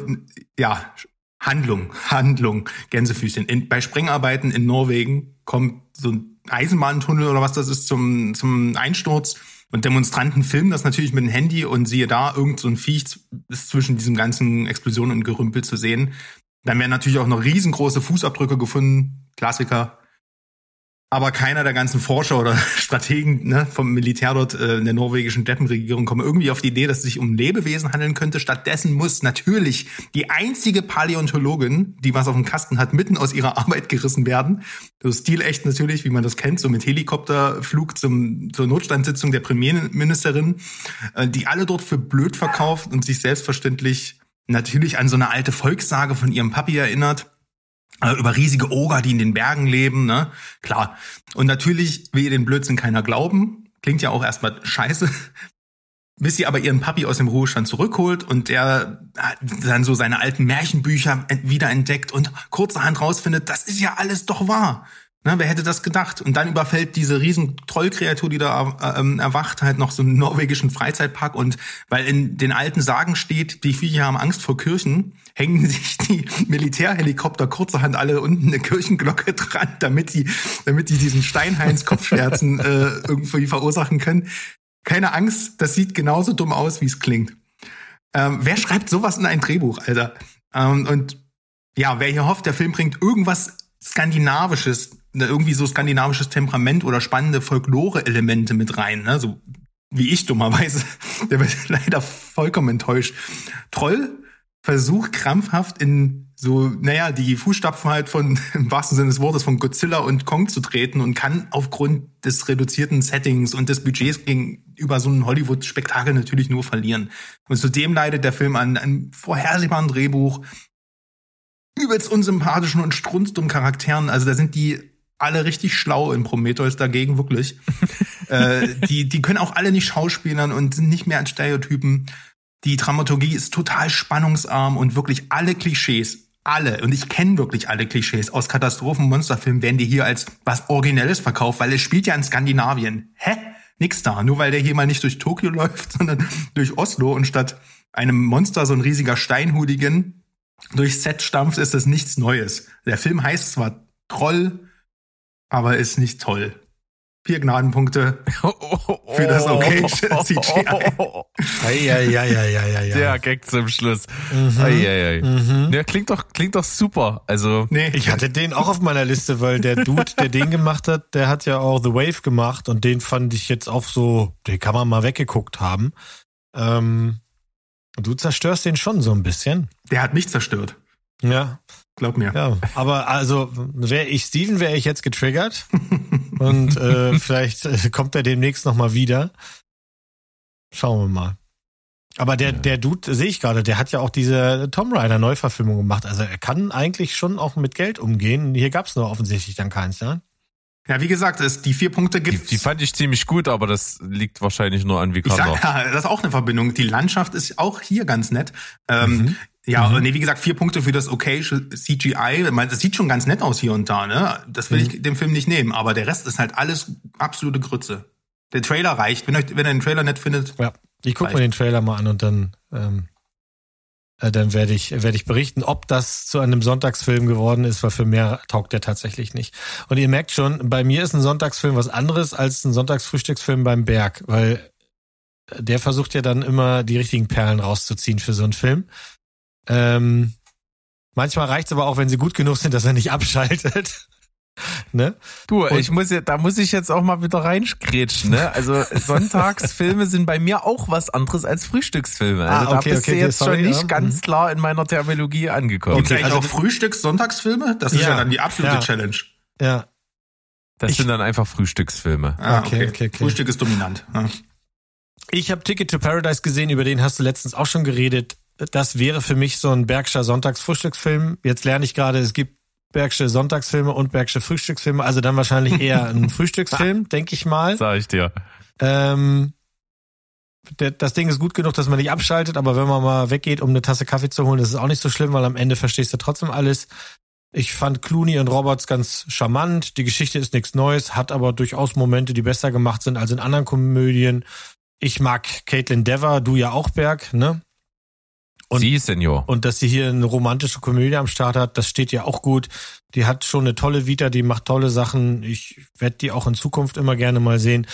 ja, 0.56 0.94
Handlung, 1.40 1.92
Handlung, 2.08 2.68
Gänsefüßchen. 2.90 3.46
In, 3.46 3.68
bei 3.68 3.80
Sprengarbeiten 3.80 4.52
in 4.52 4.66
Norwegen 4.66 5.40
kommt 5.44 5.82
so 5.96 6.12
ein 6.12 6.29
Eisenbahntunnel 6.48 7.28
oder 7.28 7.40
was 7.40 7.52
das 7.52 7.68
ist 7.68 7.86
zum, 7.86 8.34
zum 8.34 8.76
Einsturz 8.76 9.36
und 9.72 9.84
Demonstranten 9.84 10.42
filmen 10.42 10.70
das 10.70 10.84
natürlich 10.84 11.12
mit 11.12 11.24
dem 11.24 11.30
Handy 11.30 11.64
und 11.64 11.86
siehe 11.86 12.06
da, 12.06 12.34
irgend 12.34 12.58
so 12.58 12.68
ein 12.68 12.76
Viech 12.76 13.20
ist 13.48 13.68
zwischen 13.68 13.96
diesem 13.96 14.16
ganzen 14.16 14.66
Explosionen 14.66 15.18
und 15.18 15.24
Gerümpel 15.24 15.62
zu 15.62 15.76
sehen. 15.76 16.12
Dann 16.64 16.78
werden 16.78 16.90
natürlich 16.90 17.18
auch 17.18 17.26
noch 17.26 17.44
riesengroße 17.44 18.00
Fußabdrücke 18.00 18.58
gefunden. 18.58 19.28
Klassiker. 19.36 19.99
Aber 21.12 21.32
keiner 21.32 21.64
der 21.64 21.72
ganzen 21.72 21.98
Forscher 21.98 22.38
oder 22.38 22.56
Strategen 22.76 23.48
ne, 23.48 23.66
vom 23.66 23.92
Militär 23.92 24.32
dort 24.32 24.54
äh, 24.54 24.78
in 24.78 24.84
der 24.84 24.94
norwegischen 24.94 25.44
Deppenregierung 25.44 26.04
kommen 26.04 26.24
irgendwie 26.24 26.52
auf 26.52 26.62
die 26.62 26.68
Idee, 26.68 26.86
dass 26.86 26.98
es 26.98 27.02
sich 27.02 27.18
um 27.18 27.34
Lebewesen 27.34 27.92
handeln 27.92 28.14
könnte. 28.14 28.38
Stattdessen 28.38 28.92
muss 28.92 29.24
natürlich 29.24 29.88
die 30.14 30.30
einzige 30.30 30.82
Paläontologin, 30.82 31.96
die 31.98 32.14
was 32.14 32.28
auf 32.28 32.34
dem 32.36 32.44
Kasten 32.44 32.78
hat, 32.78 32.94
mitten 32.94 33.18
aus 33.18 33.32
ihrer 33.34 33.58
Arbeit 33.58 33.88
gerissen 33.88 34.24
werden. 34.24 34.62
So 35.02 35.10
stilecht 35.10 35.66
natürlich, 35.66 36.04
wie 36.04 36.10
man 36.10 36.22
das 36.22 36.36
kennt, 36.36 36.60
so 36.60 36.68
mit 36.68 36.86
Helikopterflug 36.86 37.98
zum, 37.98 38.52
zur 38.52 38.68
Notstandssitzung 38.68 39.32
der 39.32 39.40
Premierministerin, 39.40 40.56
äh, 41.16 41.26
die 41.26 41.48
alle 41.48 41.66
dort 41.66 41.82
für 41.82 41.98
blöd 41.98 42.36
verkauft 42.36 42.92
und 42.92 43.04
sich 43.04 43.20
selbstverständlich 43.20 44.20
natürlich 44.46 44.98
an 44.98 45.08
so 45.08 45.16
eine 45.16 45.30
alte 45.30 45.50
Volkssage 45.50 46.14
von 46.14 46.30
ihrem 46.30 46.52
Papi 46.52 46.76
erinnert 46.76 47.26
über 48.18 48.36
riesige 48.36 48.70
Oger, 48.70 49.02
die 49.02 49.10
in 49.10 49.18
den 49.18 49.34
Bergen 49.34 49.66
leben, 49.66 50.06
ne? 50.06 50.30
Klar. 50.62 50.96
Und 51.34 51.46
natürlich 51.46 52.10
will 52.12 52.24
ihr 52.24 52.30
den 52.30 52.44
Blödsinn 52.44 52.76
keiner 52.76 53.02
glauben. 53.02 53.68
Klingt 53.82 54.02
ja 54.02 54.10
auch 54.10 54.24
erstmal 54.24 54.58
scheiße. 54.62 55.10
Bis 56.16 56.36
sie 56.36 56.46
aber 56.46 56.58
ihren 56.58 56.80
Papi 56.80 57.06
aus 57.06 57.16
dem 57.16 57.28
Ruhestand 57.28 57.66
zurückholt 57.66 58.24
und 58.24 58.50
der 58.50 59.00
dann 59.62 59.84
so 59.84 59.94
seine 59.94 60.20
alten 60.20 60.44
Märchenbücher 60.44 61.26
wieder 61.42 61.70
entdeckt 61.70 62.12
und 62.12 62.30
kurzerhand 62.50 63.00
rausfindet, 63.00 63.48
das 63.48 63.62
ist 63.64 63.80
ja 63.80 63.94
alles 63.94 64.26
doch 64.26 64.46
wahr. 64.46 64.86
Ne, 65.22 65.34
wer 65.36 65.46
hätte 65.46 65.62
das 65.62 65.82
gedacht? 65.82 66.22
Und 66.22 66.34
dann 66.34 66.48
überfällt 66.48 66.96
diese 66.96 67.20
riesen 67.20 67.56
Trollkreatur, 67.66 68.30
die 68.30 68.38
da 68.38 68.78
äh, 68.80 69.00
ähm, 69.00 69.18
erwacht, 69.18 69.60
halt 69.60 69.76
noch 69.76 69.90
so 69.90 70.02
einen 70.02 70.16
norwegischen 70.16 70.70
Freizeitpark. 70.70 71.34
Und 71.34 71.58
weil 71.90 72.06
in 72.06 72.38
den 72.38 72.52
alten 72.52 72.80
Sagen 72.80 73.16
steht, 73.16 73.62
die 73.64 73.74
Viecher 73.74 74.06
haben 74.06 74.16
Angst 74.16 74.40
vor 74.40 74.56
Kirchen, 74.56 75.12
hängen 75.34 75.66
sich 75.68 75.98
die 75.98 76.24
Militärhelikopter 76.46 77.46
kurzerhand 77.48 77.96
alle 77.96 78.22
unten 78.22 78.48
eine 78.48 78.60
Kirchenglocke 78.60 79.34
dran, 79.34 79.76
damit 79.80 80.14
die, 80.14 80.26
damit 80.64 80.88
die 80.88 80.96
diesen 80.96 81.22
Steinheinz 81.22 81.84
Kopfschmerzen 81.84 82.58
äh, 82.58 82.88
irgendwie 83.06 83.46
verursachen 83.46 83.98
können. 83.98 84.28
Keine 84.84 85.12
Angst, 85.12 85.60
das 85.60 85.74
sieht 85.74 85.94
genauso 85.94 86.32
dumm 86.32 86.54
aus, 86.54 86.80
wie 86.80 86.86
es 86.86 86.98
klingt. 86.98 87.36
Ähm, 88.14 88.38
wer 88.42 88.56
schreibt 88.56 88.88
sowas 88.88 89.18
in 89.18 89.26
ein 89.26 89.40
Drehbuch, 89.40 89.86
Alter? 89.86 90.14
Ähm, 90.54 90.86
und 90.86 91.18
ja, 91.76 92.00
wer 92.00 92.08
hier 92.08 92.26
hofft, 92.26 92.46
der 92.46 92.54
Film 92.54 92.72
bringt 92.72 93.02
irgendwas 93.02 93.58
Skandinavisches 93.82 94.99
irgendwie 95.14 95.54
so 95.54 95.66
skandinavisches 95.66 96.28
Temperament 96.28 96.84
oder 96.84 97.00
spannende 97.00 97.40
Folklore-Elemente 97.40 98.54
mit 98.54 98.76
rein, 98.76 99.02
ne? 99.02 99.18
so 99.18 99.40
wie 99.90 100.10
ich 100.10 100.26
dummerweise, 100.26 100.84
der 101.30 101.40
wird 101.40 101.68
leider 101.68 102.00
vollkommen 102.00 102.68
enttäuscht. 102.68 103.14
Troll 103.70 104.10
versucht 104.62 105.12
krampfhaft 105.12 105.80
in 105.80 106.30
so, 106.36 106.68
naja, 106.68 107.12
die 107.12 107.36
Fußstapfen 107.36 107.90
halt 107.90 108.08
von, 108.08 108.38
im 108.54 108.70
wahrsten 108.70 108.96
Sinne 108.96 109.08
des 109.08 109.20
Wortes, 109.20 109.42
von 109.42 109.58
Godzilla 109.58 109.98
und 109.98 110.24
Kong 110.24 110.48
zu 110.48 110.60
treten 110.60 111.00
und 111.00 111.14
kann 111.14 111.48
aufgrund 111.50 112.24
des 112.24 112.48
reduzierten 112.48 113.02
Settings 113.02 113.52
und 113.52 113.68
des 113.68 113.84
Budgets 113.84 114.24
gegenüber 114.24 115.00
so 115.00 115.10
einem 115.10 115.26
Hollywood-Spektakel 115.26 116.14
natürlich 116.14 116.48
nur 116.48 116.64
verlieren. 116.64 117.10
Und 117.48 117.56
zudem 117.56 117.92
leidet 117.92 118.24
der 118.24 118.32
Film 118.32 118.56
an 118.56 118.78
einem 118.78 119.12
vorhersehbaren 119.12 119.88
Drehbuch, 119.88 120.44
übelst 121.78 122.10
unsympathischen 122.10 122.80
und 122.80 122.94
strunzdummen 122.94 123.50
Charakteren. 123.50 124.08
Also 124.08 124.26
da 124.26 124.34
sind 124.34 124.54
die 124.54 124.89
alle 125.20 125.44
richtig 125.44 125.74
schlau 125.74 126.12
in 126.12 126.24
Prometheus 126.24 126.76
dagegen, 126.76 127.18
wirklich. 127.18 127.58
äh, 128.28 128.68
die, 128.88 129.08
die 129.08 129.22
können 129.22 129.38
auch 129.38 129.54
alle 129.54 129.70
nicht 129.70 129.86
schauspielern 129.86 130.50
und 130.50 130.74
sind 130.74 130.88
nicht 130.88 131.06
mehr 131.06 131.18
an 131.18 131.26
Stereotypen. 131.26 132.06
Die 132.64 132.76
Dramaturgie 132.76 133.34
ist 133.34 133.54
total 133.54 133.90
spannungsarm 133.90 134.76
und 134.76 134.94
wirklich 134.94 135.24
alle 135.28 135.54
Klischees, 135.54 136.30
alle, 136.42 136.82
und 136.82 136.92
ich 136.92 137.08
kenne 137.08 137.38
wirklich 137.38 137.68
alle 137.68 137.86
Klischees 137.86 138.30
aus 138.30 138.48
Katastrophen- 138.48 139.08
Monsterfilmen, 139.08 139.62
werden 139.62 139.78
die 139.78 139.84
hier 139.84 140.04
als 140.04 140.26
was 140.44 140.68
Originelles 140.70 141.20
verkauft, 141.20 141.60
weil 141.60 141.72
es 141.72 141.82
spielt 141.82 142.06
ja 142.06 142.14
in 142.14 142.22
Skandinavien. 142.22 143.14
Hä? 143.16 143.36
Nix 143.78 144.02
da. 144.02 144.22
Nur 144.22 144.38
weil 144.38 144.50
der 144.50 144.60
hier 144.60 144.74
mal 144.74 144.86
nicht 144.86 145.02
durch 145.02 145.18
Tokio 145.18 145.50
läuft, 145.50 145.92
sondern 145.92 146.26
durch 146.54 146.76
Oslo 146.78 147.12
und 147.12 147.26
statt 147.26 147.60
einem 147.92 148.24
Monster 148.24 148.66
so 148.66 148.72
ein 148.72 148.80
riesiger 148.80 149.16
Steinhudigen 149.16 150.22
durchs 150.74 151.02
Set 151.02 151.22
stampft, 151.22 151.58
ist 151.58 151.74
das 151.74 151.86
nichts 151.86 152.16
Neues. 152.16 152.68
Der 152.86 152.98
Film 152.98 153.22
heißt 153.22 153.52
zwar 153.52 153.86
Troll, 154.08 154.69
aber 155.50 155.76
ist 155.76 155.98
nicht 155.98 156.22
toll. 156.22 156.54
Vier 157.26 157.38
Gnadenpunkte 157.38 158.24
für 159.14 159.26
das 159.26 159.46
okay 159.46 159.84
CGI. 159.86 160.64
Ja, 161.84 161.98
ja, 162.00 162.24
ja, 162.24 162.24
ja, 162.24 162.66
ja, 162.66 162.82
ja. 162.82 162.96
Der 162.96 163.18
Gag 163.18 163.44
zum 163.44 163.68
Schluss. 163.68 164.06
Mhm. 164.32 164.58
Ei, 164.58 164.88
ei, 164.88 165.18
ei. 165.18 165.22
Mhm. 165.22 165.70
Ja, 165.70 165.84
klingt 165.84 166.08
doch, 166.08 166.28
klingt 166.32 166.54
doch 166.54 166.64
super. 166.64 167.22
Also. 167.26 167.66
Nee. 167.68 167.90
Ich 167.92 168.08
hatte 168.08 168.30
den 168.30 168.54
auch 168.54 168.68
auf 168.68 168.80
meiner 168.80 169.04
Liste, 169.04 169.40
weil 169.42 169.60
der 169.60 169.76
Dude, 169.76 170.12
der 170.18 170.30
den 170.30 170.50
gemacht 170.50 170.88
hat, 170.88 171.14
der 171.14 171.28
hat 171.28 171.44
ja 171.44 171.58
auch 171.58 171.82
The 171.82 171.92
Wave 171.92 172.22
gemacht 172.22 172.70
und 172.70 172.84
den 172.84 173.02
fand 173.02 173.34
ich 173.34 173.50
jetzt 173.50 173.68
auch 173.68 173.84
so, 173.84 174.34
den 174.46 174.58
kann 174.58 174.74
man 174.74 174.88
mal 174.88 175.02
weggeguckt 175.02 175.60
haben. 175.60 175.92
Ähm, 176.54 177.20
du 177.96 178.14
zerstörst 178.14 178.64
den 178.64 178.76
schon 178.76 179.02
so 179.02 179.12
ein 179.12 179.22
bisschen. 179.22 179.68
Der 179.90 180.00
hat 180.00 180.14
mich 180.14 180.30
zerstört. 180.30 180.76
Ja. 181.22 181.60
Glaub 182.00 182.16
mir. 182.16 182.32
Ja, 182.34 182.56
aber 182.74 183.08
also 183.08 183.50
wäre 183.52 184.06
ich 184.06 184.24
Steven, 184.24 184.58
wäre 184.58 184.74
ich 184.74 184.86
jetzt 184.86 185.02
getriggert. 185.02 185.66
und 186.38 186.74
äh, 186.78 187.18
vielleicht 187.18 187.66
äh, 187.66 187.90
kommt 187.90 188.14
er 188.14 188.22
demnächst 188.22 188.64
nochmal 188.64 188.94
wieder. 188.94 189.32
Schauen 190.72 191.00
wir 191.00 191.08
mal. 191.08 191.36
Aber 192.16 192.38
der, 192.38 192.52
der 192.52 192.78
Dude, 192.78 193.14
sehe 193.14 193.26
ich 193.26 193.38
gerade, 193.38 193.62
der 193.62 193.76
hat 193.76 193.92
ja 193.92 194.00
auch 194.00 194.08
diese 194.08 194.70
Tom 194.70 194.94
Rider 194.94 195.18
Neuverfilmung 195.18 195.76
gemacht. 195.76 196.06
Also 196.06 196.22
er 196.22 196.38
kann 196.38 196.72
eigentlich 196.72 197.18
schon 197.18 197.38
auch 197.38 197.56
mit 197.56 197.74
Geld 197.74 197.98
umgehen. 197.98 198.54
Hier 198.54 198.70
gab 198.70 198.86
es 198.86 198.96
nur 198.96 199.10
offensichtlich 199.10 199.56
dann 199.56 199.68
keins, 199.68 200.00
ja? 200.00 200.22
Ja, 200.88 201.02
wie 201.02 201.06
gesagt, 201.06 201.40
es, 201.40 201.60
die 201.60 201.74
vier 201.74 201.90
Punkte 201.90 202.22
gibt. 202.22 202.44
Die, 202.44 202.56
die, 202.56 202.58
fand 202.58 202.80
ich 202.80 202.94
ziemlich 202.94 203.26
gut, 203.26 203.46
aber 203.46 203.66
das 203.66 203.98
liegt 204.00 204.40
wahrscheinlich 204.40 204.86
nur 204.86 205.02
an 205.02 205.14
Vikander. 205.14 205.52
Ich 205.54 205.60
sag, 205.60 205.84
ja, 205.84 205.84
das 205.92 206.04
ist 206.04 206.10
auch 206.10 206.22
eine 206.22 206.30
Verbindung. 206.30 206.72
Die 206.72 206.82
Landschaft 206.82 207.34
ist 207.34 207.58
auch 207.58 207.82
hier 207.82 208.06
ganz 208.06 208.30
nett. 208.30 208.54
Ähm, 208.88 209.16
mhm. 209.18 209.36
Ja, 209.66 209.88
mhm. 209.88 210.02
nee, 210.02 210.14
wie 210.14 210.20
gesagt, 210.20 210.38
vier 210.38 210.54
Punkte 210.54 210.82
für 210.82 210.92
das 210.92 211.08
okay 211.08 211.42
CGI. 211.42 212.50
Das 212.68 212.80
sieht 212.80 212.96
schon 212.96 213.08
ganz 213.08 213.26
nett 213.26 213.42
aus 213.42 213.60
hier 213.60 213.72
und 213.72 213.88
da, 213.88 214.06
ne? 214.06 214.42
Das 214.48 214.70
will 214.70 214.80
mhm. 214.80 214.86
ich 214.86 215.02
dem 215.02 215.16
Film 215.16 215.32
nicht 215.32 215.48
nehmen, 215.48 215.72
aber 215.72 215.92
der 215.92 216.06
Rest 216.06 216.26
ist 216.26 216.38
halt 216.38 216.56
alles 216.56 216.92
absolute 217.18 217.60
Grütze. 217.60 218.06
Der 218.52 218.62
Trailer 218.62 218.92
reicht. 218.92 219.26
Wenn, 219.26 219.36
euch, 219.36 219.50
wenn 219.50 219.58
ihr 219.58 219.64
den 219.64 219.80
Trailer 219.80 220.02
nett 220.02 220.18
findet. 220.18 220.54
Ja, 220.58 220.72
ich 221.04 221.14
guck 221.14 221.26
reicht. 221.26 221.36
mir 221.36 221.42
den 221.42 221.52
Trailer 221.52 221.82
mal 221.82 221.96
an 221.96 222.06
und 222.06 222.22
dann, 222.22 222.56
ähm, 222.72 223.08
äh, 224.18 224.32
dann 224.32 224.54
werde 224.54 224.72
ich, 224.72 224.90
werde 224.90 225.14
ich 225.14 225.26
berichten, 225.26 225.62
ob 225.62 225.86
das 225.86 226.26
zu 226.26 226.40
einem 226.40 226.62
Sonntagsfilm 226.62 227.26
geworden 227.26 227.64
ist, 227.64 227.82
weil 227.82 227.90
für 227.90 228.06
mehr 228.06 228.40
taugt 228.48 228.72
der 228.72 228.80
tatsächlich 228.80 229.34
nicht. 229.34 229.54
Und 229.88 229.98
ihr 229.98 230.08
merkt 230.08 230.30
schon, 230.30 230.70
bei 230.70 230.84
mir 230.84 231.02
ist 231.02 231.14
ein 231.14 231.20
Sonntagsfilm 231.20 231.76
was 231.76 231.88
anderes 231.88 232.32
als 232.32 232.64
ein 232.64 232.72
Sonntagsfrühstücksfilm 232.72 233.62
beim 233.62 233.84
Berg, 233.84 234.22
weil 234.26 234.70
der 235.58 235.78
versucht 235.78 236.14
ja 236.14 236.22
dann 236.22 236.42
immer 236.42 236.82
die 236.82 236.96
richtigen 236.96 237.28
Perlen 237.28 237.60
rauszuziehen 237.60 238.18
für 238.18 238.32
so 238.32 238.44
einen 238.44 238.52
Film. 238.52 238.84
Ähm, 239.70 240.34
manchmal 241.14 241.46
reicht's 241.46 241.72
aber 241.72 241.86
auch, 241.86 241.96
wenn 241.96 242.08
sie 242.08 242.16
gut 242.16 242.34
genug 242.34 242.56
sind, 242.56 242.74
dass 242.74 242.84
er 242.84 242.92
nicht 242.92 243.12
abschaltet. 243.12 244.08
ne? 244.92 245.14
Du, 245.46 245.66
und 245.66 245.78
ich 245.78 245.90
muss 245.90 246.10
ja, 246.10 246.20
da 246.20 246.38
muss 246.38 246.58
ich 246.58 246.72
jetzt 246.72 246.90
auch 246.90 247.02
mal 247.02 247.22
wieder 247.22 247.38
reinkretschen, 247.38 248.30
ne? 248.30 248.52
Also 248.52 248.82
Sonntagsfilme 248.94 250.06
sind 250.06 250.26
bei 250.26 250.38
mir 250.38 250.66
auch 250.66 250.88
was 250.88 251.08
anderes 251.10 251.44
als 251.44 251.66
Frühstücksfilme. 251.66 252.48
Also 252.48 252.72
ah, 252.72 252.78
okay, 252.78 252.90
da 252.90 252.94
bist 252.94 253.08
okay, 253.08 253.12
du 253.12 253.24
jetzt 253.26 253.38
sorry, 253.38 253.56
schon 253.56 253.64
nicht 253.64 253.80
ja. 253.82 253.86
ganz 253.86 254.16
mhm. 254.16 254.20
klar 254.22 254.52
in 254.52 254.58
meiner 254.58 254.84
Terminologie 254.86 255.50
angekommen. 255.50 255.96
Gibt 255.96 256.10
es 256.10 256.12
eigentlich 256.12 256.24
also, 256.26 256.38
auch 256.38 256.44
Frühstücks-Sonntagsfilme? 256.44 257.76
Das 257.78 257.92
ist 257.92 258.02
ja, 258.02 258.10
ja 258.10 258.16
dann 258.16 258.30
die 258.30 258.40
absolute 258.40 258.74
ja. 258.74 258.80
Challenge. 258.80 259.16
Ja. 259.60 259.86
Das 260.78 260.92
ich, 260.92 260.96
sind 260.96 261.08
dann 261.08 261.20
einfach 261.20 261.46
Frühstücksfilme. 261.46 262.36
Ah, 262.38 262.60
okay. 262.60 262.88
okay, 262.88 263.06
okay 263.06 263.10
Frühstück 263.16 263.48
ist 263.48 263.60
dominant. 263.60 264.04
Ja. 264.14 264.28
Ich 265.30 265.50
habe 265.50 265.62
Ticket 265.62 265.90
to 265.90 265.98
Paradise 265.98 266.42
gesehen, 266.42 266.70
über 266.70 266.84
den 266.84 267.02
hast 267.02 267.18
du 267.18 267.22
letztens 267.22 267.54
auch 267.54 267.66
schon 267.66 267.84
geredet 267.84 268.36
das 268.70 268.98
wäre 268.98 269.22
für 269.22 269.36
mich 269.36 269.58
so 269.58 269.70
ein 269.70 269.86
Bergscher 269.86 270.24
Sonntagsfrühstücksfilm. 270.24 271.38
Jetzt 271.44 271.64
lerne 271.64 271.84
ich 271.84 271.94
gerade, 271.94 272.18
es 272.18 272.32
gibt 272.32 272.58
Bergsche 272.92 273.28
Sonntagsfilme 273.28 273.92
und 273.92 274.12
Bergsche 274.12 274.40
Frühstücksfilme, 274.40 275.04
also 275.04 275.20
dann 275.20 275.36
wahrscheinlich 275.36 275.80
eher 275.80 276.06
ein 276.06 276.28
Frühstücksfilm, 276.30 277.08
denke 277.08 277.34
ich 277.34 277.46
mal. 277.46 277.76
Sag 277.76 277.98
ich 277.98 278.08
dir. 278.08 278.32
Ähm, 278.80 279.52
das 280.76 281.14
Ding 281.14 281.28
ist 281.28 281.38
gut 281.38 281.54
genug, 281.54 281.72
dass 281.74 281.88
man 281.88 281.98
nicht 281.98 282.10
abschaltet, 282.10 282.56
aber 282.56 282.76
wenn 282.76 282.86
man 282.86 283.02
mal 283.02 283.30
weggeht, 283.30 283.60
um 283.60 283.70
eine 283.70 283.82
Tasse 283.82 284.04
Kaffee 284.04 284.28
zu 284.28 284.46
holen, 284.46 284.58
das 284.58 284.70
ist 284.70 284.74
auch 284.74 284.88
nicht 284.88 285.00
so 285.00 285.08
schlimm, 285.08 285.32
weil 285.32 285.44
am 285.44 285.56
Ende 285.56 285.76
verstehst 285.76 286.12
du 286.12 286.16
trotzdem 286.16 286.50
alles. 286.50 286.88
Ich 287.52 287.72
fand 287.72 288.02
Clooney 288.02 288.38
und 288.38 288.48
Roberts 288.48 288.86
ganz 288.86 289.24
charmant. 289.28 289.96
Die 289.96 290.04
Geschichte 290.04 290.38
ist 290.38 290.52
nichts 290.52 290.74
Neues, 290.74 291.16
hat 291.16 291.32
aber 291.32 291.52
durchaus 291.52 291.96
Momente, 291.96 292.34
die 292.34 292.42
besser 292.42 292.70
gemacht 292.70 293.02
sind 293.02 293.16
als 293.16 293.30
in 293.30 293.40
anderen 293.40 293.64
Komödien. 293.64 294.44
Ich 295.00 295.18
mag 295.18 295.48
Caitlin 295.66 296.04
Dever, 296.04 296.40
du 296.40 296.56
ja 296.56 296.70
auch, 296.70 296.90
Berg, 296.90 297.32
ne? 297.32 297.62
Und, 298.70 298.80
sie, 298.80 298.98
Senior. 298.98 299.44
Und 299.48 299.64
dass 299.64 299.80
sie 299.80 299.88
hier 299.88 300.08
eine 300.08 300.24
romantische 300.24 300.78
Komödie 300.78 301.16
am 301.16 301.26
Start 301.26 301.56
hat, 301.56 301.76
das 301.76 301.88
steht 301.88 302.12
ja 302.12 302.24
auch 302.24 302.40
gut. 302.40 302.68
Die 303.16 303.26
hat 303.26 303.44
schon 303.44 303.64
eine 303.64 303.74
tolle 303.74 304.06
Vita, 304.06 304.30
die 304.30 304.44
macht 304.44 304.66
tolle 304.66 304.90
Sachen. 304.90 305.42
Ich 305.42 305.80
werde 305.98 306.16
die 306.16 306.30
auch 306.30 306.46
in 306.46 306.54
Zukunft 306.54 306.96
immer 306.96 307.16
gerne 307.16 307.40
mal 307.40 307.58
sehen. 307.58 307.86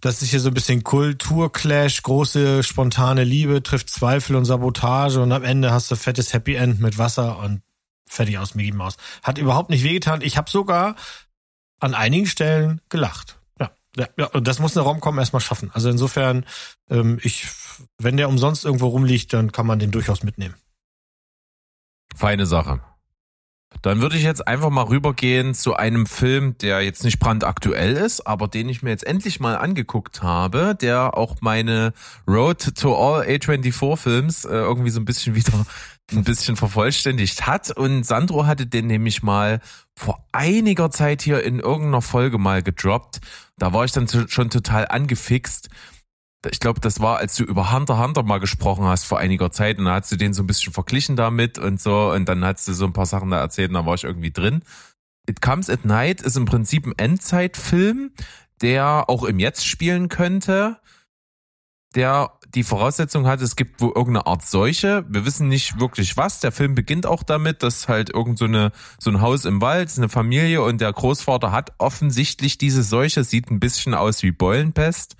Das 0.00 0.22
ist 0.22 0.30
hier 0.30 0.40
so 0.40 0.48
ein 0.48 0.54
bisschen 0.54 0.82
Kulturclash, 0.82 2.02
große 2.02 2.62
spontane 2.62 3.24
Liebe, 3.24 3.62
trifft 3.62 3.90
Zweifel 3.90 4.34
und 4.34 4.46
Sabotage 4.46 5.20
und 5.20 5.30
am 5.32 5.44
Ende 5.44 5.70
hast 5.70 5.90
du 5.90 5.96
fettes 5.96 6.32
Happy 6.32 6.54
End 6.54 6.80
mit 6.80 6.96
Wasser 6.96 7.38
und 7.38 7.60
fertig 8.08 8.38
aus 8.38 8.54
Mickey 8.54 8.72
Mouse. 8.72 8.96
Hat 9.22 9.36
überhaupt 9.36 9.68
nicht 9.68 9.84
wehgetan. 9.84 10.22
Ich 10.22 10.38
habe 10.38 10.50
sogar 10.50 10.96
an 11.78 11.94
einigen 11.94 12.26
Stellen 12.26 12.80
gelacht. 12.88 13.38
Ja, 13.96 14.06
ja, 14.16 14.26
und 14.28 14.46
das 14.48 14.58
muss 14.58 14.76
eine 14.76 14.86
Romcom 14.86 15.18
erstmal 15.18 15.40
schaffen. 15.40 15.70
Also 15.74 15.90
insofern, 15.90 16.46
ähm, 16.88 17.18
ich, 17.22 17.48
wenn 17.98 18.16
der 18.16 18.28
umsonst 18.28 18.64
irgendwo 18.64 18.88
rumliegt, 18.88 19.32
dann 19.32 19.52
kann 19.52 19.66
man 19.66 19.78
den 19.78 19.90
durchaus 19.90 20.22
mitnehmen. 20.22 20.54
Feine 22.14 22.46
Sache. 22.46 22.80
Dann 23.80 24.02
würde 24.02 24.16
ich 24.16 24.22
jetzt 24.22 24.46
einfach 24.46 24.68
mal 24.68 24.84
rübergehen 24.84 25.54
zu 25.54 25.74
einem 25.74 26.06
Film, 26.06 26.56
der 26.58 26.82
jetzt 26.82 27.04
nicht 27.04 27.18
brandaktuell 27.18 27.94
ist, 27.94 28.26
aber 28.26 28.46
den 28.48 28.68
ich 28.68 28.82
mir 28.82 28.90
jetzt 28.90 29.06
endlich 29.06 29.40
mal 29.40 29.56
angeguckt 29.56 30.22
habe, 30.22 30.76
der 30.78 31.16
auch 31.16 31.36
meine 31.40 31.94
Road 32.28 32.74
to 32.76 32.94
All 32.94 33.22
A24 33.22 33.96
Films 33.96 34.44
äh, 34.44 34.50
irgendwie 34.50 34.90
so 34.90 35.00
ein 35.00 35.06
bisschen 35.06 35.34
wieder 35.34 35.64
ein 36.12 36.24
bisschen 36.24 36.56
vervollständigt 36.56 37.46
hat. 37.46 37.70
Und 37.70 38.04
Sandro 38.04 38.46
hatte 38.46 38.66
den 38.66 38.86
nämlich 38.86 39.22
mal 39.22 39.60
vor 39.96 40.26
einiger 40.32 40.90
Zeit 40.90 41.22
hier 41.22 41.42
in 41.42 41.60
irgendeiner 41.60 42.02
Folge 42.02 42.38
mal 42.38 42.62
gedroppt. 42.62 43.20
Da 43.58 43.72
war 43.72 43.84
ich 43.84 43.92
dann 43.92 44.08
schon 44.28 44.50
total 44.50 44.88
angefixt 44.88 45.68
ich 46.50 46.60
glaube, 46.60 46.80
das 46.80 47.00
war, 47.00 47.18
als 47.18 47.36
du 47.36 47.44
über 47.44 47.72
Hunter 47.72 47.98
Hunter 47.98 48.22
mal 48.22 48.40
gesprochen 48.40 48.84
hast 48.84 49.04
vor 49.04 49.18
einiger 49.18 49.52
Zeit 49.52 49.78
und 49.78 49.84
da 49.84 49.94
hast 49.94 50.10
du 50.10 50.16
den 50.16 50.34
so 50.34 50.42
ein 50.42 50.46
bisschen 50.46 50.72
verglichen 50.72 51.14
damit 51.16 51.58
und 51.58 51.80
so 51.80 52.10
und 52.12 52.28
dann 52.28 52.44
hast 52.44 52.66
du 52.66 52.72
so 52.72 52.84
ein 52.84 52.92
paar 52.92 53.06
Sachen 53.06 53.30
da 53.30 53.38
erzählt 53.38 53.68
und 53.70 53.74
da 53.74 53.86
war 53.86 53.94
ich 53.94 54.04
irgendwie 54.04 54.32
drin. 54.32 54.62
It 55.28 55.40
Comes 55.40 55.70
at 55.70 55.84
Night 55.84 56.20
ist 56.20 56.36
im 56.36 56.46
Prinzip 56.46 56.86
ein 56.86 56.98
Endzeitfilm, 56.98 58.10
der 58.60 59.04
auch 59.08 59.22
im 59.22 59.38
Jetzt 59.38 59.66
spielen 59.66 60.08
könnte, 60.08 60.78
der 61.94 62.32
die 62.54 62.64
Voraussetzung 62.64 63.26
hat, 63.26 63.40
es 63.40 63.56
gibt 63.56 63.80
wo 63.80 63.86
irgendeine 63.86 64.26
Art 64.26 64.44
Seuche. 64.44 65.04
Wir 65.08 65.24
wissen 65.24 65.48
nicht 65.48 65.80
wirklich 65.80 66.16
was. 66.16 66.40
Der 66.40 66.52
Film 66.52 66.74
beginnt 66.74 67.06
auch 67.06 67.22
damit, 67.22 67.62
dass 67.62 67.88
halt 67.88 68.10
irgend 68.10 68.38
so, 68.38 68.44
eine, 68.44 68.72
so 68.98 69.10
ein 69.10 69.20
Haus 69.20 69.44
im 69.44 69.60
Wald, 69.62 69.90
eine 69.96 70.08
Familie 70.08 70.62
und 70.62 70.80
der 70.80 70.92
Großvater 70.92 71.50
hat 71.50 71.72
offensichtlich 71.78 72.58
diese 72.58 72.82
Seuche, 72.82 73.24
sieht 73.24 73.50
ein 73.50 73.60
bisschen 73.60 73.94
aus 73.94 74.22
wie 74.22 74.32
Beulenpest 74.32 75.16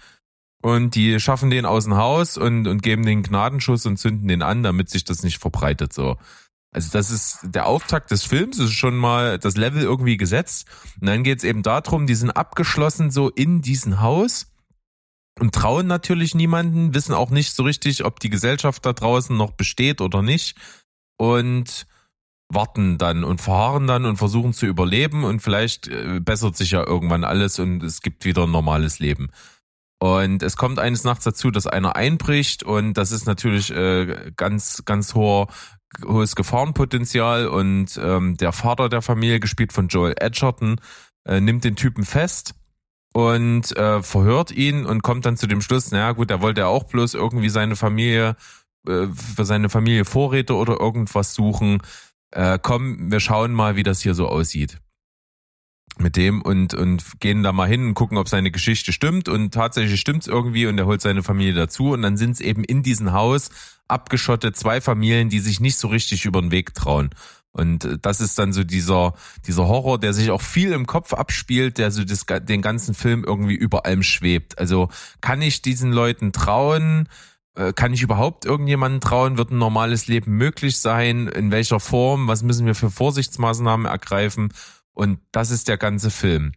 und 0.63 0.95
die 0.95 1.19
schaffen 1.21 1.51
den 1.51 1.65
aus 1.65 1.85
dem 1.85 1.97
Haus 1.97 2.37
und, 2.37 2.67
und 2.67 2.83
geben 2.83 3.05
den 3.05 3.23
Gnadenschuss 3.23 3.87
und 3.87 3.97
zünden 3.97 4.29
den 4.29 4.43
an, 4.43 4.63
damit 4.63 4.91
sich 4.91 5.05
das 5.05 5.23
nicht 5.23 5.39
verbreitet 5.39 5.93
so. 5.93 6.19
Also 6.75 6.91
das 6.91 7.11
ist 7.11 7.41
der 7.43 7.67
Auftakt 7.67 8.11
des 8.11 8.25
Films, 8.25 8.59
ist 8.59 8.73
schon 8.73 8.97
mal 8.97 9.39
das 9.39 9.57
Level 9.59 9.83
irgendwie 9.83 10.17
gesetzt. 10.17 10.67
Und 11.01 11.07
dann 11.07 11.23
geht's 11.23 11.45
eben 11.45 11.63
darum, 11.63 12.07
die 12.07 12.15
sind 12.15 12.31
abgeschlossen 12.31 13.11
so 13.11 13.29
in 13.29 13.61
diesem 13.61 14.01
Haus 14.01 14.52
und 15.40 15.55
trauen 15.55 15.87
natürlich 15.87 16.35
niemanden, 16.35 16.95
wissen 16.95 17.14
auch 17.14 17.31
nicht 17.31 17.55
so 17.55 17.62
richtig, 17.62 18.05
ob 18.05 18.21
die 18.21 18.31
Gesellschaft 18.31 18.85
da 18.85 18.92
draußen 18.92 19.37
noch 19.37 19.53
besteht 19.53 20.01
oder 20.01 20.23
nicht. 20.23 20.57
Und 21.16 21.87
warten 22.55 22.99
dann 22.99 23.25
und 23.25 23.40
verharren 23.40 23.87
dann 23.87 24.05
und 24.05 24.16
versuchen 24.16 24.53
zu 24.53 24.66
überleben 24.66 25.25
und 25.25 25.40
vielleicht 25.40 25.88
äh, 25.88 26.21
bessert 26.21 26.57
sich 26.57 26.73
ja 26.73 26.87
irgendwann 26.87 27.25
alles 27.25 27.59
und 27.59 27.83
es 27.83 28.03
gibt 28.03 28.25
wieder 28.25 28.45
ein 28.45 28.51
normales 28.51 28.99
Leben. 28.99 29.31
Und 29.99 30.42
es 30.42 30.57
kommt 30.57 30.79
eines 30.79 31.05
Nachts 31.05 31.25
dazu, 31.25 31.51
dass 31.51 31.66
einer 31.66 31.95
einbricht 31.97 32.62
und 32.62 32.95
das 32.95 33.12
ist 33.12 33.27
natürlich 33.27 33.71
äh, 33.71 34.33
ganz, 34.37 34.83
ganz 34.85 35.14
hoher, 35.14 35.47
hohes 36.05 36.35
Gefahrenpotenzial 36.35 37.47
und 37.47 37.99
ähm, 38.03 38.37
der 38.37 38.53
Vater 38.53 38.88
der 38.88 39.03
Familie, 39.03 39.40
gespielt 39.40 39.73
von 39.73 39.88
Joel 39.88 40.14
Edgerton, 40.18 40.81
äh, 41.25 41.40
nimmt 41.40 41.64
den 41.64 41.77
Typen 41.77 42.05
fest 42.05 42.55
und 43.12 43.77
äh, 43.77 44.03
verhört 44.03 44.51
ihn 44.51 44.87
und 44.87 45.03
kommt 45.03 45.27
dann 45.27 45.37
zu 45.37 45.46
dem 45.46 45.61
Schluss, 45.61 45.90
naja 45.90 46.12
gut, 46.12 46.31
der 46.31 46.40
wollte 46.40 46.62
ja 46.62 46.66
auch 46.66 46.85
bloß 46.85 47.14
irgendwie 47.14 47.51
seine 47.51 47.77
Familie, 47.77 48.37
äh, 48.88 49.07
für 49.09 49.44
seine 49.44 49.68
Familie 49.68 50.05
Vorräte 50.05 50.55
oder 50.55 50.81
irgendwas 50.81 51.35
suchen. 51.35 51.83
Äh, 52.31 52.59
komm, 52.61 53.11
wir 53.11 53.20
schauen 53.20 53.53
mal, 53.53 53.77
wie 53.77 53.83
das 53.83 54.01
hier 54.01 54.14
so 54.14 54.29
aussieht 54.29 54.79
mit 55.98 56.16
dem 56.16 56.42
und, 56.42 56.75
und 56.75 57.20
gehen 57.20 57.42
da 57.42 57.53
mal 57.53 57.68
hin 57.68 57.88
und 57.88 57.94
gucken, 57.94 58.18
ob 58.18 58.29
seine 58.29 58.51
Geschichte 58.51 58.92
stimmt. 58.92 59.29
Und 59.29 59.53
tatsächlich 59.53 60.01
stimmt's 60.01 60.27
irgendwie 60.27 60.66
und 60.66 60.79
er 60.79 60.87
holt 60.87 61.01
seine 61.01 61.22
Familie 61.22 61.55
dazu. 61.55 61.90
Und 61.90 62.03
dann 62.03 62.16
sind's 62.16 62.40
eben 62.40 62.64
in 62.64 62.83
diesem 62.83 63.12
Haus 63.12 63.51
abgeschottet 63.88 64.57
zwei 64.57 64.81
Familien, 64.81 65.29
die 65.29 65.40
sich 65.40 65.61
nicht 65.61 65.77
so 65.77 65.88
richtig 65.88 66.25
über 66.25 66.40
den 66.40 66.51
Weg 66.51 66.75
trauen. 66.75 67.11
Und 67.53 67.85
äh, 67.85 67.99
das 68.01 68.21
ist 68.21 68.38
dann 68.38 68.53
so 68.53 68.65
dieser, 68.65 69.15
dieser 69.47 69.67
Horror, 69.69 69.99
der 69.99 70.12
sich 70.12 70.31
auch 70.31 70.43
viel 70.43 70.73
im 70.73 70.87
Kopf 70.87 71.12
abspielt, 71.12 71.79
der 71.79 71.91
so 71.91 72.05
das, 72.05 72.25
den 72.27 72.62
ganzen 72.62 72.95
Film 72.95 73.25
irgendwie 73.25 73.55
über 73.55 73.87
allem 73.87 74.03
schwebt. 74.03 74.59
Also 74.59 74.88
kann 75.21 75.43
ich 75.43 75.62
diesen 75.62 75.93
Leuten 75.93 76.33
trauen? 76.33 77.09
Äh, 77.55 77.73
kann 77.73 77.93
ich 77.93 78.03
überhaupt 78.03 78.45
irgendjemanden 78.45 79.01
trauen? 79.01 79.37
Wird 79.37 79.51
ein 79.51 79.59
normales 79.59 80.07
Leben 80.07 80.33
möglich 80.33 80.79
sein? 80.79 81.29
In 81.29 81.51
welcher 81.51 81.81
Form? 81.81 82.27
Was 82.27 82.43
müssen 82.43 82.67
wir 82.67 82.75
für 82.75 82.91
Vorsichtsmaßnahmen 82.91 83.87
ergreifen? 83.87 84.53
Und 84.95 85.21
das 85.33 85.51
ist 85.51 85.69
der 85.69 85.79
ganze 85.79 86.11
Film. 86.11 86.53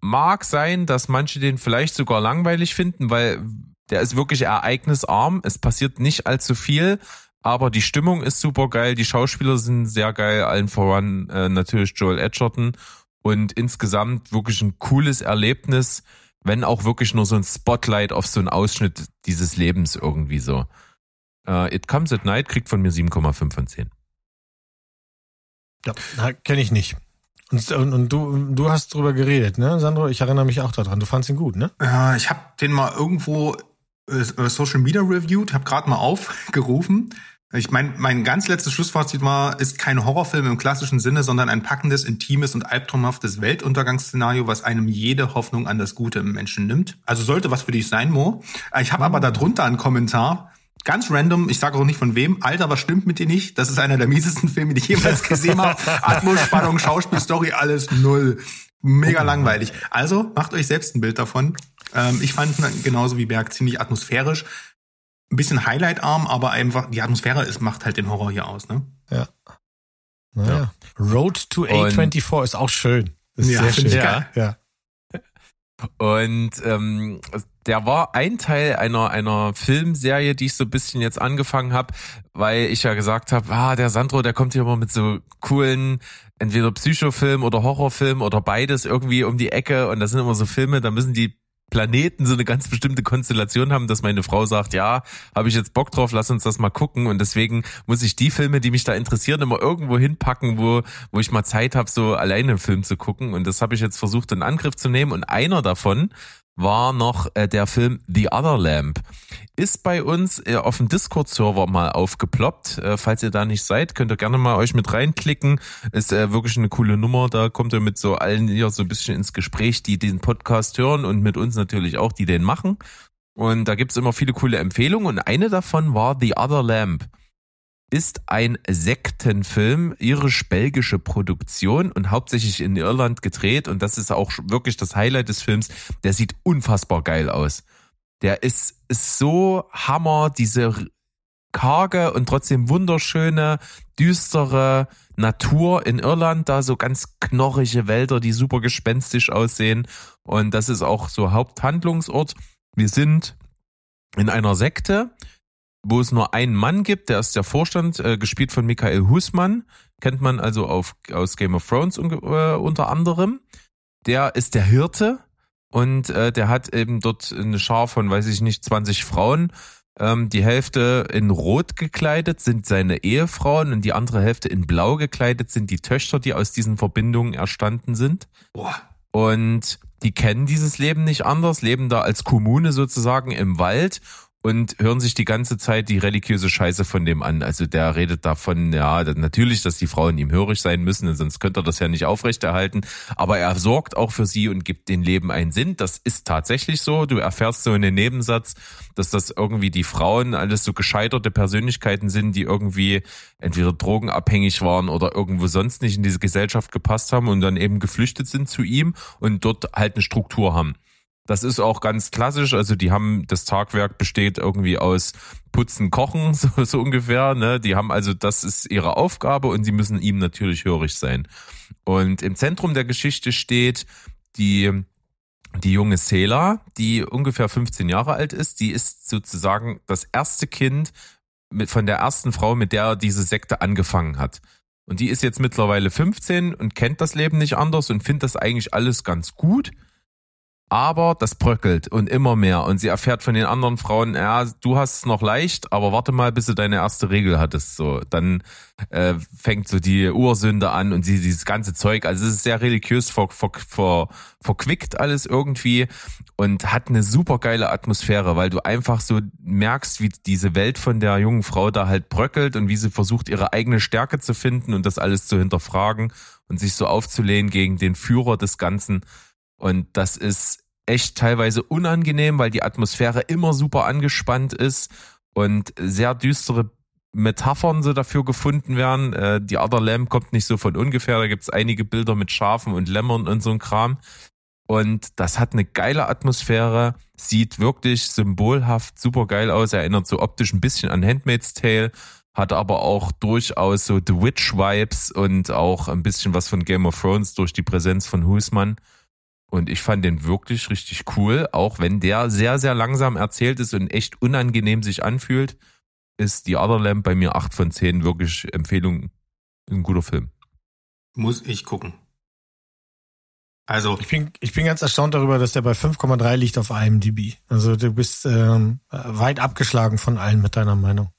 Mag 0.00 0.44
sein, 0.44 0.86
dass 0.86 1.08
manche 1.08 1.38
den 1.38 1.58
vielleicht 1.58 1.94
sogar 1.94 2.20
langweilig 2.20 2.74
finden, 2.74 3.10
weil 3.10 3.44
der 3.90 4.00
ist 4.00 4.16
wirklich 4.16 4.42
ereignisarm. 4.42 5.42
Es 5.44 5.58
passiert 5.58 6.00
nicht 6.00 6.26
allzu 6.26 6.54
viel, 6.54 6.98
aber 7.42 7.70
die 7.70 7.82
Stimmung 7.82 8.22
ist 8.22 8.40
super 8.40 8.68
geil. 8.68 8.94
Die 8.94 9.04
Schauspieler 9.04 9.58
sind 9.58 9.86
sehr 9.86 10.12
geil. 10.12 10.44
Allen 10.44 10.68
voran 10.68 11.28
äh, 11.28 11.48
natürlich 11.48 11.92
Joel 11.96 12.18
Edgerton. 12.18 12.72
Und 13.22 13.52
insgesamt 13.52 14.32
wirklich 14.32 14.62
ein 14.62 14.78
cooles 14.78 15.20
Erlebnis, 15.20 16.02
wenn 16.42 16.64
auch 16.64 16.84
wirklich 16.84 17.14
nur 17.14 17.26
so 17.26 17.36
ein 17.36 17.44
Spotlight 17.44 18.12
auf 18.12 18.26
so 18.26 18.40
einen 18.40 18.48
Ausschnitt 18.48 19.04
dieses 19.26 19.56
Lebens 19.56 19.96
irgendwie 19.96 20.40
so. 20.40 20.66
Uh, 21.46 21.66
It 21.70 21.88
Comes 21.88 22.12
at 22.12 22.24
Night 22.24 22.48
kriegt 22.48 22.68
von 22.68 22.80
mir 22.80 22.92
7,5 22.92 23.52
von 23.52 23.66
10. 23.66 23.90
Ja, 25.84 26.32
kenne 26.32 26.60
ich 26.60 26.70
nicht. 26.70 26.96
Und, 27.50 27.70
und, 27.72 27.92
und, 27.92 28.08
du, 28.08 28.54
du 28.54 28.70
hast 28.70 28.94
drüber 28.94 29.12
geredet, 29.12 29.58
ne, 29.58 29.78
Sandro? 29.78 30.08
Ich 30.08 30.20
erinnere 30.20 30.44
mich 30.44 30.60
auch 30.60 30.72
daran. 30.72 31.00
Du 31.00 31.06
fandst 31.06 31.28
ihn 31.28 31.36
gut, 31.36 31.56
ne? 31.56 31.70
Ja, 31.80 32.16
ich 32.16 32.30
habe 32.30 32.40
den 32.60 32.72
mal 32.72 32.92
irgendwo 32.92 33.56
äh, 34.08 34.48
Social 34.48 34.80
Media 34.80 35.02
reviewed, 35.02 35.52
habe 35.52 35.64
gerade 35.64 35.90
mal 35.90 35.96
aufgerufen. 35.96 37.14
Ich 37.54 37.70
meine, 37.70 37.92
mein 37.98 38.24
ganz 38.24 38.48
letztes 38.48 38.72
Schlussfazit 38.72 39.20
war, 39.20 39.60
ist 39.60 39.78
kein 39.78 40.06
Horrorfilm 40.06 40.46
im 40.46 40.56
klassischen 40.56 41.00
Sinne, 41.00 41.22
sondern 41.22 41.50
ein 41.50 41.62
packendes, 41.62 42.04
intimes 42.04 42.54
und 42.54 42.62
albtraumhaftes 42.62 43.42
Weltuntergangsszenario, 43.42 44.46
was 44.46 44.64
einem 44.64 44.88
jede 44.88 45.34
Hoffnung 45.34 45.68
an 45.68 45.78
das 45.78 45.94
Gute 45.94 46.20
im 46.20 46.32
Menschen 46.32 46.66
nimmt. 46.66 46.96
Also 47.04 47.22
sollte 47.22 47.50
was 47.50 47.62
für 47.62 47.72
dich 47.72 47.88
sein, 47.88 48.10
Mo. 48.10 48.42
Ich 48.80 48.92
habe 48.92 49.04
aber 49.04 49.20
darunter 49.20 49.64
einen 49.64 49.76
Kommentar, 49.76 50.52
ganz 50.84 51.10
random, 51.10 51.50
ich 51.50 51.58
sage 51.58 51.76
auch 51.76 51.84
nicht 51.84 51.98
von 51.98 52.14
wem, 52.14 52.38
Alter, 52.40 52.70
was 52.70 52.80
stimmt 52.80 53.06
mit 53.06 53.18
dir 53.18 53.26
nicht? 53.26 53.58
Das 53.58 53.68
ist 53.68 53.78
einer 53.78 53.98
der 53.98 54.08
miesesten 54.08 54.48
Filme, 54.48 54.72
die 54.72 54.80
ich 54.80 54.88
jemals 54.88 55.22
gesehen 55.28 55.60
habe. 55.60 55.76
Atmos, 56.02 56.40
Spannung, 56.40 56.78
Schauspiel, 56.78 57.20
Story, 57.20 57.52
alles 57.52 57.90
null. 57.90 58.38
Mega 58.80 59.22
langweilig. 59.22 59.72
Also 59.90 60.32
macht 60.34 60.54
euch 60.54 60.66
selbst 60.66 60.96
ein 60.96 61.00
Bild 61.00 61.18
davon. 61.18 61.54
Ähm, 61.94 62.18
ich 62.20 62.32
fand 62.32 62.58
ihn 62.58 62.82
genauso 62.82 63.16
wie 63.16 63.26
Berg 63.26 63.52
ziemlich 63.52 63.80
atmosphärisch. 63.80 64.44
Ein 65.32 65.36
bisschen 65.36 65.66
highlightarm, 65.66 66.26
aber 66.26 66.50
einfach 66.50 66.90
die 66.90 67.00
Atmosphäre 67.00 67.44
ist, 67.44 67.60
macht 67.60 67.86
halt 67.86 67.96
den 67.96 68.08
Horror 68.10 68.30
hier 68.30 68.46
aus, 68.46 68.68
ne? 68.68 68.82
Ja. 69.10 69.28
Naja. 70.34 70.70
Ja. 70.98 71.04
Road 71.04 71.50
to 71.50 71.64
A24 71.64 72.32
Und 72.32 72.44
ist 72.44 72.54
auch 72.54 72.68
schön. 72.68 73.10
Ist 73.36 73.50
ja, 73.50 73.62
sehr 73.62 73.72
schön. 73.72 73.90
Ja. 73.90 74.26
ja. 74.34 74.56
Und 75.98 76.50
ähm, 76.64 77.20
der 77.66 77.86
war 77.86 78.14
ein 78.14 78.38
Teil 78.38 78.76
einer 78.76 79.10
einer 79.10 79.54
Filmserie, 79.54 80.34
die 80.34 80.46
ich 80.46 80.54
so 80.54 80.64
ein 80.64 80.70
bisschen 80.70 81.00
jetzt 81.00 81.20
angefangen 81.20 81.72
habe, 81.72 81.94
weil 82.34 82.66
ich 82.66 82.82
ja 82.82 82.94
gesagt 82.94 83.32
habe, 83.32 83.52
ah, 83.52 83.74
der 83.74 83.90
Sandro, 83.90 84.22
der 84.22 84.32
kommt 84.32 84.52
hier 84.52 84.62
immer 84.62 84.76
mit 84.76 84.92
so 84.92 85.18
coolen 85.40 86.00
entweder 86.38 86.72
Psychofilm 86.72 87.42
oder 87.42 87.62
Horrorfilm 87.62 88.20
oder 88.22 88.40
beides 88.40 88.84
irgendwie 88.84 89.24
um 89.24 89.38
die 89.38 89.50
Ecke 89.50 89.88
und 89.88 90.00
das 90.00 90.10
sind 90.10 90.20
immer 90.20 90.34
so 90.34 90.46
Filme, 90.46 90.80
da 90.80 90.90
müssen 90.90 91.14
die 91.14 91.38
Planeten 91.72 92.26
so 92.26 92.34
eine 92.34 92.44
ganz 92.44 92.68
bestimmte 92.68 93.02
Konstellation 93.02 93.72
haben, 93.72 93.86
dass 93.86 94.02
meine 94.02 94.22
Frau 94.22 94.44
sagt, 94.44 94.74
ja, 94.74 95.02
habe 95.34 95.48
ich 95.48 95.54
jetzt 95.54 95.72
Bock 95.72 95.90
drauf, 95.90 96.12
lass 96.12 96.30
uns 96.30 96.44
das 96.44 96.58
mal 96.58 96.68
gucken. 96.68 97.06
Und 97.06 97.18
deswegen 97.18 97.64
muss 97.86 98.02
ich 98.02 98.14
die 98.14 98.30
Filme, 98.30 98.60
die 98.60 98.70
mich 98.70 98.84
da 98.84 98.92
interessieren, 98.92 99.40
immer 99.40 99.58
irgendwo 99.58 99.98
hinpacken, 99.98 100.58
wo, 100.58 100.82
wo 101.12 101.18
ich 101.18 101.32
mal 101.32 101.44
Zeit 101.44 101.74
habe, 101.74 101.90
so 101.90 102.14
alleine 102.14 102.50
einen 102.50 102.58
Film 102.58 102.82
zu 102.84 102.98
gucken. 102.98 103.32
Und 103.32 103.46
das 103.46 103.62
habe 103.62 103.74
ich 103.74 103.80
jetzt 103.80 103.96
versucht 103.96 104.32
in 104.32 104.42
Angriff 104.42 104.76
zu 104.76 104.90
nehmen. 104.90 105.12
Und 105.12 105.24
einer 105.24 105.62
davon 105.62 106.10
war 106.56 106.92
noch 106.92 107.28
äh, 107.34 107.48
der 107.48 107.66
Film 107.66 108.00
The 108.06 108.28
Other 108.30 108.58
Lamp. 108.58 109.00
Ist 109.56 109.82
bei 109.82 110.02
uns 110.02 110.42
äh, 110.46 110.56
auf 110.56 110.78
dem 110.78 110.88
Discord-Server 110.88 111.66
mal 111.66 111.90
aufgeploppt. 111.90 112.78
Äh, 112.78 112.96
falls 112.96 113.22
ihr 113.22 113.30
da 113.30 113.44
nicht 113.44 113.64
seid, 113.64 113.94
könnt 113.94 114.10
ihr 114.10 114.16
gerne 114.16 114.38
mal 114.38 114.56
euch 114.56 114.74
mit 114.74 114.92
reinklicken. 114.92 115.60
Ist 115.92 116.12
äh, 116.12 116.32
wirklich 116.32 116.56
eine 116.56 116.68
coole 116.68 116.96
Nummer. 116.96 117.28
Da 117.28 117.48
kommt 117.48 117.72
ihr 117.72 117.80
mit 117.80 117.98
so 117.98 118.16
allen 118.16 118.48
hier 118.48 118.70
so 118.70 118.82
ein 118.82 118.88
bisschen 118.88 119.16
ins 119.16 119.32
Gespräch, 119.32 119.82
die 119.82 119.98
den 119.98 120.20
Podcast 120.20 120.78
hören 120.78 121.04
und 121.04 121.22
mit 121.22 121.36
uns 121.36 121.54
natürlich 121.56 121.98
auch, 121.98 122.12
die 122.12 122.26
den 122.26 122.42
machen. 122.42 122.78
Und 123.34 123.66
da 123.66 123.74
gibt's 123.74 123.96
immer 123.96 124.12
viele 124.12 124.32
coole 124.32 124.58
Empfehlungen 124.58 125.06
und 125.06 125.18
eine 125.18 125.48
davon 125.48 125.94
war 125.94 126.16
The 126.20 126.34
Other 126.36 126.62
Lamp 126.62 127.08
ist 127.92 128.22
ein 128.26 128.56
Sektenfilm, 128.66 129.94
irisch-belgische 129.98 130.98
Produktion 130.98 131.92
und 131.92 132.10
hauptsächlich 132.10 132.62
in 132.62 132.74
Irland 132.76 133.20
gedreht. 133.20 133.68
Und 133.68 133.82
das 133.82 133.98
ist 133.98 134.10
auch 134.10 134.32
wirklich 134.44 134.78
das 134.78 134.96
Highlight 134.96 135.28
des 135.28 135.42
Films. 135.42 135.68
Der 136.02 136.14
sieht 136.14 136.34
unfassbar 136.42 137.02
geil 137.02 137.28
aus. 137.28 137.64
Der 138.22 138.42
ist, 138.42 138.80
ist 138.88 139.18
so 139.18 139.68
Hammer, 139.72 140.30
diese 140.30 140.86
karge 141.52 142.14
und 142.14 142.26
trotzdem 142.26 142.70
wunderschöne, 142.70 143.58
düstere 143.98 144.88
Natur 145.16 145.86
in 145.86 145.98
Irland, 145.98 146.48
da 146.48 146.62
so 146.62 146.76
ganz 146.76 147.18
knorrige 147.20 147.88
Wälder, 147.88 148.20
die 148.20 148.32
super 148.32 148.62
gespenstisch 148.62 149.30
aussehen. 149.30 149.86
Und 150.22 150.54
das 150.54 150.70
ist 150.70 150.80
auch 150.80 151.10
so 151.10 151.32
Haupthandlungsort. 151.32 152.32
Wir 152.74 152.88
sind 152.88 153.36
in 154.16 154.30
einer 154.30 154.54
Sekte, 154.54 155.10
wo 155.82 156.00
es 156.00 156.12
nur 156.12 156.34
einen 156.34 156.54
Mann 156.54 156.84
gibt, 156.84 157.08
der 157.08 157.18
ist 157.18 157.34
der 157.34 157.44
Vorstand, 157.44 157.98
äh, 158.00 158.16
gespielt 158.16 158.52
von 158.52 158.66
Michael 158.66 159.08
Husmann, 159.08 159.64
kennt 160.00 160.20
man 160.20 160.40
also 160.40 160.66
auf, 160.66 160.94
aus 161.12 161.36
Game 161.36 161.54
of 161.54 161.66
Thrones 161.66 161.98
un, 161.98 162.10
äh, 162.10 162.54
unter 162.54 162.88
anderem. 162.88 163.40
Der 164.06 164.34
ist 164.34 164.54
der 164.54 164.64
Hirte 164.64 165.20
und 165.70 166.10
äh, 166.10 166.32
der 166.32 166.48
hat 166.48 166.74
eben 166.74 167.00
dort 167.00 167.32
eine 167.32 167.58
Schar 167.58 167.88
von, 167.88 168.10
weiß 168.10 168.26
ich 168.26 168.40
nicht, 168.40 168.64
20 168.64 169.04
Frauen. 169.04 169.52
Ähm, 169.98 170.28
die 170.28 170.42
Hälfte 170.42 171.06
in 171.12 171.30
Rot 171.30 171.76
gekleidet 171.76 172.40
sind 172.40 172.66
seine 172.66 173.04
Ehefrauen 173.04 173.72
und 173.72 173.84
die 173.84 173.92
andere 173.92 174.22
Hälfte 174.22 174.48
in 174.48 174.66
Blau 174.66 174.96
gekleidet 174.96 175.50
sind 175.50 175.70
die 175.70 175.80
Töchter, 175.80 176.18
die 176.18 176.34
aus 176.34 176.52
diesen 176.52 176.76
Verbindungen 176.76 177.34
erstanden 177.34 177.94
sind. 177.94 178.28
Boah. 178.52 178.74
Und 179.12 179.78
die 180.02 180.12
kennen 180.12 180.46
dieses 180.46 180.78
Leben 180.78 181.04
nicht 181.04 181.26
anders, 181.26 181.62
leben 181.62 181.88
da 181.88 182.00
als 182.00 182.24
Kommune 182.24 182.72
sozusagen 182.72 183.30
im 183.30 183.58
Wald 183.58 184.00
und 184.42 184.76
hören 184.80 184.98
sich 184.98 185.14
die 185.14 185.24
ganze 185.24 185.56
Zeit 185.56 185.88
die 185.88 185.98
religiöse 185.98 186.50
Scheiße 186.50 186.84
von 186.84 187.04
dem 187.04 187.22
an. 187.22 187.42
Also 187.42 187.66
der 187.66 187.94
redet 187.94 188.24
davon, 188.24 188.72
ja, 188.72 189.04
natürlich, 189.04 189.62
dass 189.62 189.78
die 189.78 189.86
Frauen 189.86 190.18
ihm 190.18 190.32
hörig 190.32 190.60
sein 190.60 190.82
müssen, 190.82 191.14
sonst 191.14 191.38
könnte 191.38 191.60
er 191.60 191.62
das 191.62 191.78
ja 191.78 191.86
nicht 191.86 192.04
aufrechterhalten. 192.04 192.80
Aber 193.14 193.38
er 193.38 193.54
sorgt 193.54 193.96
auch 193.96 194.10
für 194.10 194.26
sie 194.26 194.48
und 194.48 194.64
gibt 194.64 194.88
den 194.88 195.02
Leben 195.02 195.30
einen 195.30 195.52
Sinn. 195.52 195.76
Das 195.76 195.98
ist 195.98 196.26
tatsächlich 196.26 196.82
so. 196.82 197.06
Du 197.06 197.18
erfährst 197.18 197.62
so 197.62 197.72
in 197.72 197.82
den 197.82 197.94
Nebensatz, 197.94 198.54
dass 198.96 199.10
das 199.10 199.30
irgendwie 199.30 199.70
die 199.70 199.84
Frauen 199.84 200.34
alles 200.34 200.64
so 200.64 200.72
gescheiterte 200.72 201.30
Persönlichkeiten 201.30 202.10
sind, 202.10 202.34
die 202.34 202.42
irgendwie 202.42 203.02
entweder 203.38 203.72
drogenabhängig 203.72 204.60
waren 204.60 204.88
oder 204.88 205.14
irgendwo 205.14 205.46
sonst 205.46 205.82
nicht 205.82 205.96
in 205.96 206.02
diese 206.02 206.18
Gesellschaft 206.18 206.72
gepasst 206.72 207.12
haben 207.12 207.28
und 207.28 207.40
dann 207.40 207.56
eben 207.56 207.78
geflüchtet 207.78 208.26
sind 208.26 208.48
zu 208.48 208.62
ihm 208.62 208.94
und 209.20 209.44
dort 209.44 209.72
halt 209.72 209.94
eine 209.94 210.02
Struktur 210.02 210.52
haben. 210.52 210.74
Das 211.26 211.44
ist 211.44 211.60
auch 211.60 211.80
ganz 211.80 212.10
klassisch. 212.10 212.52
Also 212.52 212.74
die 212.74 212.90
haben, 212.90 213.24
das 213.28 213.44
Tagwerk 213.44 213.96
besteht 213.96 214.38
irgendwie 214.38 214.78
aus 214.78 215.12
Putzen, 215.52 215.90
Kochen, 215.90 216.34
so, 216.34 216.48
so 216.64 216.80
ungefähr. 216.80 217.34
Ne? 217.34 217.60
Die 217.60 217.76
haben 217.76 217.92
also, 217.92 218.12
das 218.12 218.44
ist 218.44 218.70
ihre 218.70 218.96
Aufgabe 218.96 219.48
und 219.48 219.64
sie 219.64 219.72
müssen 219.72 220.00
ihm 220.00 220.18
natürlich 220.18 220.64
hörig 220.64 220.94
sein. 220.94 221.28
Und 221.84 222.22
im 222.22 222.34
Zentrum 222.34 222.74
der 222.74 222.84
Geschichte 222.84 223.32
steht 223.32 223.86
die, 224.36 224.84
die 225.62 225.72
junge 225.72 225.96
Sela, 225.96 226.64
die 226.76 227.04
ungefähr 227.04 227.48
15 227.48 227.88
Jahre 227.88 228.14
alt 228.14 228.32
ist. 228.32 228.60
Die 228.60 228.70
ist 228.70 229.08
sozusagen 229.08 229.80
das 229.86 230.04
erste 230.12 230.46
Kind 230.48 230.92
mit, 231.50 231.70
von 231.70 231.86
der 231.86 231.96
ersten 231.98 232.32
Frau, 232.32 232.56
mit 232.56 232.72
der 232.72 232.96
diese 232.96 233.22
Sekte 233.22 233.60
angefangen 233.60 234.18
hat. 234.18 234.40
Und 234.86 234.98
die 234.98 235.08
ist 235.08 235.22
jetzt 235.22 235.38
mittlerweile 235.38 235.90
15 235.90 236.54
und 236.54 236.74
kennt 236.74 237.00
das 237.00 237.14
Leben 237.14 237.38
nicht 237.38 237.56
anders 237.56 237.90
und 237.90 238.02
findet 238.02 238.24
das 238.24 238.36
eigentlich 238.36 238.74
alles 238.74 239.04
ganz 239.04 239.34
gut 239.34 239.70
aber 240.72 241.14
das 241.18 241.34
bröckelt 241.34 241.88
und 241.88 242.08
immer 242.08 242.34
mehr. 242.34 242.64
Und 242.64 242.78
sie 242.78 242.88
erfährt 242.88 243.22
von 243.22 243.34
den 243.34 243.44
anderen 243.44 243.76
Frauen, 243.76 244.14
ja, 244.14 244.42
du 244.62 244.78
hast 244.78 244.96
es 244.96 245.04
noch 245.04 245.20
leicht, 245.20 245.70
aber 245.70 245.92
warte 245.92 246.12
mal, 246.12 246.32
bis 246.32 246.46
du 246.46 246.54
deine 246.54 246.76
erste 246.76 247.10
Regel 247.10 247.38
hattest. 247.38 247.76
So, 247.76 248.00
dann 248.08 248.42
äh, 248.88 249.12
fängt 249.36 249.68
so 249.68 249.80
die 249.80 250.08
Ursünde 250.08 250.70
an 250.70 250.94
und 250.94 251.04
sie 251.04 251.20
dieses 251.20 251.44
ganze 251.44 251.74
Zeug. 251.74 252.06
Also 252.06 252.24
es 252.24 252.36
ist 252.36 252.44
sehr 252.44 252.62
religiös 252.62 253.10
ver, 253.10 253.28
ver, 253.28 253.50
ver, 253.68 254.08
verquickt 254.40 254.98
alles 254.98 255.26
irgendwie 255.26 255.88
und 256.36 256.72
hat 256.72 256.88
eine 256.88 257.02
super 257.02 257.38
geile 257.38 257.68
Atmosphäre, 257.68 258.36
weil 258.36 258.48
du 258.48 258.64
einfach 258.64 259.02
so 259.02 259.20
merkst, 259.42 260.00
wie 260.00 260.08
diese 260.24 260.54
Welt 260.54 260.78
von 260.78 261.00
der 261.00 261.18
jungen 261.18 261.42
Frau 261.42 261.70
da 261.70 261.86
halt 261.86 262.08
bröckelt 262.08 262.56
und 262.56 262.68
wie 262.68 262.78
sie 262.78 262.90
versucht, 262.90 263.28
ihre 263.28 263.52
eigene 263.52 263.78
Stärke 263.78 264.20
zu 264.20 264.32
finden 264.32 264.72
und 264.72 264.86
das 264.86 264.96
alles 264.96 265.26
zu 265.26 265.38
hinterfragen 265.38 266.14
und 266.48 266.58
sich 266.58 266.72
so 266.72 266.86
aufzulehnen 266.86 267.50
gegen 267.50 267.76
den 267.76 267.94
Führer 267.94 268.38
des 268.38 268.56
Ganzen. 268.56 269.02
Und 269.62 269.86
das 269.92 270.16
ist 270.16 270.61
echt 270.92 271.16
teilweise 271.16 271.62
unangenehm, 271.62 272.38
weil 272.38 272.50
die 272.50 272.62
Atmosphäre 272.62 273.20
immer 273.22 273.54
super 273.54 273.86
angespannt 273.86 274.52
ist 274.52 274.90
und 275.32 275.72
sehr 275.78 276.14
düstere 276.14 276.70
Metaphern 277.14 277.82
so 277.82 277.94
dafür 277.94 278.24
gefunden 278.24 278.76
werden. 278.76 279.14
Äh, 279.14 279.40
die 279.42 279.56
Other 279.56 279.80
Lamb 279.80 280.10
kommt 280.10 280.32
nicht 280.34 280.44
so 280.44 280.58
von 280.58 280.76
ungefähr. 280.76 281.18
Da 281.18 281.26
gibt's 281.28 281.48
einige 281.48 281.84
Bilder 281.84 282.14
mit 282.14 282.30
Schafen 282.30 282.74
und 282.74 282.88
Lämmern 282.88 283.26
und 283.26 283.42
so 283.42 283.50
ein 283.50 283.58
Kram. 283.58 283.98
Und 284.66 285.18
das 285.18 285.38
hat 285.38 285.54
eine 285.54 285.64
geile 285.64 286.08
Atmosphäre, 286.08 286.94
sieht 287.16 287.58
wirklich 287.58 288.08
symbolhaft 288.08 288.98
super 288.98 289.26
geil 289.26 289.50
aus, 289.50 289.72
erinnert 289.72 290.06
so 290.06 290.20
optisch 290.20 290.52
ein 290.52 290.60
bisschen 290.60 290.90
an 290.90 291.04
Handmaid's 291.04 291.52
Tale, 291.52 291.90
hat 292.32 292.52
aber 292.52 292.80
auch 292.82 293.12
durchaus 293.12 293.86
so 293.86 293.96
The 293.96 294.22
Witch 294.22 294.54
Vibes 294.54 295.10
und 295.10 295.50
auch 295.50 295.88
ein 295.88 296.02
bisschen 296.02 296.32
was 296.32 296.48
von 296.48 296.64
Game 296.64 296.86
of 296.86 296.98
Thrones 296.98 297.34
durch 297.34 297.52
die 297.52 297.62
Präsenz 297.62 298.06
von 298.06 298.26
Husmann. 298.26 298.76
Und 299.52 299.68
ich 299.68 299.82
fand 299.82 300.02
den 300.02 300.24
wirklich 300.24 300.70
richtig 300.70 301.04
cool, 301.14 301.46
auch 301.52 301.78
wenn 301.78 302.00
der 302.00 302.30
sehr, 302.30 302.58
sehr 302.58 302.74
langsam 302.74 303.16
erzählt 303.16 303.60
ist 303.60 303.74
und 303.74 303.88
echt 303.88 304.22
unangenehm 304.22 304.82
sich 304.82 305.04
anfühlt, 305.04 305.58
ist 306.16 306.46
die 306.46 306.56
Other 306.56 306.80
Lamp 306.80 307.04
bei 307.04 307.14
mir 307.14 307.36
8 307.36 307.52
von 307.52 307.70
10 307.70 308.02
wirklich 308.02 308.46
Empfehlung. 308.54 309.10
Ein 309.70 309.82
guter 309.82 310.00
Film. 310.00 310.30
Muss 311.14 311.42
ich 311.42 311.66
gucken. 311.66 311.92
Also. 313.66 313.98
Ich 314.00 314.08
bin, 314.08 314.30
ich 314.40 314.54
bin 314.54 314.64
ganz 314.64 314.80
erstaunt 314.80 315.12
darüber, 315.12 315.38
dass 315.38 315.52
der 315.52 315.60
bei 315.60 315.72
5,3 315.72 316.34
liegt 316.36 316.56
auf 316.56 316.70
IMDb. 316.70 317.34
Also 317.46 317.76
du 317.76 317.92
bist 317.92 318.24
ähm, 318.24 318.80
weit 318.88 319.38
abgeschlagen 319.38 319.98
von 319.98 320.16
allen 320.16 320.40
mit 320.40 320.56
deiner 320.56 320.76
Meinung. 320.76 321.10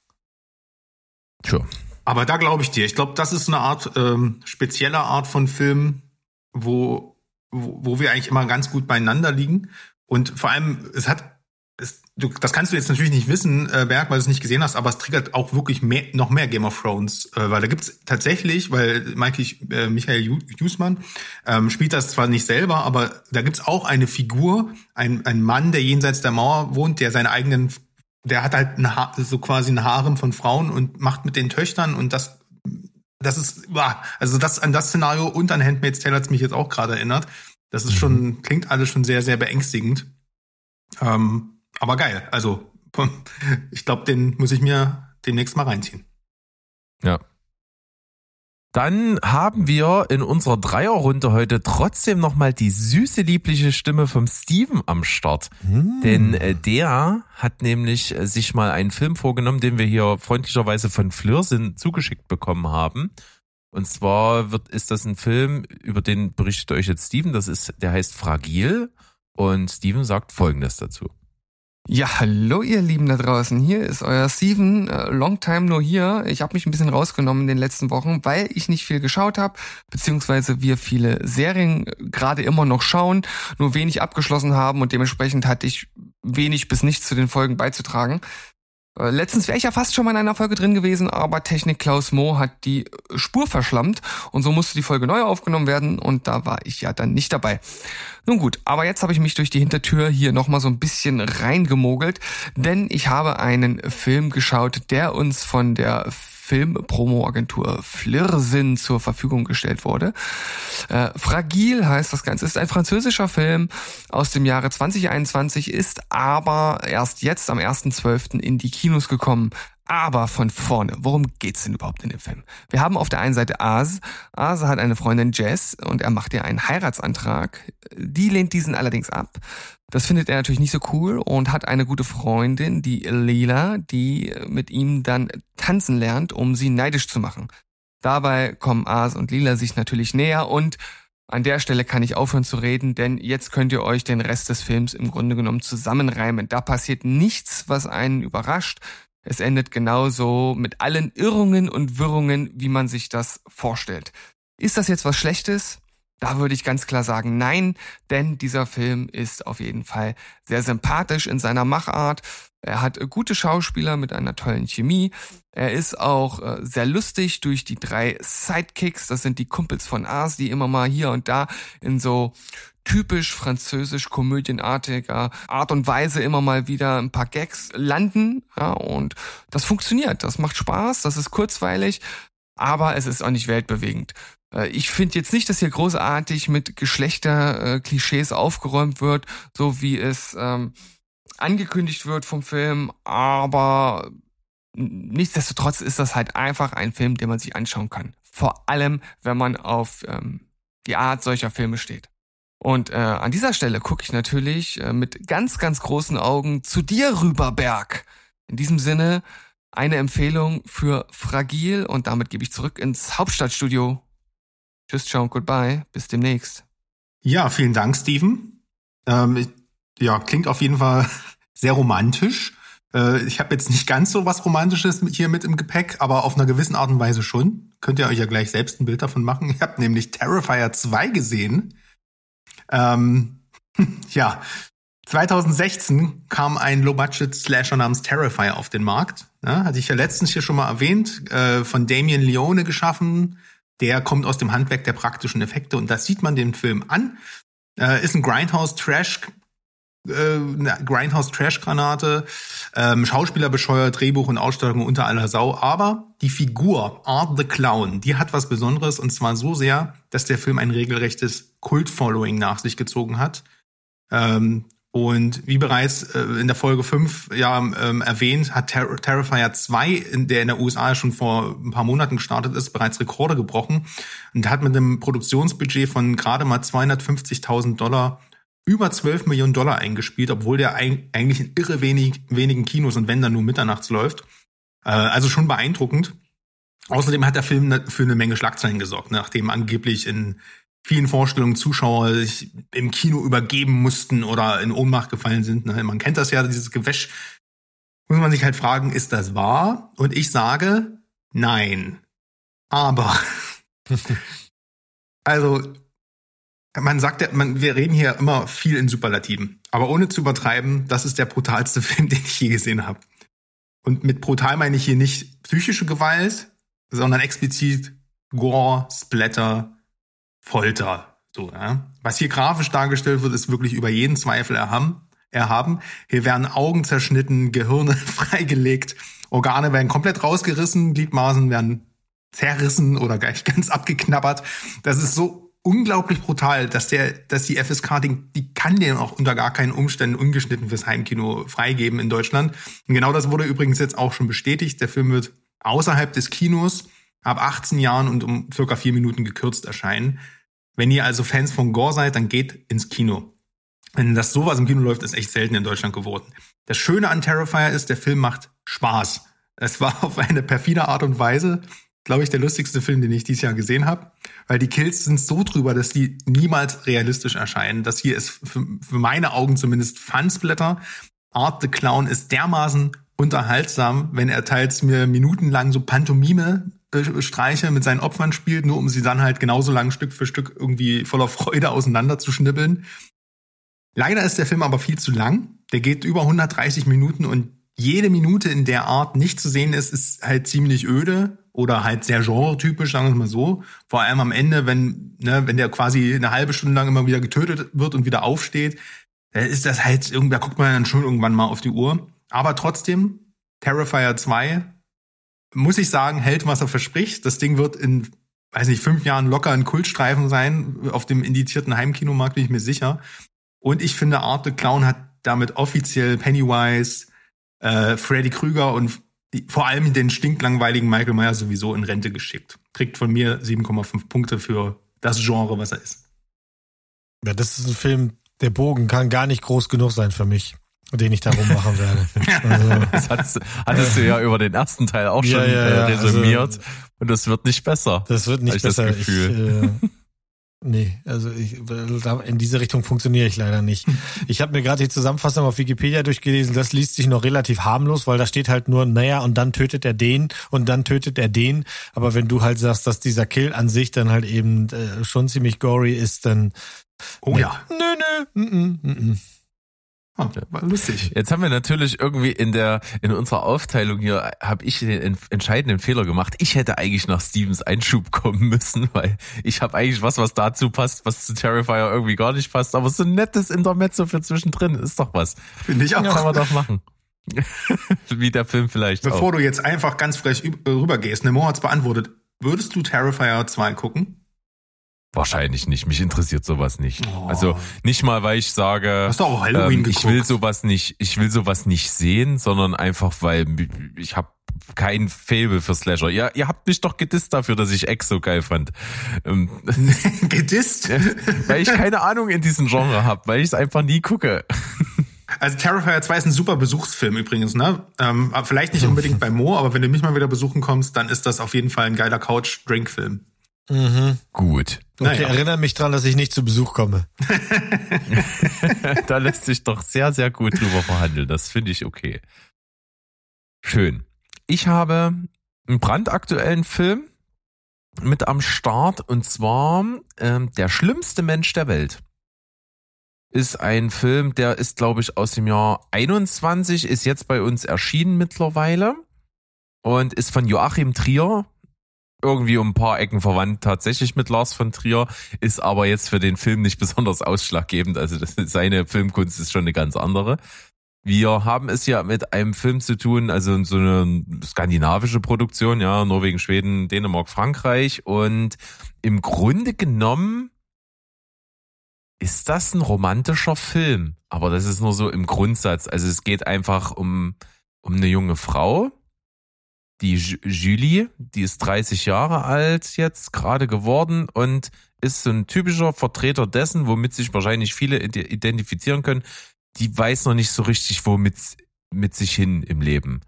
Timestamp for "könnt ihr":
143.51-143.84, 227.82-228.07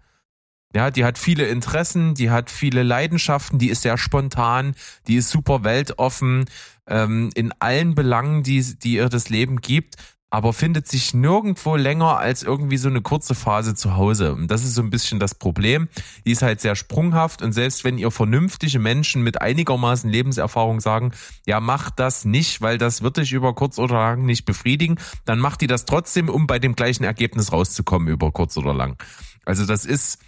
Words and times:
Ja, 0.74 0.90
die 0.90 1.04
hat 1.04 1.16
viele 1.16 1.46
Interessen, 1.46 2.14
die 2.14 2.30
hat 2.30 2.50
viele 2.50 2.82
Leidenschaften, 2.82 3.58
die 3.58 3.68
ist 3.70 3.82
sehr 3.82 3.96
spontan, 3.96 4.74
die 5.06 5.16
ist 5.16 5.30
super 5.30 5.64
weltoffen 5.64 6.44
ähm, 6.86 7.30
in 7.34 7.52
allen 7.60 7.94
Belangen, 7.94 8.42
die, 8.42 8.62
die 8.78 8.94
ihr 8.94 9.08
das 9.08 9.28
Leben 9.30 9.60
gibt, 9.60 9.96
aber 10.36 10.52
findet 10.52 10.86
sich 10.86 11.14
nirgendwo 11.14 11.76
länger 11.76 12.18
als 12.18 12.42
irgendwie 12.42 12.76
so 12.76 12.90
eine 12.90 13.00
kurze 13.00 13.34
Phase 13.34 13.74
zu 13.74 13.96
Hause. 13.96 14.34
Und 14.34 14.50
das 14.50 14.64
ist 14.64 14.74
so 14.74 14.82
ein 14.82 14.90
bisschen 14.90 15.18
das 15.18 15.34
Problem. 15.34 15.88
Die 16.26 16.30
ist 16.30 16.42
halt 16.42 16.60
sehr 16.60 16.76
sprunghaft 16.76 17.40
und 17.40 17.52
selbst 17.52 17.84
wenn 17.84 17.96
ihr 17.96 18.10
vernünftige 18.10 18.78
Menschen 18.78 19.22
mit 19.22 19.40
einigermaßen 19.40 20.10
Lebenserfahrung 20.10 20.80
sagen, 20.80 21.12
ja, 21.46 21.58
mach 21.58 21.88
das 21.88 22.26
nicht, 22.26 22.60
weil 22.60 22.76
das 22.76 23.00
wird 23.00 23.16
dich 23.16 23.32
über 23.32 23.54
kurz 23.54 23.78
oder 23.78 23.94
lang 23.94 24.26
nicht 24.26 24.44
befriedigen, 24.44 24.96
dann 25.24 25.38
macht 25.38 25.62
die 25.62 25.68
das 25.68 25.86
trotzdem, 25.86 26.28
um 26.28 26.46
bei 26.46 26.58
dem 26.58 26.76
gleichen 26.76 27.04
Ergebnis 27.04 27.50
rauszukommen 27.50 28.08
über 28.08 28.30
kurz 28.30 28.58
oder 28.58 28.74
lang. 28.74 29.02
Also 29.46 29.64
das 29.64 29.86
ist, 29.86 30.18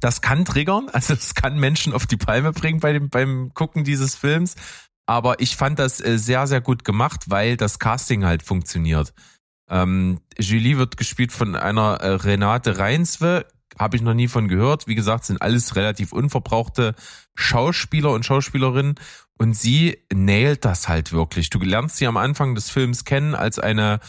das 0.00 0.20
kann 0.20 0.44
triggern, 0.44 0.88
also 0.92 1.14
es 1.14 1.36
kann 1.36 1.60
Menschen 1.60 1.92
auf 1.92 2.06
die 2.06 2.16
Palme 2.16 2.50
bringen 2.50 2.80
bei 2.80 2.92
dem, 2.92 3.08
beim 3.08 3.54
Gucken 3.54 3.84
dieses 3.84 4.16
Films. 4.16 4.56
Aber 5.06 5.40
ich 5.40 5.56
fand 5.56 5.78
das 5.78 6.00
äh, 6.00 6.18
sehr, 6.18 6.46
sehr 6.46 6.60
gut 6.60 6.84
gemacht, 6.84 7.24
weil 7.28 7.56
das 7.56 7.78
Casting 7.78 8.24
halt 8.24 8.42
funktioniert. 8.42 9.12
Ähm, 9.68 10.20
Julie 10.38 10.78
wird 10.78 10.96
gespielt 10.96 11.32
von 11.32 11.56
einer 11.56 11.94
äh, 12.00 12.08
Renate 12.10 12.78
Reinswe, 12.78 13.46
habe 13.78 13.96
ich 13.96 14.02
noch 14.02 14.14
nie 14.14 14.28
von 14.28 14.48
gehört. 14.48 14.86
Wie 14.86 14.94
gesagt, 14.94 15.24
sind 15.24 15.40
alles 15.40 15.76
relativ 15.76 16.12
unverbrauchte 16.12 16.94
Schauspieler 17.34 18.10
und 18.10 18.24
Schauspielerinnen. 18.24 18.96
Und 19.38 19.54
sie 19.54 19.98
nailt 20.12 20.64
das 20.64 20.88
halt 20.88 21.12
wirklich. 21.12 21.50
Du 21.50 21.58
lernst 21.58 21.96
sie 21.96 22.06
am 22.06 22.16
Anfang 22.16 22.54
des 22.54 22.70
Films 22.70 23.04
kennen 23.04 23.34
als 23.34 23.58
eine 23.58 24.00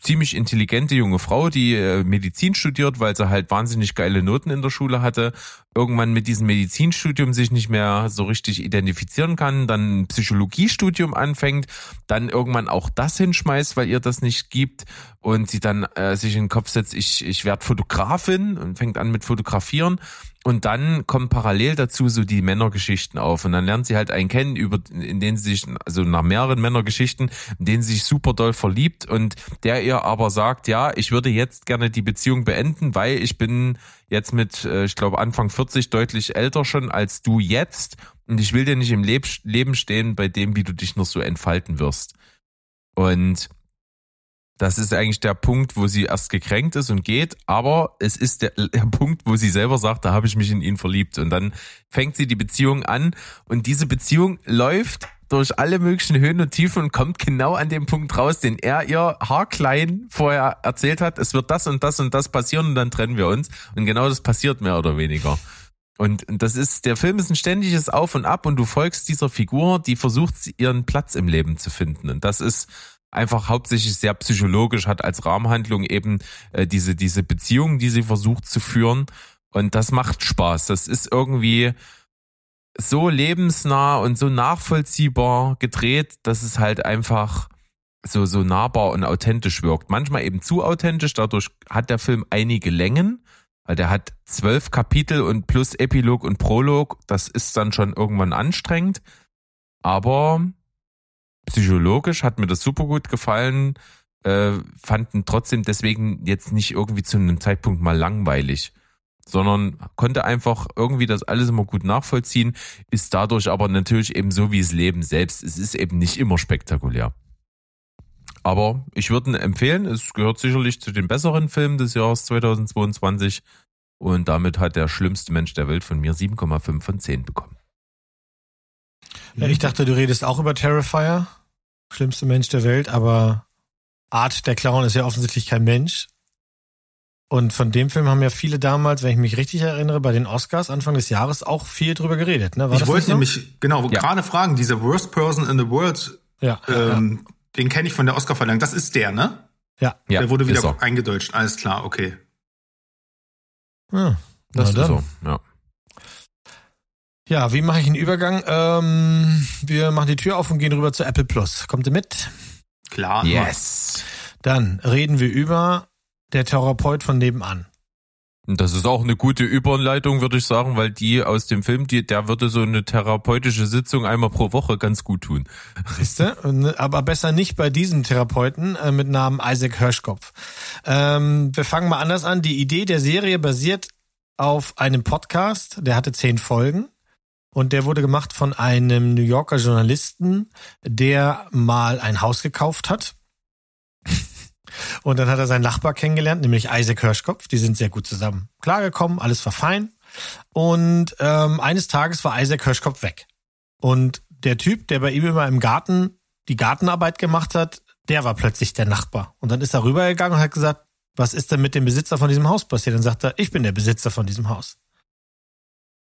ziemlich 0.00 0.36
intelligente 0.36 0.94
junge 0.94 1.18
Frau, 1.18 1.50
die 1.50 1.74
äh, 1.74 2.04
Medizin 2.04 2.54
studiert, 2.54 3.00
weil 3.00 3.16
sie 3.16 3.28
halt 3.28 3.50
wahnsinnig 3.50 3.94
geile 3.94 4.22
Noten 4.22 4.50
in 4.50 4.62
der 4.62 4.70
Schule 4.70 5.02
hatte, 5.02 5.32
irgendwann 5.74 6.12
mit 6.12 6.28
diesem 6.28 6.46
Medizinstudium 6.46 7.32
sich 7.32 7.50
nicht 7.50 7.68
mehr 7.68 8.08
so 8.08 8.24
richtig 8.24 8.62
identifizieren 8.62 9.34
kann, 9.34 9.66
dann 9.66 10.00
ein 10.00 10.06
Psychologiestudium 10.06 11.14
anfängt, 11.14 11.66
dann 12.06 12.28
irgendwann 12.28 12.68
auch 12.68 12.90
das 12.90 13.16
hinschmeißt, 13.16 13.76
weil 13.76 13.88
ihr 13.88 14.00
das 14.00 14.22
nicht 14.22 14.50
gibt 14.50 14.84
und 15.20 15.50
sie 15.50 15.60
dann 15.60 15.84
äh, 15.94 16.16
sich 16.16 16.36
in 16.36 16.44
den 16.44 16.48
Kopf 16.48 16.68
setzt, 16.68 16.94
ich, 16.94 17.24
ich 17.24 17.44
werde 17.44 17.64
Fotografin 17.64 18.56
und 18.56 18.78
fängt 18.78 18.98
an 18.98 19.10
mit 19.10 19.24
Fotografieren 19.24 20.00
und 20.44 20.64
dann 20.64 21.06
kommen 21.06 21.28
parallel 21.28 21.74
dazu 21.74 22.08
so 22.08 22.24
die 22.24 22.42
Männergeschichten 22.42 23.18
auf 23.18 23.44
und 23.44 23.52
dann 23.52 23.64
lernt 23.64 23.86
sie 23.86 23.96
halt 23.96 24.10
einen 24.10 24.28
kennen, 24.28 24.56
über, 24.56 24.78
in 24.90 25.20
denen 25.20 25.36
sie 25.36 25.50
sich, 25.50 25.66
also 25.84 26.02
nach 26.02 26.22
mehreren 26.22 26.60
Männergeschichten, 26.60 27.30
in 27.58 27.64
denen 27.64 27.82
sie 27.82 27.94
sich 27.94 28.04
super 28.04 28.32
doll 28.32 28.52
verliebt 28.52 29.04
und 29.06 29.34
der 29.64 29.82
ihr 29.82 30.04
aber 30.04 30.30
sagt, 30.30 30.68
ja, 30.68 30.92
ich 30.96 31.10
würde 31.10 31.28
jetzt 31.28 31.66
gerne 31.66 31.90
die 31.90 32.02
Beziehung 32.02 32.44
beenden, 32.44 32.94
weil 32.94 33.22
ich 33.22 33.36
bin 33.36 33.78
jetzt 34.08 34.32
mit, 34.32 34.64
äh, 34.64 34.84
ich 34.84 34.94
glaube, 34.94 35.18
Anfang 35.18 35.50
40 35.50 35.90
deutlich 35.90 36.36
älter 36.36 36.64
schon 36.64 36.90
als 36.90 37.20
du 37.22 37.40
jetzt 37.40 37.96
und 38.26 38.40
ich 38.40 38.52
will 38.52 38.64
dir 38.64 38.76
nicht 38.76 38.92
im 38.92 39.02
Leb 39.02 39.26
Leben 39.42 39.74
stehen 39.74 40.14
bei 40.14 40.28
dem, 40.28 40.54
wie 40.54 40.64
du 40.64 40.72
dich 40.72 40.96
noch 40.96 41.06
so 41.06 41.20
entfalten 41.20 41.78
wirst. 41.78 42.14
Und 42.94 43.48
das 44.58 44.76
ist 44.78 44.92
eigentlich 44.92 45.20
der 45.20 45.34
Punkt, 45.34 45.76
wo 45.76 45.86
sie 45.86 46.04
erst 46.04 46.30
gekränkt 46.30 46.76
ist 46.76 46.90
und 46.90 47.04
geht, 47.04 47.36
aber 47.46 47.96
es 48.00 48.16
ist 48.16 48.42
der, 48.42 48.50
der 48.50 48.86
Punkt, 48.86 49.22
wo 49.24 49.36
sie 49.36 49.50
selber 49.50 49.78
sagt, 49.78 50.04
da 50.04 50.12
habe 50.12 50.26
ich 50.26 50.36
mich 50.36 50.50
in 50.50 50.62
ihn 50.62 50.76
verliebt. 50.76 51.18
Und 51.18 51.30
dann 51.30 51.54
fängt 51.88 52.16
sie 52.16 52.26
die 52.26 52.36
Beziehung 52.36 52.84
an 52.84 53.14
und 53.44 53.66
diese 53.66 53.86
Beziehung 53.86 54.38
läuft 54.44 55.08
durch 55.28 55.58
alle 55.58 55.78
möglichen 55.78 56.18
Höhen 56.18 56.40
und 56.40 56.50
Tiefen 56.50 56.84
und 56.84 56.92
kommt 56.92 57.18
genau 57.18 57.54
an 57.54 57.68
dem 57.68 57.86
Punkt 57.86 58.16
raus, 58.16 58.40
den 58.40 58.58
er 58.58 58.88
ihr 58.88 59.16
haarklein 59.20 60.06
vorher 60.10 60.58
erzählt 60.62 61.00
hat. 61.00 61.18
Es 61.18 61.34
wird 61.34 61.50
das 61.50 61.66
und 61.66 61.84
das 61.84 62.00
und 62.00 62.14
das 62.14 62.30
passieren 62.30 62.66
und 62.66 62.74
dann 62.74 62.90
trennen 62.90 63.16
wir 63.16 63.28
uns. 63.28 63.48
Und 63.76 63.84
genau 63.86 64.08
das 64.08 64.22
passiert 64.22 64.60
mehr 64.60 64.78
oder 64.78 64.96
weniger. 64.96 65.38
Und 65.98 66.24
das 66.28 66.54
ist, 66.54 66.84
der 66.84 66.96
Film 66.96 67.18
ist 67.18 67.28
ein 67.28 67.36
ständiges 67.36 67.88
Auf 67.88 68.14
und 68.14 68.24
Ab 68.24 68.46
und 68.46 68.54
du 68.54 68.64
folgst 68.64 69.08
dieser 69.08 69.28
Figur, 69.28 69.80
die 69.80 69.96
versucht, 69.96 70.34
ihren 70.56 70.86
Platz 70.86 71.16
im 71.16 71.26
Leben 71.26 71.58
zu 71.58 71.70
finden. 71.70 72.08
Und 72.08 72.24
das 72.24 72.40
ist 72.40 72.68
einfach 73.10 73.48
hauptsächlich 73.48 73.96
sehr 73.96 74.14
psychologisch, 74.14 74.86
hat 74.86 75.04
als 75.04 75.26
Rahmenhandlung 75.26 75.82
eben 75.82 76.20
äh, 76.52 76.68
diese, 76.68 76.94
diese 76.94 77.24
Beziehung, 77.24 77.80
die 77.80 77.90
sie 77.90 78.04
versucht 78.04 78.46
zu 78.46 78.60
führen. 78.60 79.06
Und 79.52 79.74
das 79.74 79.90
macht 79.90 80.22
Spaß. 80.22 80.66
Das 80.66 80.86
ist 80.86 81.10
irgendwie 81.10 81.72
so 82.80 83.08
lebensnah 83.08 83.96
und 83.96 84.16
so 84.16 84.28
nachvollziehbar 84.28 85.56
gedreht, 85.58 86.14
dass 86.22 86.44
es 86.44 86.60
halt 86.60 86.84
einfach 86.84 87.48
so, 88.06 88.24
so 88.24 88.44
nahbar 88.44 88.90
und 88.90 89.02
authentisch 89.02 89.64
wirkt. 89.64 89.90
Manchmal 89.90 90.22
eben 90.22 90.42
zu 90.42 90.62
authentisch, 90.62 91.14
dadurch 91.14 91.48
hat 91.68 91.90
der 91.90 91.98
Film 91.98 92.24
einige 92.30 92.70
Längen, 92.70 93.24
weil 93.68 93.76
der 93.76 93.90
hat 93.90 94.14
zwölf 94.24 94.70
Kapitel 94.70 95.20
und 95.20 95.46
plus 95.46 95.74
Epilog 95.74 96.24
und 96.24 96.38
Prolog. 96.38 97.00
Das 97.06 97.28
ist 97.28 97.54
dann 97.54 97.70
schon 97.70 97.92
irgendwann 97.92 98.32
anstrengend. 98.32 99.02
Aber 99.82 100.40
psychologisch 101.44 102.22
hat 102.22 102.38
mir 102.38 102.46
das 102.46 102.62
super 102.62 102.86
gut 102.86 103.10
gefallen. 103.10 103.74
Äh, 104.24 104.52
fanden 104.82 105.26
trotzdem 105.26 105.64
deswegen 105.64 106.24
jetzt 106.24 106.50
nicht 106.50 106.70
irgendwie 106.70 107.02
zu 107.02 107.18
einem 107.18 107.42
Zeitpunkt 107.42 107.82
mal 107.82 107.96
langweilig, 107.96 108.72
sondern 109.26 109.76
konnte 109.96 110.24
einfach 110.24 110.66
irgendwie 110.74 111.06
das 111.06 111.22
alles 111.22 111.50
immer 111.50 111.64
gut 111.64 111.84
nachvollziehen, 111.84 112.56
ist 112.90 113.12
dadurch 113.12 113.50
aber 113.50 113.68
natürlich 113.68 114.16
eben 114.16 114.30
so 114.30 114.50
wie 114.50 114.62
das 114.62 114.72
Leben 114.72 115.02
selbst. 115.02 115.44
Es 115.44 115.58
ist 115.58 115.74
eben 115.74 115.98
nicht 115.98 116.16
immer 116.16 116.38
spektakulär. 116.38 117.12
Aber 118.48 118.82
ich 118.94 119.10
würde 119.10 119.28
ihn 119.32 119.34
empfehlen. 119.34 119.84
Es 119.84 120.14
gehört 120.14 120.38
sicherlich 120.38 120.80
zu 120.80 120.90
den 120.90 121.06
besseren 121.06 121.50
Filmen 121.50 121.76
des 121.76 121.92
Jahres 121.92 122.24
2022. 122.24 123.42
Und 123.98 124.26
damit 124.26 124.58
hat 124.58 124.74
der 124.74 124.88
schlimmste 124.88 125.34
Mensch 125.34 125.52
der 125.52 125.68
Welt 125.68 125.84
von 125.84 126.00
mir 126.00 126.14
7,5 126.14 126.80
von 126.80 126.98
10 126.98 127.24
bekommen. 127.24 127.58
Ja, 129.36 129.48
ich 129.48 129.58
dachte, 129.58 129.84
du 129.84 129.94
redest 129.94 130.24
auch 130.24 130.38
über 130.38 130.54
Terrifier, 130.54 131.26
schlimmste 131.92 132.24
Mensch 132.24 132.48
der 132.48 132.64
Welt, 132.64 132.88
aber 132.88 133.44
Art 134.08 134.46
der 134.46 134.54
Clown 134.54 134.84
ist 134.84 134.94
ja 134.94 135.04
offensichtlich 135.04 135.44
kein 135.44 135.64
Mensch. 135.64 136.08
Und 137.28 137.52
von 137.52 137.70
dem 137.70 137.90
Film 137.90 138.08
haben 138.08 138.22
ja 138.22 138.30
viele 138.30 138.58
damals, 138.58 139.02
wenn 139.02 139.10
ich 139.10 139.18
mich 139.18 139.36
richtig 139.36 139.60
erinnere, 139.60 140.00
bei 140.00 140.12
den 140.12 140.26
Oscars 140.26 140.70
Anfang 140.70 140.94
des 140.94 141.10
Jahres 141.10 141.42
auch 141.42 141.66
viel 141.66 141.92
drüber 141.92 142.16
geredet. 142.16 142.56
Ne? 142.56 142.64
War 142.70 142.72
ich 142.72 142.80
das 142.80 142.88
wollte 142.88 143.10
nämlich, 143.10 143.60
genau, 143.60 143.90
Ja. 143.90 144.00
gerade 144.00 144.22
fragen, 144.22 144.56
dieser 144.56 144.80
Worst 144.80 145.12
Person 145.12 145.46
in 145.50 145.58
the 145.58 145.68
World, 145.68 146.18
Ja, 146.40 146.62
ja, 146.66 146.96
ähm, 146.96 147.26
den 147.56 147.68
kenne 147.68 147.88
ich 147.88 147.94
von 147.94 148.06
der 148.06 148.16
Oscarverleihung. 148.16 148.60
Das 148.60 148.72
ist 148.72 148.94
der, 148.94 149.12
ne? 149.12 149.48
ja. 149.80 149.96
Ja, 150.08 150.20
der 150.20 150.30
wurde 150.30 150.46
wieder 150.48 150.62
er. 150.62 150.82
eingedeutscht. 150.82 151.34
Alles 151.34 151.56
klar, 151.56 151.84
okay. 151.84 152.16
ja. 153.92 153.98
ja. 154.10 154.16
Das 154.52 154.72
Na 154.74 154.82
ist 154.82 154.88
dann. 154.90 154.98
so, 154.98 155.04
ja. 155.24 155.40
Ja, 157.28 157.52
wie 157.52 157.60
mache 157.60 157.80
ich 157.80 157.86
einen 157.86 157.94
Übergang? 157.94 158.42
Ähm, 158.46 159.46
wir 159.62 159.90
machen 159.90 160.06
die 160.06 160.16
Tür 160.16 160.38
auf 160.38 160.50
und 160.50 160.58
gehen 160.58 160.72
rüber 160.72 160.94
zu 160.94 161.04
Apple 161.04 161.26
Plus. 161.26 161.66
Kommt 161.68 161.86
ihr 161.86 161.92
mit? 161.92 162.30
Klar. 162.88 163.22
Yes. 163.26 164.02
Dann 164.40 164.80
reden 164.80 165.18
wir 165.20 165.30
über 165.30 165.88
der 166.32 166.46
Therapeut 166.46 167.02
von 167.02 167.18
nebenan. 167.18 167.66
Das 168.50 168.72
ist 168.72 168.86
auch 168.86 169.02
eine 169.02 169.14
gute 169.14 169.44
Überleitung, 169.44 170.22
würde 170.22 170.38
ich 170.38 170.46
sagen, 170.46 170.74
weil 170.74 170.90
die 170.90 171.22
aus 171.22 171.46
dem 171.46 171.62
Film, 171.62 171.86
die, 171.86 172.06
der 172.06 172.28
würde 172.28 172.48
so 172.48 172.62
eine 172.62 172.82
therapeutische 172.82 173.66
Sitzung 173.66 174.06
einmal 174.06 174.30
pro 174.30 174.52
Woche 174.54 174.78
ganz 174.78 175.04
gut 175.04 175.20
tun. 175.20 175.44
Siehste? 175.98 176.74
Aber 176.78 177.02
besser 177.02 177.30
nicht 177.30 177.56
bei 177.56 177.68
diesem 177.68 178.04
Therapeuten 178.04 178.74
äh, 178.76 178.90
mit 178.90 179.06
Namen 179.06 179.38
Isaac 179.44 179.78
Hirschkopf. 179.78 180.32
Ähm, 180.86 181.54
wir 181.54 181.66
fangen 181.66 181.90
mal 181.90 181.98
anders 181.98 182.24
an. 182.24 182.40
Die 182.40 182.58
Idee 182.58 182.86
der 182.86 183.00
Serie 183.00 183.38
basiert 183.38 183.88
auf 184.38 184.78
einem 184.78 185.04
Podcast, 185.04 185.80
der 185.82 185.94
hatte 185.94 186.12
zehn 186.12 186.38
Folgen. 186.38 186.88
Und 187.52 187.74
der 187.74 187.84
wurde 187.84 188.00
gemacht 188.00 188.32
von 188.32 188.54
einem 188.54 189.12
New 189.12 189.22
Yorker 189.22 189.56
Journalisten, 189.56 190.48
der 190.82 191.48
mal 191.50 192.00
ein 192.00 192.22
Haus 192.22 192.42
gekauft 192.42 192.88
hat. 192.88 193.14
Und 195.02 195.18
dann 195.18 195.28
hat 195.28 195.38
er 195.38 195.46
seinen 195.46 195.62
Nachbar 195.62 195.94
kennengelernt, 195.94 196.42
nämlich 196.42 196.68
Isaac 196.72 197.00
Hirschkopf. 197.00 197.48
Die 197.48 197.58
sind 197.58 197.76
sehr 197.76 197.88
gut 197.88 198.06
zusammen 198.06 198.48
klargekommen, 198.60 199.18
alles 199.18 199.44
war 199.44 199.52
fein. 199.52 199.92
Und 200.52 201.16
ähm, 201.20 201.60
eines 201.60 201.88
Tages 201.88 202.24
war 202.24 202.40
Isaac 202.40 202.64
Hirschkopf 202.64 203.02
weg. 203.02 203.26
Und 203.80 204.22
der 204.28 204.56
Typ, 204.56 204.88
der 204.88 205.00
bei 205.00 205.10
ihm 205.10 205.26
immer 205.26 205.46
im 205.46 205.60
Garten 205.60 206.18
die 206.48 206.56
Gartenarbeit 206.56 207.18
gemacht 207.18 207.54
hat, 207.54 207.82
der 208.08 208.24
war 208.24 208.34
plötzlich 208.34 208.72
der 208.72 208.86
Nachbar. 208.86 209.34
Und 209.38 209.52
dann 209.52 209.60
ist 209.60 209.74
er 209.74 209.84
rübergegangen 209.84 210.36
und 210.36 210.42
hat 210.42 210.50
gesagt, 210.50 210.86
was 211.16 211.34
ist 211.34 211.50
denn 211.50 211.60
mit 211.60 211.74
dem 211.74 211.84
Besitzer 211.84 212.16
von 212.16 212.28
diesem 212.28 212.48
Haus 212.48 212.66
passiert? 212.66 212.94
Dann 212.94 213.02
sagt 213.02 213.24
er, 213.24 213.34
ich 213.38 213.50
bin 213.50 213.62
der 213.62 213.72
Besitzer 213.72 214.10
von 214.10 214.26
diesem 214.26 214.48
Haus. 214.48 214.78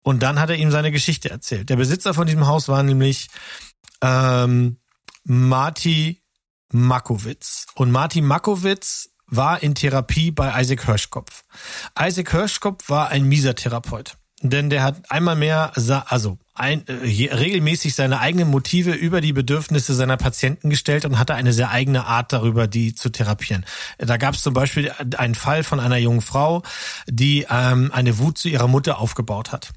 Und 0.03 0.23
dann 0.23 0.39
hat 0.39 0.49
er 0.49 0.55
ihm 0.55 0.71
seine 0.71 0.91
Geschichte 0.91 1.29
erzählt. 1.29 1.69
Der 1.69 1.75
Besitzer 1.75 2.13
von 2.13 2.27
diesem 2.27 2.47
Haus 2.47 2.69
war 2.69 2.81
nämlich 2.83 3.27
ähm, 4.01 4.77
Marty 5.23 6.23
Makowitz. 6.71 7.67
Und 7.75 7.91
Marty 7.91 8.21
Makowitz 8.21 9.09
war 9.27 9.61
in 9.61 9.75
Therapie 9.75 10.31
bei 10.31 10.61
Isaac 10.61 10.85
Hirschkopf. 10.85 11.43
Isaac 11.99 12.31
Hirschkopf 12.31 12.89
war 12.89 13.09
ein 13.09 13.25
mieser 13.25 13.55
Therapeut. 13.55 14.17
Denn 14.41 14.69
der 14.69 14.83
hat 14.83 15.09
einmal 15.09 15.35
mehr, 15.35 15.71
also 15.75 16.37
ein, 16.53 16.85
äh, 16.87 16.93
regelmäßig 17.33 17.95
seine 17.95 18.19
eigenen 18.19 18.49
Motive 18.49 18.91
über 18.91 19.19
die 19.19 19.33
Bedürfnisse 19.33 19.95
seiner 19.95 20.17
Patienten 20.17 20.69
gestellt 20.69 21.05
und 21.05 21.17
hatte 21.17 21.33
eine 21.33 21.53
sehr 21.53 21.71
eigene 21.71 22.05
Art 22.05 22.33
darüber, 22.33 22.67
die 22.67 22.93
zu 22.93 23.09
therapieren. 23.09 23.65
Da 23.97 24.17
gab 24.17 24.35
es 24.35 24.43
zum 24.43 24.53
Beispiel 24.53 24.91
einen 25.17 25.33
Fall 25.33 25.63
von 25.63 25.79
einer 25.79 25.97
jungen 25.97 26.21
Frau, 26.21 26.61
die 27.07 27.47
ähm, 27.49 27.91
eine 27.91 28.19
Wut 28.19 28.37
zu 28.37 28.47
ihrer 28.47 28.67
Mutter 28.67 28.99
aufgebaut 28.99 29.51
hat. 29.51 29.73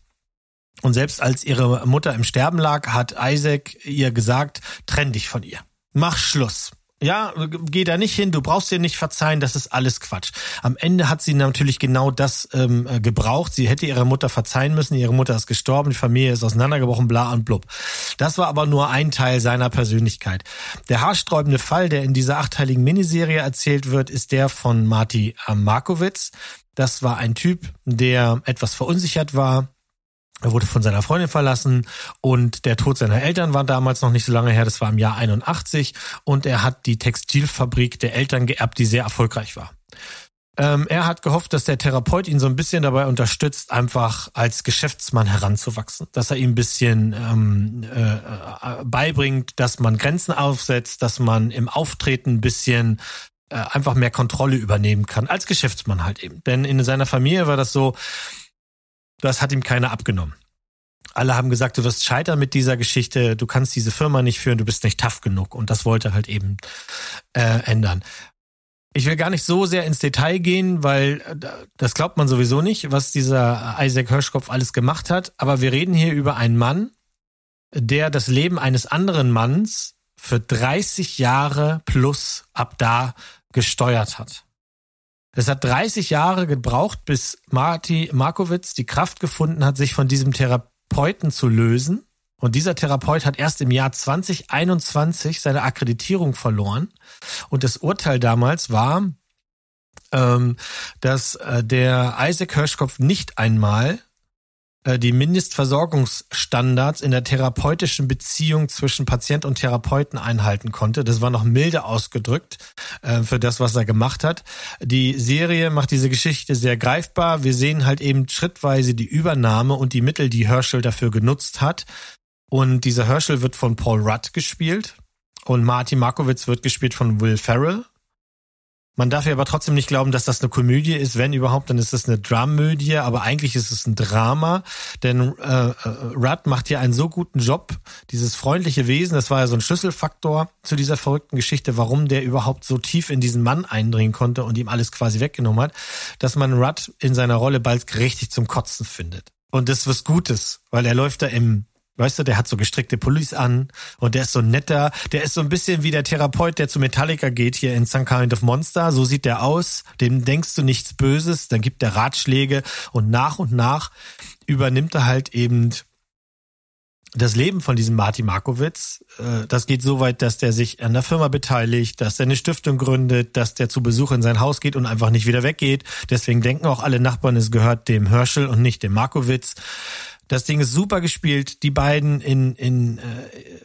Und 0.83 0.93
selbst 0.93 1.23
als 1.23 1.45
ihre 1.45 1.87
Mutter 1.87 2.15
im 2.15 2.25
Sterben 2.25 2.59
lag, 2.59 2.89
hat 2.89 3.15
Isaac 3.19 3.83
ihr 3.85 4.11
gesagt, 4.11 4.61
trenn 4.85 5.13
dich 5.13 5.29
von 5.29 5.43
ihr. 5.43 5.61
Mach 5.93 6.19
Schluss. 6.19 6.73
Ja, 7.03 7.33
geh 7.49 7.85
da 7.85 7.97
nicht 7.97 8.15
hin, 8.15 8.31
du 8.31 8.43
brauchst 8.43 8.71
dir 8.71 8.79
nicht 8.79 8.99
verzeihen, 8.99 9.41
das 9.41 9.57
ist 9.57 9.69
alles 9.69 10.01
Quatsch. 10.01 10.33
Am 10.61 10.77
Ende 10.77 11.09
hat 11.09 11.23
sie 11.23 11.33
natürlich 11.33 11.79
genau 11.79 12.11
das 12.11 12.47
ähm, 12.53 12.87
äh, 12.87 13.01
gebraucht. 13.01 13.55
Sie 13.55 13.71
hätte 13.71 13.87
ihrer 13.87 14.05
Mutter 14.05 14.29
verzeihen 14.29 14.75
müssen, 14.75 14.97
ihre 14.97 15.15
Mutter 15.15 15.35
ist 15.35 15.47
gestorben, 15.47 15.91
die 15.91 15.97
Familie 15.97 16.33
ist 16.33 16.45
auseinandergebrochen, 16.45 17.09
bla 17.09 17.33
und 17.33 17.47
blub. 17.47 17.65
Das 18.19 18.37
war 18.37 18.49
aber 18.49 18.67
nur 18.67 18.91
ein 18.91 19.11
Teil 19.11 19.41
seiner 19.41 19.71
Persönlichkeit. 19.71 20.45
Der 20.91 21.01
haarsträubende 21.01 21.59
Fall, 21.59 21.89
der 21.89 22.03
in 22.03 22.13
dieser 22.13 22.37
achteiligen 22.37 22.85
Miniserie 22.85 23.39
erzählt 23.39 23.91
wird, 23.91 24.11
ist 24.11 24.31
der 24.31 24.51
von 24.51 24.87
Marty 24.87 25.35
äh, 25.47 25.55
Markowitz. 25.55 26.33
Das 26.75 27.03
war 27.03 27.17
ein 27.17 27.35
Typ, 27.35 27.73
der 27.87 28.43
etwas 28.45 28.75
verunsichert 28.75 29.35
war, 29.35 29.69
er 30.43 30.53
wurde 30.53 30.67
von 30.67 30.83
seiner 30.83 31.03
Freundin 31.03 31.29
verlassen 31.29 31.87
und 32.21 32.65
der 32.65 32.77
Tod 32.77 32.99
seiner 32.99 33.23
Eltern 33.23 33.55
war 33.55 33.65
damals 33.65 34.03
noch 34.03 34.11
nicht 34.11 34.25
so 34.25 34.33
lange 34.33 34.53
her, 34.53 34.65
das 34.65 34.81
war 34.81 34.89
im 34.91 34.99
Jahr 34.99 35.17
81 35.17 35.95
und 36.25 36.47
er 36.47 36.63
hat 36.63 36.87
die 36.87 36.99
Textilfabrik 36.99 37.99
der 37.99 38.15
Eltern 38.15 38.47
geerbt, 38.47 38.79
die 38.79 38.87
sehr 38.87 39.05
erfolgreich 39.05 39.57
war. 39.57 39.71
Ähm, 40.57 40.87
er 40.89 41.07
hat 41.07 41.23
gehofft, 41.23 41.53
dass 41.53 41.65
der 41.65 41.79
Therapeut 41.79 42.29
ihn 42.29 42.41
so 42.41 42.47
ein 42.47 42.57
bisschen 42.57 42.83
dabei 42.83 43.07
unterstützt, 43.07 43.73
einfach 43.73 44.29
als 44.35 44.65
Geschäftsmann 44.65 45.27
heranzuwachsen, 45.27 46.09
dass 46.13 46.31
er 46.31 46.37
ihm 46.37 46.51
ein 46.51 46.55
bisschen 46.55 47.15
ähm, 47.15 47.83
äh, 47.85 48.85
beibringt, 48.85 49.59
dass 49.61 49.79
man 49.79 49.97
Grenzen 49.97 50.33
aufsetzt, 50.33 51.03
dass 51.03 51.19
man 51.19 51.51
im 51.51 51.69
Auftreten 51.69 52.35
ein 52.35 52.41
bisschen 52.41 53.01
äh, 53.49 53.57
einfach 53.57 53.95
mehr 53.95 54.11
Kontrolle 54.11 54.57
übernehmen 54.57 55.07
kann, 55.07 55.29
als 55.29 55.47
Geschäftsmann 55.47 56.05
halt 56.05 56.23
eben. 56.23 56.43
Denn 56.45 56.65
in 56.65 56.83
seiner 56.85 57.07
Familie 57.07 57.47
war 57.47 57.57
das 57.57 57.73
so, 57.73 57.95
das 59.21 59.43
hat 59.43 59.53
ihm 59.53 59.63
keiner 59.63 59.91
abgenommen. 59.91 60.35
Alle 61.13 61.37
haben 61.37 61.51
gesagt, 61.51 61.77
du 61.77 61.85
wirst 61.85 62.05
scheitern 62.05 62.39
mit 62.39 62.55
dieser 62.55 62.77
Geschichte, 62.77 63.37
du 63.37 63.47
kannst 63.47 63.75
diese 63.75 63.91
Firma 63.91 64.23
nicht 64.23 64.39
führen, 64.39 64.59
du 64.59 64.65
bist 64.65 64.85
nicht 64.85 65.01
tough 65.01 65.21
genug. 65.21 65.55
Und 65.55 65.71
das 65.71 65.85
wollte 65.85 66.15
halt 66.15 66.29
eben 66.29 66.57
äh, 67.33 67.61
ändern. 67.65 68.05
Ich 68.93 69.07
will 69.07 69.17
gar 69.17 69.31
nicht 69.31 69.45
so 69.45 69.67
sehr 69.67 69.85
ins 69.85 69.99
Detail 70.01 70.39
gehen, 70.39 70.83
weil 70.83 71.21
äh, 71.27 71.37
das 71.77 71.95
glaubt 71.95 72.17
man 72.17 72.29
sowieso 72.29 72.61
nicht, 72.61 72.93
was 72.93 73.13
dieser 73.13 73.77
Isaac 73.81 74.09
Hirschkopf 74.09 74.51
alles 74.51 74.73
gemacht 74.73 75.11
hat. 75.11 75.33
Aber 75.37 75.61
wir 75.61 75.73
reden 75.73 75.95
hier 75.95 76.13
über 76.13 76.37
einen 76.37 76.57
Mann, 76.57 76.91
der 77.75 78.11
das 78.11 78.27
Leben 78.27 78.59
eines 78.59 78.87
anderen 78.87 79.31
Manns 79.31 79.95
für 80.17 80.39
30 80.39 81.19
Jahre 81.19 81.83
plus 81.87 82.45
ab 82.53 82.79
da 82.79 83.15
gesteuert 83.53 84.19
hat. 84.19 84.45
Es 85.33 85.49
hat 85.49 85.63
30 85.63 86.11
Jahre 86.11 86.47
gebraucht, 86.47 87.05
bis 87.05 87.39
Marty 87.51 88.11
Markowitz 88.13 88.75
die 88.75 88.87
Kraft 88.87 89.21
gefunden 89.21 89.65
hat, 89.65 89.77
sich 89.77 89.95
von 89.95 90.09
diesem 90.09 90.33
Therapeuten 90.33 91.31
zu 91.31 91.49
lösen. 91.49 92.05
Und 92.37 92.55
dieser 92.55 92.75
Therapeut 92.75 93.27
hat 93.27 93.39
erst 93.39 93.61
im 93.61 93.71
Jahr 93.71 93.93
2021 93.93 95.41
seine 95.41 95.63
Akkreditierung 95.63 96.35
verloren. 96.35 96.93
Und 97.49 97.65
das 97.65 97.77
Urteil 97.77 98.19
damals 98.19 98.71
war, 98.71 99.09
ähm, 100.13 100.57
dass 101.01 101.37
äh, 101.37 101.63
der 101.63 102.17
Isaac 102.19 102.55
Hirschkopf 102.55 102.99
nicht 102.99 103.39
einmal 103.39 104.01
die 104.87 105.13
Mindestversorgungsstandards 105.13 107.03
in 107.03 107.11
der 107.11 107.23
therapeutischen 107.23 108.09
Beziehung 108.09 108.69
zwischen 108.69 109.05
Patient 109.05 109.45
und 109.45 109.57
Therapeuten 109.57 110.19
einhalten 110.19 110.73
konnte. 110.73 111.05
Das 111.05 111.21
war 111.21 111.31
noch 111.31 111.45
milde 111.45 111.85
ausgedrückt 111.85 112.59
äh, 113.03 113.23
für 113.23 113.39
das, 113.39 113.61
was 113.61 113.77
er 113.77 113.85
gemacht 113.85 114.25
hat. 114.25 114.43
Die 114.81 115.19
Serie 115.19 115.71
macht 115.71 115.91
diese 115.91 116.09
Geschichte 116.09 116.55
sehr 116.55 116.79
greifbar. 116.79 117.45
Wir 117.45 117.53
sehen 117.53 117.85
halt 117.85 118.01
eben 118.01 118.27
schrittweise 118.29 118.95
die 118.95 119.07
Übernahme 119.07 119.75
und 119.75 119.93
die 119.93 120.01
Mittel, 120.01 120.31
die 120.31 120.49
Herschel 120.49 120.81
dafür 120.81 121.11
genutzt 121.11 121.61
hat. 121.61 121.85
Und 122.49 122.85
dieser 122.85 123.07
Herschel 123.07 123.43
wird 123.43 123.57
von 123.57 123.77
Paul 123.77 124.01
Rudd 124.01 124.33
gespielt 124.33 124.97
und 125.45 125.63
Marty 125.63 125.95
Markowitz 125.95 126.49
wird 126.49 126.63
gespielt 126.63 126.95
von 126.95 127.21
Will 127.21 127.37
Ferrell. 127.37 127.85
Man 129.01 129.09
darf 129.09 129.25
ja 129.25 129.33
aber 129.33 129.47
trotzdem 129.47 129.73
nicht 129.73 129.89
glauben, 129.89 130.13
dass 130.13 130.27
das 130.27 130.43
eine 130.43 130.51
Komödie 130.51 130.93
ist. 130.93 131.17
Wenn 131.17 131.33
überhaupt, 131.33 131.71
dann 131.71 131.79
ist 131.79 131.95
es 131.95 132.07
eine 132.07 132.19
Dramödie, 132.19 132.99
aber 132.99 133.23
eigentlich 133.23 133.57
ist 133.57 133.71
es 133.71 133.87
ein 133.87 133.95
Drama. 133.95 134.63
Denn 135.03 135.39
äh, 135.39 135.69
äh, 135.71 135.73
Rudd 136.15 136.41
macht 136.45 136.69
hier 136.69 136.81
einen 136.81 136.93
so 136.93 137.09
guten 137.09 137.39
Job. 137.39 137.73
Dieses 138.11 138.37
freundliche 138.37 138.87
Wesen, 138.89 139.15
das 139.15 139.31
war 139.31 139.41
ja 139.41 139.47
so 139.47 139.55
ein 139.55 139.63
Schlüsselfaktor 139.63 140.51
zu 140.63 140.77
dieser 140.77 140.99
verrückten 140.99 141.37
Geschichte, 141.37 141.79
warum 141.79 142.09
der 142.09 142.23
überhaupt 142.23 142.63
so 142.65 142.77
tief 142.77 143.09
in 143.09 143.23
diesen 143.23 143.43
Mann 143.43 143.65
eindringen 143.65 144.13
konnte 144.13 144.45
und 144.45 144.59
ihm 144.59 144.69
alles 144.69 144.93
quasi 144.93 145.19
weggenommen 145.19 145.63
hat, 145.63 145.73
dass 146.19 146.37
man 146.37 146.53
Rudd 146.53 146.93
in 146.99 147.15
seiner 147.15 147.37
Rolle 147.37 147.59
bald 147.59 147.97
richtig 147.97 148.31
zum 148.31 148.49
Kotzen 148.49 148.85
findet. 148.85 149.33
Und 149.51 149.71
das 149.71 149.79
ist 149.79 149.87
was 149.87 150.05
Gutes, 150.05 150.61
weil 150.71 150.85
er 150.85 150.95
läuft 150.95 151.23
da 151.23 151.27
im 151.27 151.65
Weißt 152.01 152.19
du, 152.19 152.23
der 152.23 152.39
hat 152.39 152.49
so 152.49 152.57
gestrickte 152.57 152.97
Pullis 152.97 153.35
an 153.35 153.69
und 153.99 154.15
der 154.15 154.23
ist 154.23 154.33
so 154.33 154.41
netter. 154.41 154.91
Der 155.13 155.23
ist 155.23 155.35
so 155.35 155.43
ein 155.43 155.51
bisschen 155.51 155.83
wie 155.83 155.91
der 155.91 156.03
Therapeut, 156.03 156.59
der 156.59 156.67
zu 156.67 156.79
Metallica 156.79 157.29
geht 157.29 157.57
hier 157.57 157.75
in 157.75 157.85
Some 157.85 158.07
Kind 158.07 158.33
of 158.33 158.41
Monster. 158.41 158.91
So 158.91 159.05
sieht 159.05 159.27
der 159.27 159.43
aus. 159.43 159.85
Dem 160.01 160.25
denkst 160.25 160.55
du 160.55 160.63
nichts 160.63 160.95
Böses. 160.95 161.49
Dann 161.49 161.61
gibt 161.61 161.83
er 161.83 161.97
Ratschläge 161.97 162.63
und 162.93 163.11
nach 163.11 163.39
und 163.39 163.53
nach 163.53 163.91
übernimmt 164.47 164.95
er 164.95 165.05
halt 165.05 165.35
eben 165.35 165.75
das 167.13 167.35
Leben 167.35 167.61
von 167.61 167.77
diesem 167.77 167.97
Marty 167.97 168.23
Markowitz. 168.23 169.05
Äh, 169.19 169.47
das 169.49 169.67
geht 169.67 169.83
so 169.83 170.01
weit, 170.01 170.23
dass 170.23 170.39
der 170.39 170.53
sich 170.53 170.83
an 170.83 170.93
der 170.93 171.03
Firma 171.03 171.29
beteiligt, 171.29 172.01
dass 172.01 172.21
er 172.21 172.25
eine 172.25 172.37
Stiftung 172.37 172.79
gründet, 172.79 173.37
dass 173.37 173.55
der 173.55 173.69
zu 173.69 173.83
Besuch 173.83 174.13
in 174.13 174.23
sein 174.23 174.41
Haus 174.41 174.61
geht 174.61 174.77
und 174.77 174.87
einfach 174.87 175.11
nicht 175.11 175.27
wieder 175.27 175.43
weggeht. 175.43 175.85
Deswegen 176.09 176.41
denken 176.41 176.67
auch 176.67 176.83
alle 176.83 177.01
Nachbarn, 177.01 177.37
es 177.37 177.51
gehört 177.51 177.89
dem 177.89 178.07
Herschel 178.07 178.47
und 178.47 178.63
nicht 178.63 178.83
dem 178.83 178.93
Markowitz. 178.93 179.55
Das 180.31 180.45
Ding 180.45 180.61
ist 180.61 180.73
super 180.73 181.01
gespielt. 181.01 181.65
Die 181.65 181.73
beiden 181.73 182.21
in, 182.21 182.55
in 182.55 182.99
äh, 182.99 183.03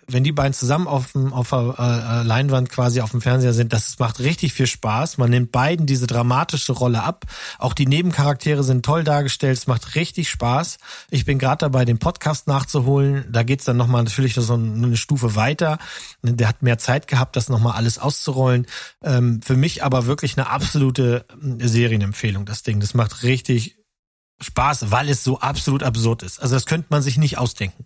wenn 0.08 0.24
die 0.24 0.32
beiden 0.32 0.52
zusammen 0.54 0.88
auf, 0.88 1.12
dem, 1.12 1.32
auf 1.32 1.52
der 1.52 1.76
äh, 1.78 2.28
Leinwand 2.28 2.70
quasi 2.70 3.02
auf 3.02 3.12
dem 3.12 3.22
Fernseher 3.22 3.54
sind, 3.54 3.72
das 3.72 4.00
macht 4.00 4.20
richtig 4.20 4.54
viel 4.54 4.66
Spaß. 4.66 5.20
Man 5.20 5.30
nimmt 5.30 5.52
beiden 5.52 5.86
diese 5.86 6.08
dramatische 6.08 6.74
Rolle 6.74 7.04
ab. 7.04 7.26
Auch 7.60 7.76
die 7.76 7.86
Nebencharaktere 7.86 8.64
sind 8.64 8.84
toll 8.84 9.04
dargestellt. 9.04 9.60
Es 9.60 9.68
macht 9.68 9.94
richtig 9.94 10.28
Spaß. 10.28 10.80
Ich 11.12 11.24
bin 11.24 11.38
gerade 11.38 11.60
dabei, 11.60 11.86
den 11.86 12.00
Podcast 12.00 12.48
nachzuholen. 12.48 13.26
Da 13.32 13.44
geht's 13.44 13.66
dann 13.66 13.78
nochmal 13.78 14.02
natürlich 14.02 14.34
so 14.34 14.56
eine 14.56 14.98
Stufe 14.98 15.36
weiter. 15.36 15.78
Der 16.24 16.48
hat 16.48 16.64
mehr 16.64 16.80
Zeit 16.80 17.08
gehabt, 17.08 17.36
das 17.36 17.48
nochmal 17.48 17.74
alles 17.74 18.00
auszurollen. 18.00 18.66
Ähm, 19.04 19.40
für 19.44 19.56
mich 19.56 19.84
aber 19.84 20.08
wirklich 20.08 20.36
eine 20.36 20.50
absolute 20.50 21.28
äh, 21.60 21.68
Serienempfehlung, 21.68 22.46
das 22.46 22.64
Ding. 22.64 22.80
Das 22.80 22.96
macht 22.96 23.22
richtig 23.22 23.78
Spaß, 24.42 24.92
weil 24.92 25.10
es 25.10 25.24
so 25.24 25.40
absolut 25.40 25.84
absurd 25.84 26.24
ist. 26.24 26.40
Also 26.40 26.56
das 26.56 26.66
könnte 26.66 26.88
man 26.90 27.02
sich 27.02 27.18
nicht 27.18 27.38
ausdenken. 27.38 27.86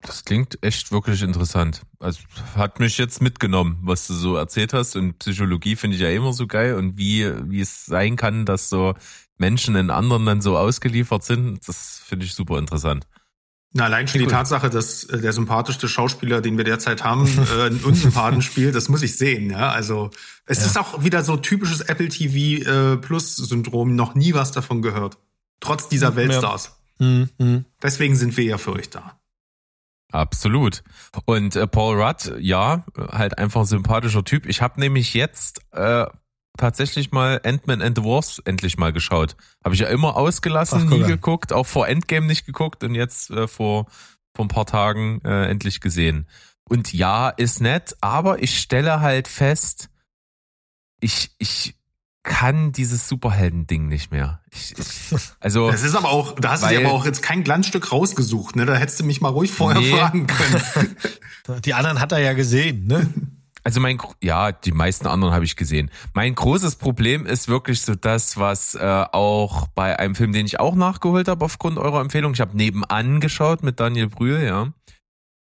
Das 0.00 0.24
klingt 0.24 0.62
echt 0.62 0.92
wirklich 0.92 1.22
interessant. 1.22 1.82
Also 1.98 2.20
hat 2.56 2.78
mich 2.78 2.98
jetzt 2.98 3.22
mitgenommen, 3.22 3.78
was 3.82 4.06
du 4.06 4.12
so 4.12 4.36
erzählt 4.36 4.74
hast. 4.74 4.96
Und 4.96 5.18
Psychologie 5.18 5.76
finde 5.76 5.96
ich 5.96 6.02
ja 6.02 6.10
immer 6.10 6.34
so 6.34 6.46
geil. 6.46 6.74
Und 6.74 6.98
wie, 6.98 7.24
wie 7.50 7.60
es 7.60 7.86
sein 7.86 8.16
kann, 8.16 8.44
dass 8.44 8.68
so 8.68 8.94
Menschen 9.38 9.76
in 9.76 9.90
anderen 9.90 10.26
dann 10.26 10.42
so 10.42 10.58
ausgeliefert 10.58 11.24
sind, 11.24 11.66
das 11.66 12.02
finde 12.04 12.26
ich 12.26 12.34
super 12.34 12.58
interessant. 12.58 13.06
Na, 13.76 13.86
allein 13.86 14.06
schon 14.06 14.20
die 14.20 14.28
Tatsache, 14.28 14.70
dass 14.70 15.02
äh, 15.04 15.20
der 15.20 15.32
sympathischste 15.32 15.88
Schauspieler, 15.88 16.40
den 16.40 16.56
wir 16.56 16.64
derzeit 16.64 17.02
haben, 17.02 17.26
äh, 17.58 17.66
einen 17.66 17.80
Unsympathen 17.82 18.40
spielt, 18.40 18.76
das 18.76 18.88
muss 18.88 19.02
ich 19.02 19.16
sehen. 19.18 19.50
Ja, 19.50 19.70
also 19.70 20.10
es 20.46 20.60
ja. 20.60 20.66
ist 20.66 20.78
auch 20.78 21.02
wieder 21.02 21.24
so 21.24 21.36
typisches 21.36 21.80
Apple 21.80 22.08
TV 22.08 22.70
äh, 22.70 22.96
Plus 22.96 23.36
Syndrom. 23.36 23.96
Noch 23.96 24.14
nie 24.14 24.32
was 24.32 24.52
davon 24.52 24.80
gehört, 24.80 25.18
trotz 25.58 25.88
dieser 25.88 26.14
Weltstars. 26.14 26.76
Ja. 27.00 27.26
Mhm. 27.38 27.64
Deswegen 27.82 28.14
sind 28.14 28.36
wir 28.36 28.44
ja 28.44 28.58
für 28.58 28.72
euch 28.74 28.90
da. 28.90 29.18
Absolut. 30.12 30.84
Und 31.24 31.56
äh, 31.56 31.66
Paul 31.66 32.00
Rudd, 32.00 32.32
ja, 32.38 32.84
halt 32.96 33.38
einfach 33.38 33.62
ein 33.62 33.66
sympathischer 33.66 34.22
Typ. 34.22 34.46
Ich 34.46 34.62
habe 34.62 34.78
nämlich 34.78 35.14
jetzt 35.14 35.62
äh, 35.72 36.06
tatsächlich 36.56 37.12
mal 37.12 37.40
Ant-Man 37.44 37.82
and 37.82 37.98
the 37.98 38.04
Wars 38.04 38.40
endlich 38.44 38.76
mal 38.76 38.92
geschaut. 38.92 39.36
Habe 39.64 39.74
ich 39.74 39.80
ja 39.80 39.88
immer 39.88 40.16
ausgelassen, 40.16 40.84
Ach, 40.86 40.90
nie 40.90 41.02
geguckt, 41.02 41.52
auch 41.52 41.66
vor 41.66 41.88
Endgame 41.88 42.26
nicht 42.26 42.46
geguckt 42.46 42.84
und 42.84 42.94
jetzt 42.94 43.30
äh, 43.30 43.48
vor, 43.48 43.86
vor 44.34 44.44
ein 44.44 44.48
paar 44.48 44.66
Tagen 44.66 45.20
äh, 45.24 45.46
endlich 45.46 45.80
gesehen. 45.80 46.26
Und 46.68 46.92
ja, 46.92 47.28
ist 47.28 47.60
nett, 47.60 47.96
aber 48.00 48.42
ich 48.42 48.58
stelle 48.58 49.00
halt 49.00 49.28
fest, 49.28 49.90
ich, 51.00 51.32
ich 51.38 51.76
kann 52.22 52.72
dieses 52.72 53.06
Superhelden-Ding 53.08 53.86
nicht 53.86 54.10
mehr. 54.10 54.40
Ich, 54.50 54.74
ich, 54.78 55.12
also 55.40 55.70
das 55.70 55.82
ist 55.82 55.94
aber 55.94 56.10
auch, 56.10 56.34
da 56.36 56.52
hast 56.52 56.62
weil, 56.62 56.74
du 56.74 56.80
dir 56.80 56.86
aber 56.86 56.96
auch 56.96 57.04
jetzt 57.04 57.22
kein 57.22 57.44
Glanzstück 57.44 57.92
rausgesucht, 57.92 58.56
ne? 58.56 58.64
Da 58.64 58.74
hättest 58.74 59.00
du 59.00 59.04
mich 59.04 59.20
mal 59.20 59.28
ruhig 59.28 59.52
vorher 59.52 59.80
nee. 59.80 59.90
fragen 59.90 60.26
können. 60.26 60.96
Die 61.64 61.74
anderen 61.74 62.00
hat 62.00 62.12
er 62.12 62.18
ja 62.18 62.32
gesehen, 62.32 62.86
ne? 62.86 63.12
Also 63.64 63.80
mein, 63.80 63.98
ja, 64.22 64.52
die 64.52 64.72
meisten 64.72 65.06
anderen 65.06 65.32
habe 65.32 65.46
ich 65.46 65.56
gesehen. 65.56 65.90
Mein 66.12 66.34
großes 66.34 66.76
Problem 66.76 67.24
ist 67.24 67.48
wirklich 67.48 67.80
so 67.80 67.94
das, 67.94 68.38
was 68.38 68.74
äh, 68.74 69.04
auch 69.10 69.68
bei 69.68 69.98
einem 69.98 70.14
Film, 70.14 70.32
den 70.32 70.44
ich 70.44 70.60
auch 70.60 70.74
nachgeholt 70.74 71.28
habe 71.28 71.46
aufgrund 71.46 71.78
eurer 71.78 72.02
Empfehlung. 72.02 72.34
Ich 72.34 72.42
habe 72.42 72.54
nebenan 72.54 73.20
geschaut 73.20 73.62
mit 73.62 73.80
Daniel 73.80 74.08
Brühl, 74.08 74.42
ja. 74.42 74.68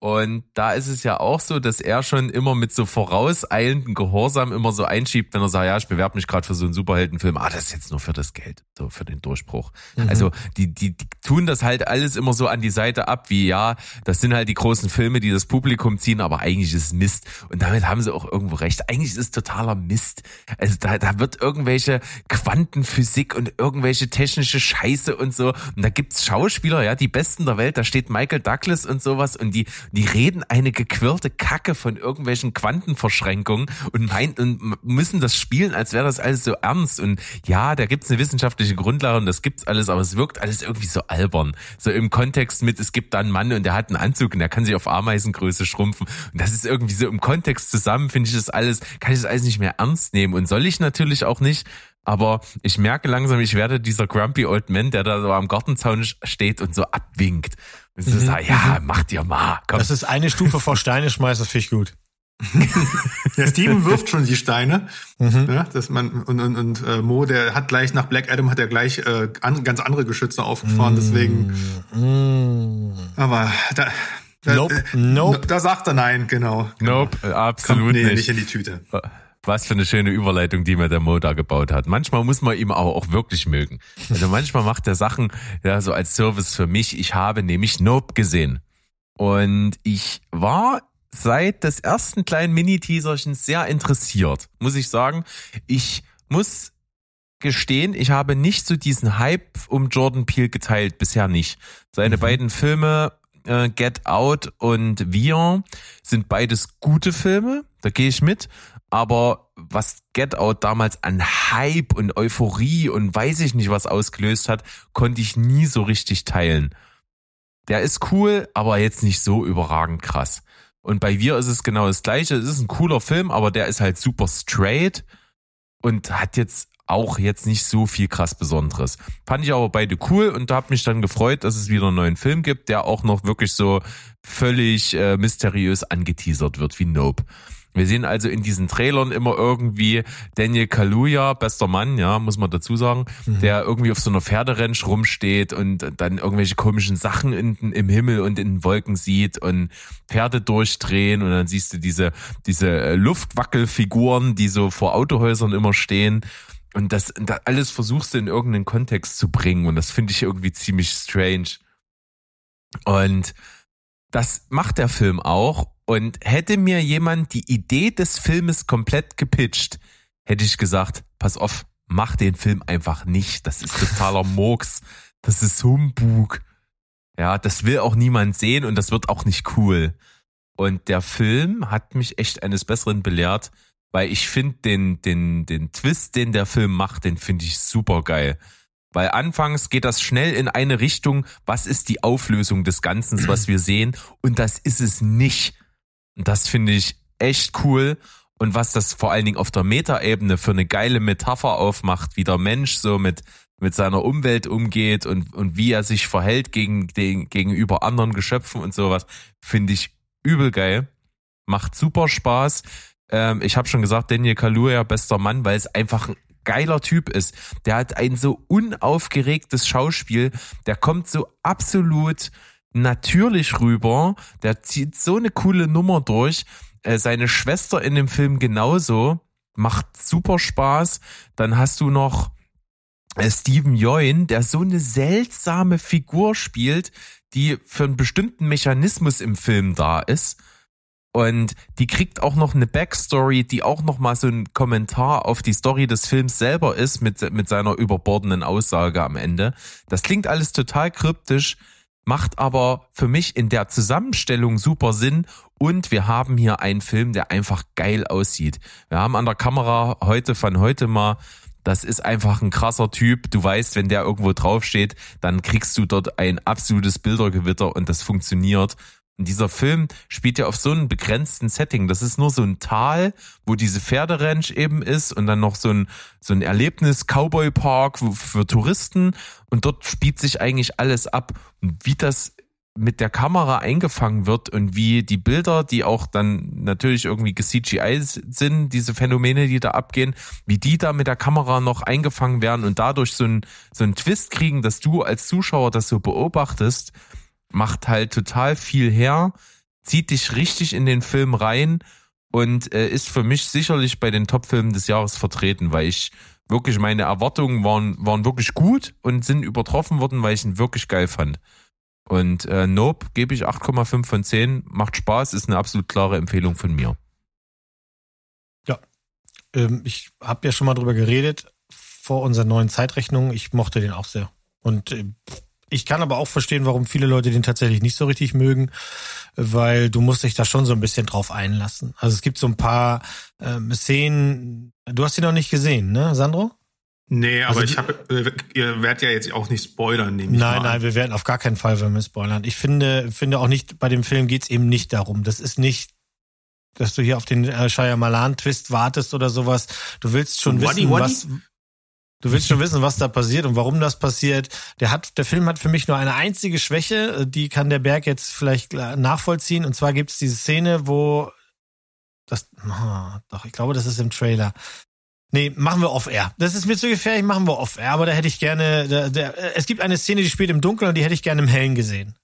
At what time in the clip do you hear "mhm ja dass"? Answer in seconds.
65.19-65.89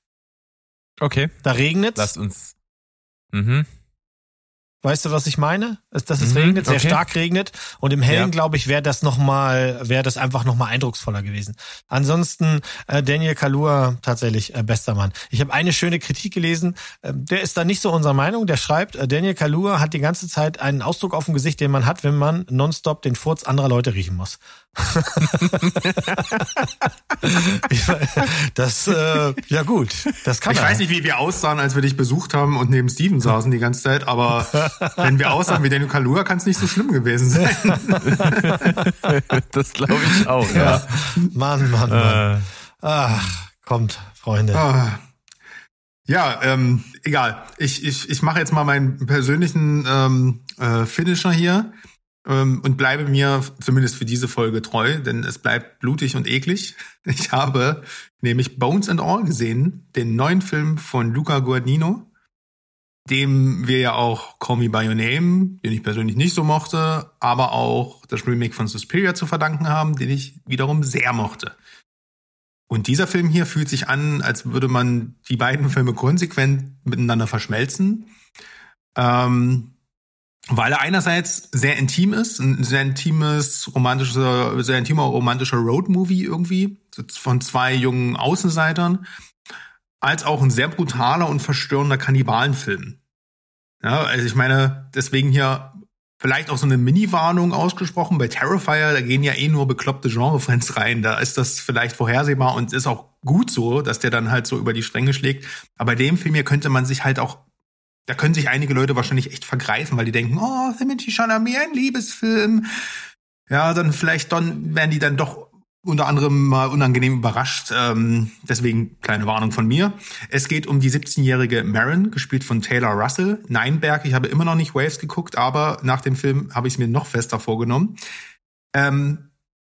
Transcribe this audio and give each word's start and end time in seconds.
Okay. 1.00 1.30
Da 1.44 1.52
regnet's. 1.52 1.98
Lasst 1.98 2.18
uns. 2.18 2.56
Mhm. 3.32 3.66
Weißt 4.84 5.06
du, 5.06 5.12
was 5.12 5.26
ich 5.26 5.38
meine? 5.40 5.80
Ist, 5.92 6.10
dass 6.12 6.22
es 6.22 6.32
Mhm, 6.34 6.38
regnet, 6.42 6.66
sehr 6.68 6.76
okay. 6.76 6.88
stark 6.88 7.16
regnet. 7.16 7.52
Und 7.80 7.94
im 7.94 8.02
Hellen, 8.02 8.26
Ja. 8.26 8.28
glaube 8.28 8.58
ich, 8.58 8.68
wäre 8.68 8.82
das 8.84 9.02
noch 9.02 9.18
mal, 9.18 9.80
wäre 9.90 10.04
das 10.04 10.18
einfach 10.18 10.46
noch 10.46 10.56
mal 10.56 10.66
eindrucksvoller 10.68 11.24
gewesen. 11.24 11.56
Ansonsten 11.88 12.62
äh, 12.88 13.02
Daniel 13.02 13.34
Kalua 13.34 13.98
tatsächlich 14.04 14.54
äh, 14.56 14.62
bester 14.64 14.94
Mann. 14.94 15.14
Ich 15.32 15.42
habe 15.42 15.52
eine 15.52 15.74
schöne 15.74 15.98
Kritik 16.00 16.34
gelesen. 16.34 16.76
Ähm, 17.02 17.26
der 17.26 17.42
ist 17.42 17.58
da 17.58 17.66
nicht 17.66 17.82
so 17.82 17.92
unserer 17.92 18.14
Meinung. 18.14 18.46
Der 18.46 18.58
schreibt, 18.58 18.96
äh, 18.96 19.08
Daniel 19.08 19.34
Kalua 19.34 19.80
hat 19.80 19.94
die 19.94 20.00
ganze 20.00 20.28
Zeit 20.28 20.62
einen 20.62 20.82
Ausdruck 20.84 21.14
auf 21.16 21.26
dem 21.26 21.34
Gesicht, 21.34 21.60
den 21.60 21.72
man 21.72 21.86
hat, 21.88 22.04
wenn 22.04 22.16
man 22.16 22.46
nonstop 22.50 23.02
den 23.02 23.16
Furz 23.16 23.44
anderer 23.44 23.70
Leute 23.70 23.96
riechen 23.96 24.16
muss. 24.16 24.38
das, 28.54 28.88
äh, 28.88 29.34
ja 29.48 29.64
gut, 29.64 29.90
das 30.26 30.42
kann 30.42 30.54
Ich 30.54 30.60
er. 30.60 30.66
weiß 30.66 30.80
nicht, 30.80 30.90
wie 30.90 31.04
wir 31.04 31.20
aussahen, 31.20 31.60
als 31.60 31.76
wir 31.76 31.82
dich 31.82 31.98
besucht 31.98 32.34
haben 32.34 32.58
und 32.58 32.70
neben 32.70 32.90
Steven 32.90 33.20
saßen 33.20 33.52
die 33.52 33.60
ganze 33.60 33.84
Zeit, 33.84 34.08
aber 34.08 34.46
wenn 34.98 35.20
wir 35.20 35.32
aussahen 35.32 35.64
wie 35.64 35.70
Daniel 35.70 35.90
Kalua, 35.90 36.24
kann 36.24 36.38
es 36.38 36.46
nicht 36.46 36.60
so 36.60 36.68
schlimm 36.68 36.92
gewesen 36.92 37.30
sein. 37.30 37.50
Das 39.52 39.74
glaube 39.74 40.00
ich 40.20 40.28
auch, 40.28 40.50
ja. 40.54 40.86
Mann, 41.34 41.70
Mann, 41.72 41.90
Mann. 41.90 42.38
Äh, 42.38 42.42
Ach, 42.82 43.50
kommt, 43.66 44.00
Freunde. 44.14 44.56
Ah. 44.56 45.00
Ja, 46.06 46.40
ähm, 46.44 46.84
egal. 47.04 47.44
Ich, 47.58 47.86
ich, 47.86 48.10
ich 48.10 48.22
mache 48.22 48.40
jetzt 48.40 48.54
mal 48.54 48.64
meinen 48.64 49.06
persönlichen 49.06 49.86
ähm, 49.90 50.42
äh, 50.58 50.86
Finisher 50.86 51.32
hier 51.32 51.72
und 52.28 52.76
bleibe 52.76 53.06
mir 53.08 53.42
zumindest 53.62 53.96
für 53.96 54.04
diese 54.04 54.28
Folge 54.28 54.62
treu, 54.62 55.00
denn 55.00 55.24
es 55.24 55.40
bleibt 55.40 55.80
blutig 55.80 56.16
und 56.16 56.28
eklig. 56.28 56.76
Ich 57.06 57.32
habe 57.32 57.84
nämlich 58.22 58.60
Bones 58.60 58.90
and 58.90 59.00
All 59.00 59.24
gesehen, 59.24 59.88
den 59.96 60.18
neuen 60.18 60.42
Film 60.42 60.78
von 60.78 61.14
Luca 61.14 61.40
Guadagnino. 61.40 62.04
dem 63.10 63.66
wir 63.66 63.80
ja 63.80 63.94
auch 63.94 64.40
Call 64.40 64.58
Me 64.58 64.70
By 64.70 64.90
Your 64.90 64.96
Name, 64.96 65.60
den 65.64 65.72
ich 65.72 65.82
persönlich 65.82 66.18
nicht 66.18 66.34
so 66.34 66.44
mochte, 66.44 67.10
aber 67.22 67.54
auch 67.54 68.06
das 68.08 68.28
Remake 68.28 68.54
von 68.54 68.68
Suspiria 68.68 69.14
zu 69.14 69.26
verdanken 69.26 69.70
haben, 69.70 69.96
den 69.96 70.10
ich 70.10 70.42
wiederum 70.46 70.84
sehr 70.84 71.14
mochte. 71.14 71.56
Und 72.70 72.88
dieser 72.88 73.08
Film 73.08 73.30
hier 73.30 73.46
fühlt 73.46 73.70
sich 73.70 73.88
an, 73.88 74.22
als 74.22 74.52
würde 74.52 74.68
man 74.68 75.16
die 75.30 75.38
beiden 75.38 75.70
Filme 75.70 75.94
konsequent 75.94 76.74
miteinander 76.84 77.28
verschmelzen. 77.28 78.08
Ähm, 78.98 79.77
weil 80.50 80.72
er 80.72 80.82
einerseits 80.82 81.50
sehr 81.52 81.78
intim 81.78 82.14
ist, 82.14 82.40
ein 82.40 82.64
sehr 82.64 82.82
intimes, 82.82 83.70
romantischer, 83.74 84.64
sehr 84.64 84.78
intimer 84.78 85.04
romantischer 85.04 85.58
Roadmovie 85.58 86.24
irgendwie, 86.24 86.80
von 87.12 87.42
zwei 87.42 87.74
jungen 87.74 88.16
Außenseitern, 88.16 89.06
als 90.00 90.24
auch 90.24 90.42
ein 90.42 90.52
sehr 90.52 90.68
brutaler 90.68 91.28
und 91.28 91.42
verstörender 91.42 91.98
Kannibalenfilm. 91.98 93.00
Ja, 93.84 94.04
also 94.04 94.26
ich 94.26 94.36
meine, 94.36 94.90
deswegen 94.96 95.32
hier 95.32 95.74
vielleicht 96.20 96.50
auch 96.50 96.58
so 96.58 96.66
eine 96.66 96.78
Mini-Warnung 96.78 97.54
ausgesprochen. 97.54 98.18
Bei 98.18 98.28
Terrifier, 98.28 98.94
da 98.94 99.02
gehen 99.02 99.24
ja 99.24 99.34
eh 99.34 99.48
nur 99.50 99.68
bekloppte 99.68 100.10
Genrefans 100.10 100.76
rein. 100.76 101.04
Da 101.04 101.20
ist 101.20 101.38
das 101.38 101.60
vielleicht 101.60 101.96
vorhersehbar 101.96 102.56
und 102.56 102.74
ist 102.74 102.88
auch 102.88 103.06
gut 103.24 103.52
so, 103.52 103.82
dass 103.82 104.00
der 104.00 104.10
dann 104.10 104.32
halt 104.32 104.48
so 104.48 104.58
über 104.58 104.74
die 104.74 104.84
Stränge 104.84 105.14
schlägt. 105.14 105.46
Aber 105.78 105.92
bei 105.92 105.96
dem 105.96 106.18
Film 106.18 106.34
hier 106.34 106.44
könnte 106.44 106.70
man 106.70 106.86
sich 106.86 107.04
halt 107.04 107.20
auch, 107.20 107.40
da 108.08 108.14
können 108.14 108.34
sich 108.34 108.50
einige 108.50 108.74
Leute 108.74 108.96
wahrscheinlich 108.96 109.32
echt 109.32 109.46
vergreifen, 109.46 109.98
weil 109.98 110.06
die 110.06 110.12
denken, 110.12 110.38
oh, 110.40 110.74
Timothy 110.78 111.12
Chalamet, 111.12 111.58
ein 111.58 111.74
Liebesfilm. 111.74 112.66
Ja, 113.50 113.74
dann 113.74 113.94
vielleicht 113.94 114.32
dann 114.32 114.74
werden 114.76 114.92
die 114.92 115.00
dann 115.00 115.18
doch 115.18 115.48
unter 115.84 116.08
anderem 116.08 116.48
mal 116.48 116.68
unangenehm 116.68 117.18
überrascht. 117.18 117.72
Ähm, 117.74 118.32
deswegen 118.44 119.00
kleine 119.02 119.26
Warnung 119.26 119.52
von 119.52 119.68
mir. 119.68 119.94
Es 120.30 120.48
geht 120.48 120.68
um 120.68 120.80
die 120.80 120.90
17-jährige 120.90 121.64
Marin, 121.64 122.12
gespielt 122.12 122.44
von 122.44 122.62
Taylor 122.62 122.92
Russell. 122.92 123.44
Neinberg, 123.48 124.06
ich 124.06 124.14
habe 124.14 124.28
immer 124.28 124.46
noch 124.46 124.56
nicht 124.56 124.74
Waves 124.74 125.00
geguckt, 125.00 125.38
aber 125.38 125.80
nach 125.84 126.02
dem 126.02 126.16
Film 126.16 126.50
habe 126.54 126.68
ich 126.68 126.76
es 126.76 126.78
mir 126.78 126.88
noch 126.88 127.08
fester 127.08 127.40
vorgenommen. 127.40 127.98
Ähm, 128.74 129.32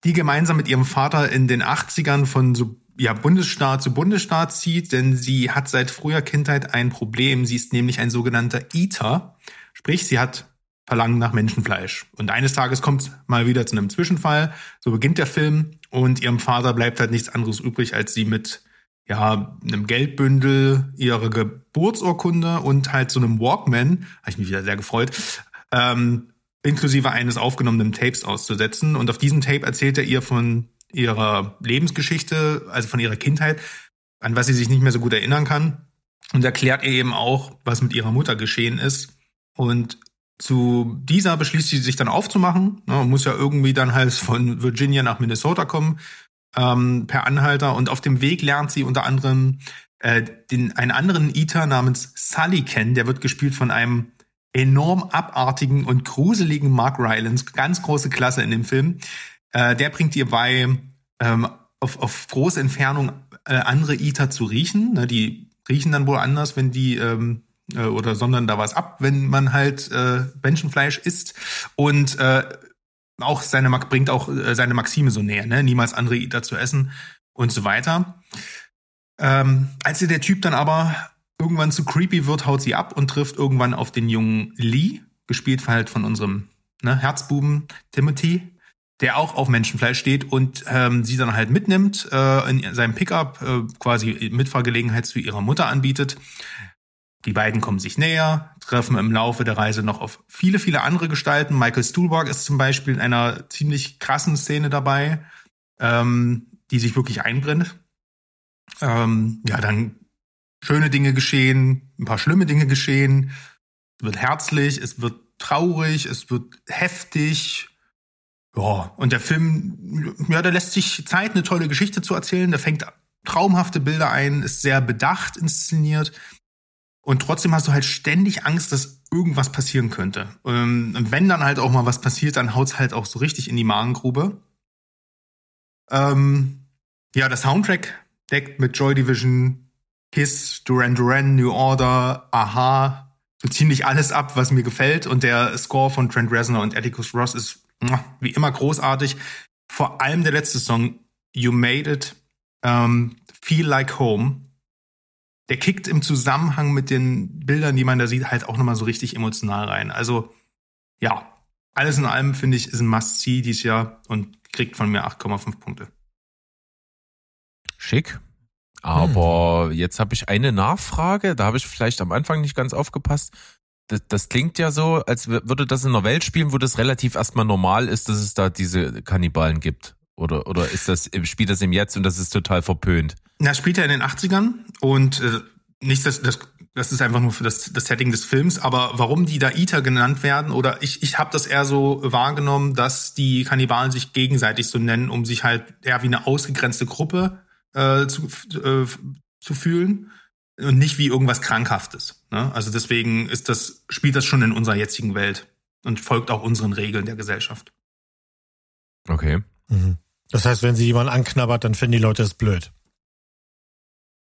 die 0.05 0.13
gemeinsam 0.13 0.57
mit 0.57 0.69
ihrem 0.69 0.85
Vater 0.85 1.31
in 1.31 1.47
den 1.47 1.63
80ern 1.63 2.27
von 2.27 2.55
so 2.55 2.80
ja, 3.01 3.15
Bundesstaat 3.15 3.83
zu 3.83 3.95
Bundesstaat 3.95 4.53
zieht, 4.53 4.93
denn 4.93 5.17
sie 5.17 5.51
hat 5.51 5.71
seit 5.71 5.91
früher 5.91 6.21
Kindheit 6.21 6.75
ein 6.75 6.91
Problem. 6.91 7.47
Sie 7.47 7.57
ist 7.57 7.73
nämlich 7.73 7.99
ein 7.99 8.11
sogenannter 8.11 8.61
Eater. 8.75 9.39
Sprich, 9.73 10.07
sie 10.07 10.19
hat 10.19 10.51
Verlangen 10.85 11.17
nach 11.17 11.33
Menschenfleisch. 11.33 12.05
Und 12.17 12.31
eines 12.31 12.53
Tages 12.53 12.83
kommt 12.83 13.01
es 13.01 13.11
mal 13.27 13.47
wieder 13.47 13.65
zu 13.65 13.75
einem 13.75 13.89
Zwischenfall. 13.89 14.53
So 14.81 14.91
beginnt 14.91 15.17
der 15.17 15.25
Film 15.25 15.71
und 15.89 16.21
ihrem 16.21 16.39
Vater 16.39 16.75
bleibt 16.75 17.01
halt 17.01 17.11
nichts 17.11 17.31
anderes 17.31 17.59
übrig, 17.59 17.95
als 17.95 18.13
sie 18.13 18.27
mit 18.27 18.63
ja, 19.09 19.57
einem 19.65 19.87
Geldbündel, 19.87 20.93
ihre 20.99 21.31
Geburtsurkunde 21.31 22.61
und 22.61 22.93
halt 22.93 23.11
so 23.11 23.19
einem 23.19 23.41
Walkman, 23.41 24.05
habe 24.21 24.31
ich 24.31 24.37
mich 24.37 24.49
wieder 24.49 24.63
sehr 24.63 24.77
gefreut, 24.77 25.13
ähm, 25.73 26.35
inklusive 26.63 27.11
eines 27.11 27.39
aufgenommenen 27.39 27.93
Tapes 27.93 28.25
auszusetzen. 28.25 28.95
Und 28.95 29.09
auf 29.09 29.17
diesem 29.17 29.41
Tape 29.41 29.65
erzählt 29.65 29.97
er 29.97 30.05
ihr 30.05 30.21
von 30.21 30.69
ihrer 30.93 31.57
Lebensgeschichte, 31.61 32.67
also 32.71 32.89
von 32.89 33.01
ihrer 33.01 33.17
Kindheit, 33.17 33.61
an 34.21 34.37
was 34.37 34.47
sie 34.47 34.55
sich 34.55 34.69
nicht 34.69 34.83
mehr 34.83 34.93
so 34.93 35.01
gut 35.01 35.13
erinnern 35.13 35.45
kann. 35.45 35.87
Und 36.33 36.45
erklärt 36.45 36.85
ihr 36.85 36.91
eben 36.91 37.13
auch, 37.13 37.53
was 37.65 37.83
mit 37.83 37.93
ihrer 37.93 38.13
Mutter 38.13 38.37
geschehen 38.37 38.79
ist. 38.79 39.17
Und 39.57 39.99
zu 40.39 40.97
dieser 41.03 41.37
beschließt 41.37 41.69
sie 41.69 41.79
sich 41.79 41.97
dann 41.97 42.09
aufzumachen. 42.09 42.83
Ne, 42.87 43.05
muss 43.05 43.25
ja 43.25 43.33
irgendwie 43.33 43.73
dann 43.73 43.95
halt 43.95 44.13
von 44.13 44.63
Virginia 44.63 45.03
nach 45.03 45.19
Minnesota 45.19 45.65
kommen 45.65 45.99
ähm, 46.57 47.07
per 47.07 47.27
Anhalter. 47.27 47.75
Und 47.75 47.89
auf 47.89 48.01
dem 48.01 48.21
Weg 48.21 48.43
lernt 48.43 48.71
sie 48.71 48.85
unter 48.85 49.05
anderem 49.05 49.59
äh, 49.99 50.23
den, 50.51 50.77
einen 50.77 50.93
anderen 50.93 51.35
Eater 51.35 51.67
namens 51.67 52.13
Sully 52.15 52.63
kennen. 52.63 52.95
Der 52.95 53.07
wird 53.07 53.21
gespielt 53.21 53.55
von 53.55 53.71
einem 53.71 54.13
enorm 54.53 55.05
abartigen 55.05 55.85
und 55.85 56.05
gruseligen 56.05 56.71
Mark 56.71 56.99
Rylance. 56.99 57.45
Ganz 57.53 57.83
große 57.83 58.11
Klasse 58.11 58.43
in 58.43 58.51
dem 58.51 58.65
Film. 58.65 58.99
Äh, 59.53 59.77
der 59.77 59.91
bringt 59.91 60.17
ihr 60.17 60.29
bei, 60.29 60.69
ähm, 61.21 61.49
auf, 61.81 61.99
auf 61.99 62.27
große 62.29 62.61
Entfernung 62.61 63.13
äh, 63.47 63.55
andere 63.55 63.95
Eater 63.95 64.31
zu 64.31 64.45
riechen. 64.45 64.95
Ne, 64.95 65.07
die 65.07 65.51
riechen 65.69 65.93
dann 65.93 66.07
wohl 66.07 66.19
anders, 66.19 66.57
wenn 66.57 66.71
die 66.71 66.97
ähm, 66.97 67.43
äh, 67.75 67.85
oder 67.85 68.15
sondern 68.15 68.47
da 68.47 68.59
was 68.59 68.75
ab, 68.75 68.97
wenn 69.01 69.27
man 69.27 69.53
halt 69.53 69.91
äh, 69.91 70.25
Menschenfleisch 70.43 70.99
isst 70.99 71.35
und 71.77 72.19
äh, 72.19 72.45
auch 73.21 73.43
seine 73.43 73.71
bringt 73.71 74.11
auch 74.11 74.29
äh, 74.29 74.55
seine 74.55 74.75
Maxime 74.75 75.11
so 75.11 75.23
näher, 75.23 75.47
ne? 75.47 75.63
niemals 75.63 75.95
andere 75.95 76.17
Ida 76.17 76.43
zu 76.43 76.57
essen 76.57 76.93
und 77.33 77.53
so 77.53 77.65
weiter. 77.65 78.23
Ähm, 79.19 79.69
als 79.85 79.99
der 79.99 80.21
Typ 80.21 80.43
dann 80.43 80.55
aber 80.55 80.95
irgendwann 81.39 81.73
zu 81.73 81.85
creepy 81.85 82.27
wird, 82.27 82.47
haut 82.47 82.63
sie 82.63 82.75
ab 82.75 82.97
und 82.97 83.09
trifft 83.09 83.37
irgendwann 83.37 83.75
auf 83.75 83.91
den 83.91 84.09
jungen 84.09 84.53
Lee, 84.57 85.01
gespielt 85.27 85.67
halt 85.69 85.91
von 85.91 86.05
unserem 86.05 86.49
ne, 86.83 86.97
Herzbuben 86.97 87.69
Timothy, 87.93 88.51
der 89.01 89.17
auch 89.17 89.35
auf 89.35 89.49
Menschenfleisch 89.49 89.99
steht 89.99 90.31
und 90.31 90.65
ähm, 90.69 91.05
sie 91.05 91.17
dann 91.17 91.35
halt 91.35 91.51
mitnimmt, 91.51 92.09
äh, 92.13 92.51
in 92.51 92.75
seinem 92.75 92.95
Pickup 92.95 93.41
äh, 93.43 93.63
quasi 93.79 94.31
Mitfahrgelegenheit 94.33 95.07
zu 95.07 95.19
ihrer 95.19 95.41
Mutter 95.41 95.67
anbietet. 95.67 96.19
Die 97.25 97.33
beiden 97.33 97.61
kommen 97.61 97.79
sich 97.79 97.99
näher, 97.99 98.55
treffen 98.61 98.97
im 98.97 99.13
Laufe 99.13 99.45
der 99.45 99.57
Reise 99.57 99.83
noch 99.83 100.01
auf 100.01 100.23
viele, 100.27 100.59
viele 100.59 100.83
andere 100.83 101.09
Gestalten. 101.09 101.59
Michael 101.59 101.85
Stuhlbarg 101.85 102.29
ist 102.29 102.45
zum 102.45 102.57
Beispiel 102.57 102.95
in 102.95 103.01
einer 103.01 103.49
ziemlich 103.51 103.99
krassen 103.99 104.37
Szene 104.37 104.71
dabei, 104.71 105.25
ähm, 105.79 106.47
die 106.71 106.79
sich 106.79 106.97
wirklich 106.97 107.23
einbrennt. 107.23 107.79
Ähm, 108.81 109.43
ja, 109.47 109.61
dann 109.61 109.97
schöne 110.63 110.89
Dinge 110.89 111.13
geschehen, 111.13 111.93
ein 111.99 112.05
paar 112.05 112.19
schlimme 112.19 112.47
Dinge 112.47 112.67
geschehen. 112.67 113.33
Es 113.99 114.05
wird 114.05 114.17
herzlich, 114.17 114.79
es 114.79 115.01
wird 115.01 115.21
traurig, 115.39 116.07
es 116.07 116.31
wird 116.31 116.55
heftig. 116.69 117.70
Ja, 118.57 118.93
und 118.97 119.13
der 119.13 119.21
Film, 119.21 120.17
ja, 120.29 120.43
der 120.43 120.53
lässt 120.53 120.73
sich 120.73 121.07
Zeit, 121.07 121.33
eine 121.33 121.43
tolle 121.43 121.69
Geschichte 121.69 122.03
zu 122.03 122.15
erzählen. 122.15 122.51
Der 122.51 122.59
fängt 122.59 122.85
traumhafte 123.25 123.81
Bilder 123.81 124.11
ein, 124.11 124.43
ist 124.43 124.63
sehr 124.63 124.81
bedacht 124.81 125.37
inszeniert. 125.37 126.13
Und 127.03 127.23
trotzdem 127.23 127.55
hast 127.55 127.69
du 127.69 127.73
halt 127.73 127.85
ständig 127.85 128.45
Angst, 128.45 128.73
dass 128.73 129.03
irgendwas 129.13 129.53
passieren 129.53 129.91
könnte. 129.91 130.29
Ähm, 130.45 130.95
und 130.97 131.11
wenn 131.11 131.29
dann 131.29 131.43
halt 131.43 131.59
auch 131.59 131.71
mal 131.71 131.87
was 131.87 132.01
passiert, 132.01 132.37
dann 132.37 132.55
haut's 132.55 132.79
halt 132.79 132.93
auch 132.93 133.07
so 133.07 133.19
richtig 133.19 133.49
in 133.49 133.57
die 133.57 133.65
Magengrube. 133.65 134.43
Ähm, 135.91 136.67
ja, 137.15 137.29
der 137.29 137.37
Soundtrack 137.37 137.95
deckt 138.31 138.61
mit 138.61 138.77
Joy 138.77 138.95
Division, 138.95 139.71
Kiss, 140.13 140.63
Duran 140.65 140.95
Duran, 140.95 141.37
New 141.37 141.51
Order, 141.51 142.29
Aha, 142.33 143.17
so 143.43 143.49
ziemlich 143.49 143.87
alles 143.87 144.13
ab, 144.13 144.37
was 144.37 144.51
mir 144.51 144.63
gefällt. 144.63 145.07
Und 145.07 145.23
der 145.23 145.57
Score 145.59 145.91
von 145.91 146.09
Trent 146.09 146.31
Reznor 146.31 146.63
und 146.63 146.77
Atticus 146.77 147.15
Ross 147.15 147.35
ist 147.35 147.61
wie 148.21 148.31
immer 148.31 148.51
großartig. 148.51 149.17
Vor 149.71 150.01
allem 150.01 150.23
der 150.23 150.33
letzte 150.33 150.59
Song, 150.59 150.99
You 151.35 151.53
Made 151.53 151.91
It, 151.91 152.17
ähm, 152.63 153.17
Feel 153.41 153.67
Like 153.67 153.99
Home 153.99 154.51
der 155.51 155.59
kickt 155.59 155.89
im 155.89 156.01
Zusammenhang 156.01 156.73
mit 156.73 156.91
den 156.91 157.41
Bildern, 157.41 157.75
die 157.75 157.83
man 157.83 157.99
da 157.99 158.07
sieht, 158.07 158.31
halt 158.31 158.49
auch 158.49 158.57
nochmal 158.57 158.77
so 158.77 158.85
richtig 158.85 159.17
emotional 159.17 159.69
rein. 159.69 159.91
Also, 159.91 160.33
ja, 161.01 161.27
alles 161.75 161.99
in 161.99 162.07
allem 162.07 162.35
finde 162.35 162.57
ich, 162.57 162.69
ist 162.69 162.81
ein 162.81 162.87
Must-See 162.87 163.43
dieses 163.43 163.65
Jahr 163.65 164.01
und 164.07 164.39
kriegt 164.53 164.77
von 164.77 164.89
mir 164.89 165.05
8,5 165.05 165.59
Punkte. 165.59 165.89
Schick. 167.77 168.21
Aber 168.81 169.71
hm. 169.71 169.73
jetzt 169.73 169.99
habe 169.99 170.15
ich 170.15 170.29
eine 170.29 170.53
Nachfrage, 170.53 171.35
da 171.35 171.47
habe 171.47 171.57
ich 171.57 171.67
vielleicht 171.67 172.01
am 172.01 172.13
Anfang 172.13 172.43
nicht 172.43 172.55
ganz 172.55 172.73
aufgepasst. 172.73 173.37
Das, 173.91 174.03
das, 174.07 174.29
klingt 174.29 174.57
ja 174.59 174.71
so, 174.71 175.03
als 175.05 175.27
würde 175.27 175.67
das 175.67 175.83
in 175.83 175.91
einer 175.91 176.05
Welt 176.05 176.23
spielen, 176.23 176.53
wo 176.53 176.59
das 176.59 176.79
relativ 176.79 177.17
erstmal 177.17 177.45
normal 177.45 177.89
ist, 177.89 178.09
dass 178.09 178.19
es 178.19 178.35
da 178.35 178.49
diese 178.49 179.03
Kannibalen 179.03 179.59
gibt. 179.59 179.97
Oder, 180.15 180.47
oder 180.47 180.71
ist 180.71 180.89
das, 180.89 181.11
spielt 181.25 181.51
das 181.51 181.61
im 181.61 181.73
Jetzt 181.73 181.97
und 181.97 182.05
das 182.05 182.19
ist 182.19 182.31
total 182.31 182.63
verpönt? 182.63 183.17
Na, 183.41 183.53
spielt 183.53 183.79
er 183.79 183.85
in 183.85 183.91
den 183.91 184.03
80ern 184.03 184.53
und 184.81 185.21
äh, 185.21 185.41
nicht 185.83 186.07
das, 186.07 186.23
das, 186.23 186.39
das 186.73 186.93
ist 186.93 187.03
einfach 187.03 187.19
nur 187.19 187.33
für 187.33 187.43
das, 187.43 187.73
das 187.73 187.87
Setting 187.87 188.13
des 188.13 188.25
Films, 188.25 188.61
aber 188.61 188.93
warum 188.95 189.27
die 189.27 189.41
da 189.41 189.51
Ita 189.51 189.81
genannt 189.81 190.23
werden 190.23 190.53
oder 190.53 190.83
ich, 190.83 191.03
ich 191.03 191.19
habe 191.19 191.31
das 191.33 191.47
eher 191.47 191.65
so 191.65 192.01
wahrgenommen, 192.05 192.75
dass 192.75 193.15
die 193.15 193.43
Kannibalen 193.43 193.91
sich 193.91 194.13
gegenseitig 194.13 194.69
so 194.69 194.79
nennen, 194.79 195.11
um 195.11 195.25
sich 195.25 195.43
halt 195.43 195.65
eher 195.83 196.01
wie 196.03 196.07
eine 196.07 196.29
ausgegrenzte 196.29 196.87
Gruppe 196.87 197.41
äh, 197.73 198.07
zu, 198.07 198.29
äh, 198.57 198.87
zu 199.41 199.55
fühlen 199.55 200.13
und 200.61 200.79
nicht 200.79 200.99
wie 200.99 201.07
irgendwas 201.07 201.43
Krankhaftes. 201.43 202.27
Ne? 202.31 202.53
Also 202.55 202.71
deswegen 202.71 203.29
ist 203.29 203.49
das, 203.49 203.85
spielt 203.89 204.17
das 204.17 204.25
schon 204.25 204.43
in 204.43 204.53
unserer 204.53 204.77
jetzigen 204.77 205.15
Welt 205.15 205.49
und 205.85 206.01
folgt 206.01 206.31
auch 206.31 206.43
unseren 206.43 206.73
Regeln 206.73 207.07
der 207.07 207.17
Gesellschaft. 207.17 207.73
Okay. 209.09 209.43
Mhm. 209.69 209.99
Das 210.31 210.45
heißt, 210.45 210.63
wenn 210.63 210.77
sie 210.77 210.87
jemanden 210.87 211.13
anknabbert, 211.13 211.65
dann 211.65 211.75
finden 211.75 211.93
die 211.93 211.99
Leute 211.99 212.23
es 212.23 212.35
blöd. 212.35 212.73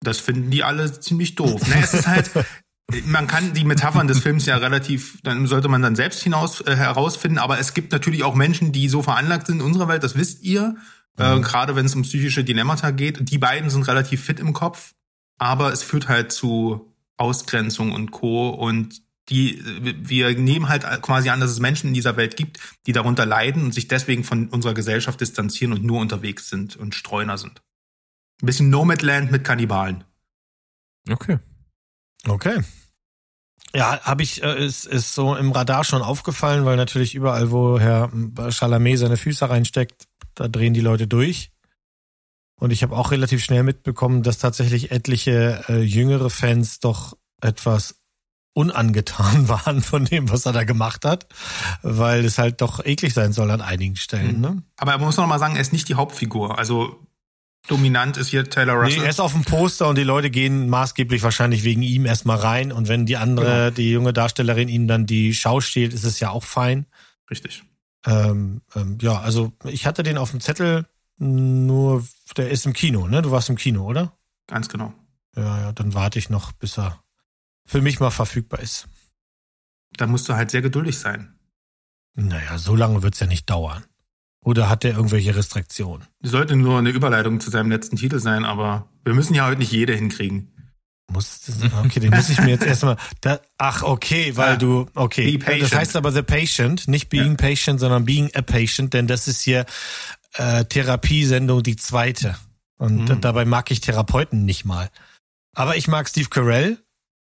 Das 0.01 0.19
finden 0.19 0.51
die 0.51 0.63
alle 0.63 0.99
ziemlich 0.99 1.35
doof. 1.35 1.67
Ne, 1.67 1.81
es 1.81 1.93
ist 1.93 2.07
halt, 2.07 2.29
man 3.05 3.27
kann 3.27 3.53
die 3.53 3.63
Metaphern 3.63 4.07
des 4.07 4.19
Films 4.19 4.45
ja 4.45 4.57
relativ, 4.57 5.19
dann 5.23 5.47
sollte 5.47 5.67
man 5.67 5.81
dann 5.81 5.95
selbst 5.95 6.21
hinaus 6.21 6.61
äh, 6.61 6.75
herausfinden, 6.75 7.37
aber 7.37 7.59
es 7.59 7.73
gibt 7.73 7.91
natürlich 7.91 8.23
auch 8.23 8.35
Menschen, 8.35 8.71
die 8.71 8.89
so 8.89 9.01
veranlagt 9.01 9.47
sind 9.47 9.59
in 9.59 9.65
unserer 9.65 9.87
Welt, 9.87 10.03
das 10.03 10.15
wisst 10.15 10.43
ihr, 10.43 10.75
äh, 11.17 11.35
mhm. 11.35 11.39
äh, 11.39 11.41
gerade 11.41 11.75
wenn 11.75 11.85
es 11.85 11.95
um 11.95 12.01
psychische 12.01 12.43
Dilemmata 12.43 12.91
geht. 12.91 13.29
Die 13.29 13.37
beiden 13.37 13.69
sind 13.69 13.87
relativ 13.87 14.23
fit 14.23 14.39
im 14.39 14.53
Kopf, 14.53 14.93
aber 15.37 15.71
es 15.71 15.83
führt 15.83 16.07
halt 16.07 16.31
zu 16.31 16.93
Ausgrenzung 17.17 17.91
und 17.91 18.11
Co. 18.11 18.49
Und 18.49 19.01
die, 19.29 19.61
wir 19.81 20.37
nehmen 20.37 20.69
halt 20.69 20.83
quasi 21.01 21.29
an, 21.29 21.39
dass 21.39 21.49
es 21.49 21.59
Menschen 21.59 21.87
in 21.87 21.93
dieser 21.93 22.17
Welt 22.17 22.37
gibt, 22.37 22.59
die 22.85 22.91
darunter 22.91 23.25
leiden 23.25 23.63
und 23.63 23.73
sich 23.73 23.87
deswegen 23.87 24.23
von 24.23 24.49
unserer 24.49 24.73
Gesellschaft 24.73 25.19
distanzieren 25.19 25.73
und 25.73 25.83
nur 25.83 25.99
unterwegs 25.99 26.49
sind 26.49 26.75
und 26.75 26.93
Streuner 26.93 27.37
sind. 27.37 27.61
Ein 28.41 28.45
bisschen 28.45 28.69
Nomadland 28.69 29.31
mit 29.31 29.43
Kannibalen. 29.43 30.03
Okay. 31.09 31.39
Okay. 32.27 32.61
Ja, 33.73 33.99
habe 34.01 34.23
ich, 34.23 34.43
äh, 34.43 34.65
ist, 34.65 34.85
ist 34.85 35.13
so 35.13 35.35
im 35.35 35.51
Radar 35.51 35.83
schon 35.83 36.01
aufgefallen, 36.01 36.65
weil 36.65 36.77
natürlich 36.77 37.15
überall, 37.15 37.51
wo 37.51 37.79
Herr 37.79 38.11
Chalamet 38.49 38.99
seine 38.99 39.17
Füße 39.17 39.49
reinsteckt, 39.49 40.07
da 40.33 40.47
drehen 40.47 40.73
die 40.73 40.81
Leute 40.81 41.07
durch. 41.07 41.51
Und 42.57 42.71
ich 42.71 42.83
habe 42.83 42.95
auch 42.95 43.11
relativ 43.11 43.43
schnell 43.43 43.63
mitbekommen, 43.63 44.23
dass 44.23 44.37
tatsächlich 44.37 44.91
etliche 44.91 45.63
äh, 45.67 45.81
jüngere 45.81 46.29
Fans 46.29 46.79
doch 46.79 47.17
etwas 47.41 47.95
unangetan 48.53 49.47
waren 49.49 49.81
von 49.81 50.05
dem, 50.05 50.29
was 50.29 50.45
er 50.45 50.53
da 50.53 50.63
gemacht 50.63 51.03
hat, 51.05 51.27
weil 51.81 52.23
es 52.23 52.37
halt 52.37 52.61
doch 52.61 52.83
eklig 52.85 53.13
sein 53.13 53.33
soll 53.33 53.51
an 53.51 53.61
einigen 53.61 53.97
Stellen. 53.97 54.39
Ne? 54.39 54.63
Aber 54.77 54.93
man 54.93 55.01
muss 55.01 55.17
noch 55.17 55.27
mal 55.27 55.39
sagen, 55.39 55.55
er 55.55 55.61
ist 55.61 55.73
nicht 55.73 55.89
die 55.89 55.95
Hauptfigur. 55.95 56.57
Also 56.57 57.05
dominant 57.67 58.15
ist 58.15 58.29
hier 58.29 58.49
Taylor 58.49 58.75
Russell. 58.75 58.99
Nee, 58.99 59.03
er 59.05 59.09
ist 59.09 59.19
auf 59.19 59.33
dem 59.33 59.43
Poster 59.43 59.89
und 59.89 59.97
die 59.97 60.03
Leute 60.03 60.29
gehen 60.29 60.69
maßgeblich 60.69 61.23
wahrscheinlich 61.23 61.65
wegen 61.65 61.81
ihm 61.81 62.05
erstmal 62.05 62.37
rein. 62.37 62.71
Und 62.71 62.87
wenn 62.87 63.05
die 63.05 63.17
andere, 63.17 63.65
Genau. 63.65 63.69
die 63.71 63.91
junge 63.91 64.13
Darstellerin 64.13 64.69
ihm 64.69 64.87
dann 64.87 65.05
die 65.05 65.33
Schau 65.33 65.59
stiehlt, 65.59 65.93
ist 65.93 66.05
es 66.05 66.21
ja 66.21 66.29
auch 66.29 66.43
fein. 66.43 66.85
Richtig. 67.29 67.63
Ähm, 68.05 68.61
ähm, 68.75 68.97
ja, 69.01 69.19
also 69.19 69.51
ich 69.65 69.85
hatte 69.85 70.03
den 70.03 70.17
auf 70.17 70.31
dem 70.31 70.39
Zettel, 70.39 70.85
nur 71.17 72.05
der 72.37 72.49
ist 72.49 72.65
im 72.65 72.73
Kino, 72.73 73.07
ne? 73.07 73.21
Du 73.21 73.31
warst 73.31 73.49
im 73.49 73.55
Kino, 73.55 73.85
oder? 73.85 74.17
Ganz 74.47 74.69
genau. 74.69 74.93
Ja, 75.35 75.59
ja, 75.61 75.71
dann 75.73 75.93
warte 75.93 76.19
ich 76.19 76.29
noch, 76.29 76.51
bis 76.53 76.77
er 76.77 77.01
für 77.65 77.81
mich 77.81 77.99
mal 77.99 78.11
verfügbar 78.11 78.59
ist. 78.59 78.87
Da 79.97 80.07
musst 80.07 80.27
du 80.29 80.33
halt 80.35 80.51
sehr 80.51 80.61
geduldig 80.61 80.97
sein. 80.99 81.35
Naja, 82.15 82.57
so 82.57 82.75
lange 82.75 83.03
wird's 83.03 83.19
ja 83.19 83.27
nicht 83.27 83.49
dauern. 83.49 83.83
Oder 84.41 84.69
hat 84.69 84.83
der 84.83 84.93
irgendwelche 84.93 85.35
Restriktionen? 85.35 86.05
Sollte 86.21 86.55
nur 86.55 86.77
eine 86.77 86.89
Überleitung 86.91 87.39
zu 87.39 87.49
seinem 87.49 87.71
letzten 87.71 87.95
Titel 87.95 88.19
sein, 88.19 88.45
aber 88.45 88.87
wir 89.03 89.13
müssen 89.13 89.33
ja 89.33 89.47
heute 89.47 89.59
nicht 89.59 89.71
jede 89.71 89.95
hinkriegen. 89.95 90.51
Muss 91.11 91.41
okay, 91.83 91.99
den 91.99 92.11
muss 92.11 92.29
ich 92.29 92.39
mir 92.39 92.49
jetzt 92.49 92.65
erstmal. 92.65 92.97
Da, 93.21 93.39
ach, 93.57 93.83
okay, 93.83 94.35
weil 94.37 94.51
Ja. 94.53 94.57
du, 94.57 94.87
okay. 94.95 95.31
Be 95.37 95.43
patient. 95.43 95.63
Das 95.63 95.75
heißt 95.79 95.95
aber 95.95 96.11
The 96.11 96.23
Patient, 96.23 96.87
nicht 96.87 97.09
Being 97.09 97.37
Patient, 97.37 97.79
sondern 97.79 98.05
Being 98.05 98.31
a 98.35 98.41
Patient, 98.41 98.93
denn 98.93 99.07
das 99.07 99.27
ist 99.27 99.41
hier 99.41 99.65
äh, 100.35 100.65
Therapiesendung 100.65 101.63
die 101.63 101.75
zweite. 101.75 102.37
Und 102.77 103.05
Mhm. 103.09 103.21
dabei 103.21 103.45
mag 103.45 103.71
ich 103.71 103.79
Therapeuten 103.81 104.45
nicht 104.45 104.65
mal. 104.65 104.89
Aber 105.53 105.77
ich 105.77 105.87
mag 105.87 106.09
Steve 106.09 106.29
Carell 106.29 106.77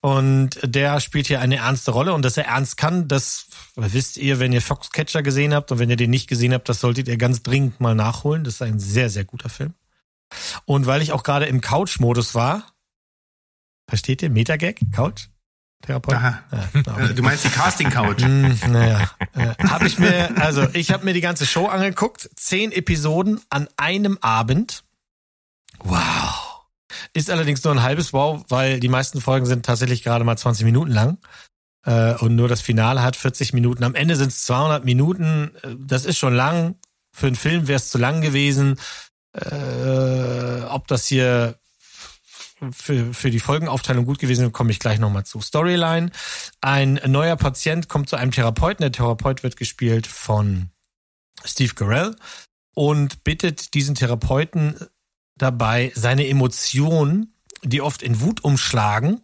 und 0.02 0.60
der 0.64 1.00
spielt 1.00 1.28
hier 1.28 1.42
eine 1.42 1.58
ernste 1.58 1.92
Rolle 1.92 2.14
und 2.14 2.24
dass 2.24 2.38
er 2.38 2.46
ernst 2.46 2.78
kann, 2.78 3.08
das 3.08 3.48
wisst 3.76 4.18
ihr, 4.18 4.40
wenn 4.40 4.54
ihr 4.54 4.62
Foxcatcher 4.62 5.24
gesehen 5.24 5.54
habt 5.54 5.72
und 5.72 5.80
wenn 5.80 5.90
ihr 5.90 5.96
den 5.96 6.12
nicht 6.12 6.28
gesehen 6.28 6.54
habt, 6.54 6.70
das 6.70 6.80
solltet 6.80 7.08
ihr 7.08 7.18
ganz 7.18 7.42
dringend 7.42 7.80
mal 7.80 7.96
nachholen. 7.96 8.44
Das 8.44 8.56
ist 8.56 8.62
ein 8.62 8.80
sehr, 8.80 9.10
sehr 9.10 9.26
guter 9.26 9.50
Film. 9.50 9.74
Und 10.66 10.86
weil 10.86 11.02
ich 11.02 11.12
auch 11.12 11.24
gerade 11.24 11.46
im 11.48 11.60
Couch-Modus 11.62 12.36
war, 12.36 12.72
versteht 13.90 14.22
ihr? 14.22 14.30
Metagag? 14.30 14.80
Couch? 14.92 15.28
Therapeut? 15.82 16.16
Aha. 16.16 16.44
Ja, 16.52 16.58
Äh, 16.74 16.80
okay. 16.90 17.14
Du 17.14 17.24
meinst 17.24 17.44
die 17.46 17.50
Casting-Couch. 17.50 18.22
Hm, 18.24 18.58
naja, 18.72 19.10
äh, 19.34 19.56
habe 19.68 19.88
ich 19.88 20.00
mir, 20.00 20.30
also 20.42 20.68
ich 20.74 20.92
habe 20.92 21.06
mir 21.06 21.14
die 21.14 21.22
ganze 21.22 21.46
Show 21.46 21.68
angeguckt, 21.68 22.30
zehn 22.36 22.72
Episoden 22.72 23.42
an 23.50 23.68
einem 23.78 24.18
Abend. 24.22 24.84
Wow. 25.84 26.62
Ist 27.14 27.30
allerdings 27.30 27.64
nur 27.64 27.74
ein 27.74 27.84
halbes 27.84 28.14
Wow, 28.14 28.44
weil 28.50 28.80
die 28.80 28.88
meisten 28.90 29.22
Folgen 29.22 29.46
sind 29.46 29.66
tatsächlich 29.66 30.04
gerade 30.04 30.24
mal 30.24 30.38
20 30.38 30.66
Minuten 30.66 30.92
lang. 30.92 31.18
Äh, 31.86 32.14
und 32.16 32.36
nur 32.36 32.48
das 32.48 32.62
Finale 32.62 33.02
hat 33.02 33.16
40 33.16 33.54
Minuten. 33.54 33.84
Am 33.84 33.96
Ende 33.96 34.16
sind 34.16 34.28
es 34.30 34.42
200 34.46 34.86
Minuten. 34.86 35.52
Äh, 35.64 35.76
Das 35.80 36.06
ist 36.06 36.18
schon 36.18 36.34
lang. 36.36 36.76
Für 37.14 37.28
einen 37.28 37.36
Film 37.36 37.68
wäre 37.68 37.78
es 37.78 37.90
zu 37.90 37.98
lang 37.98 38.22
gewesen. 38.22 38.80
Äh, 39.34 40.62
ob 40.70 40.88
das 40.88 41.08
hier 41.08 41.56
für, 42.72 43.14
für 43.14 43.32
die 43.32 43.40
Folgenaufteilung 43.40 44.06
gut 44.06 44.20
gewesen 44.20 44.52
komme 44.52 44.72
ich 44.72 44.80
gleich 44.80 45.00
nochmal 45.00 45.26
zu. 45.26 45.42
Storyline. 45.42 46.12
Ein 46.62 47.00
neuer 47.06 47.36
Patient 47.36 47.90
kommt 47.90 48.10
zu 48.10 48.16
einem 48.16 48.32
Therapeuten. 48.32 48.84
Der 48.84 48.92
Therapeut 48.92 49.44
wird 49.44 49.58
gespielt 49.58 50.08
von 50.08 50.70
Steve 51.44 51.74
Carell 51.74 52.16
und 52.76 53.24
bittet 53.24 53.74
diesen 53.74 53.96
Therapeuten 53.96 54.76
dabei, 55.36 55.92
seine 55.96 56.28
Emotionen, 56.28 57.34
die 57.64 57.82
oft 57.82 58.04
in 58.04 58.22
Wut 58.22 58.44
umschlagen, 58.44 59.22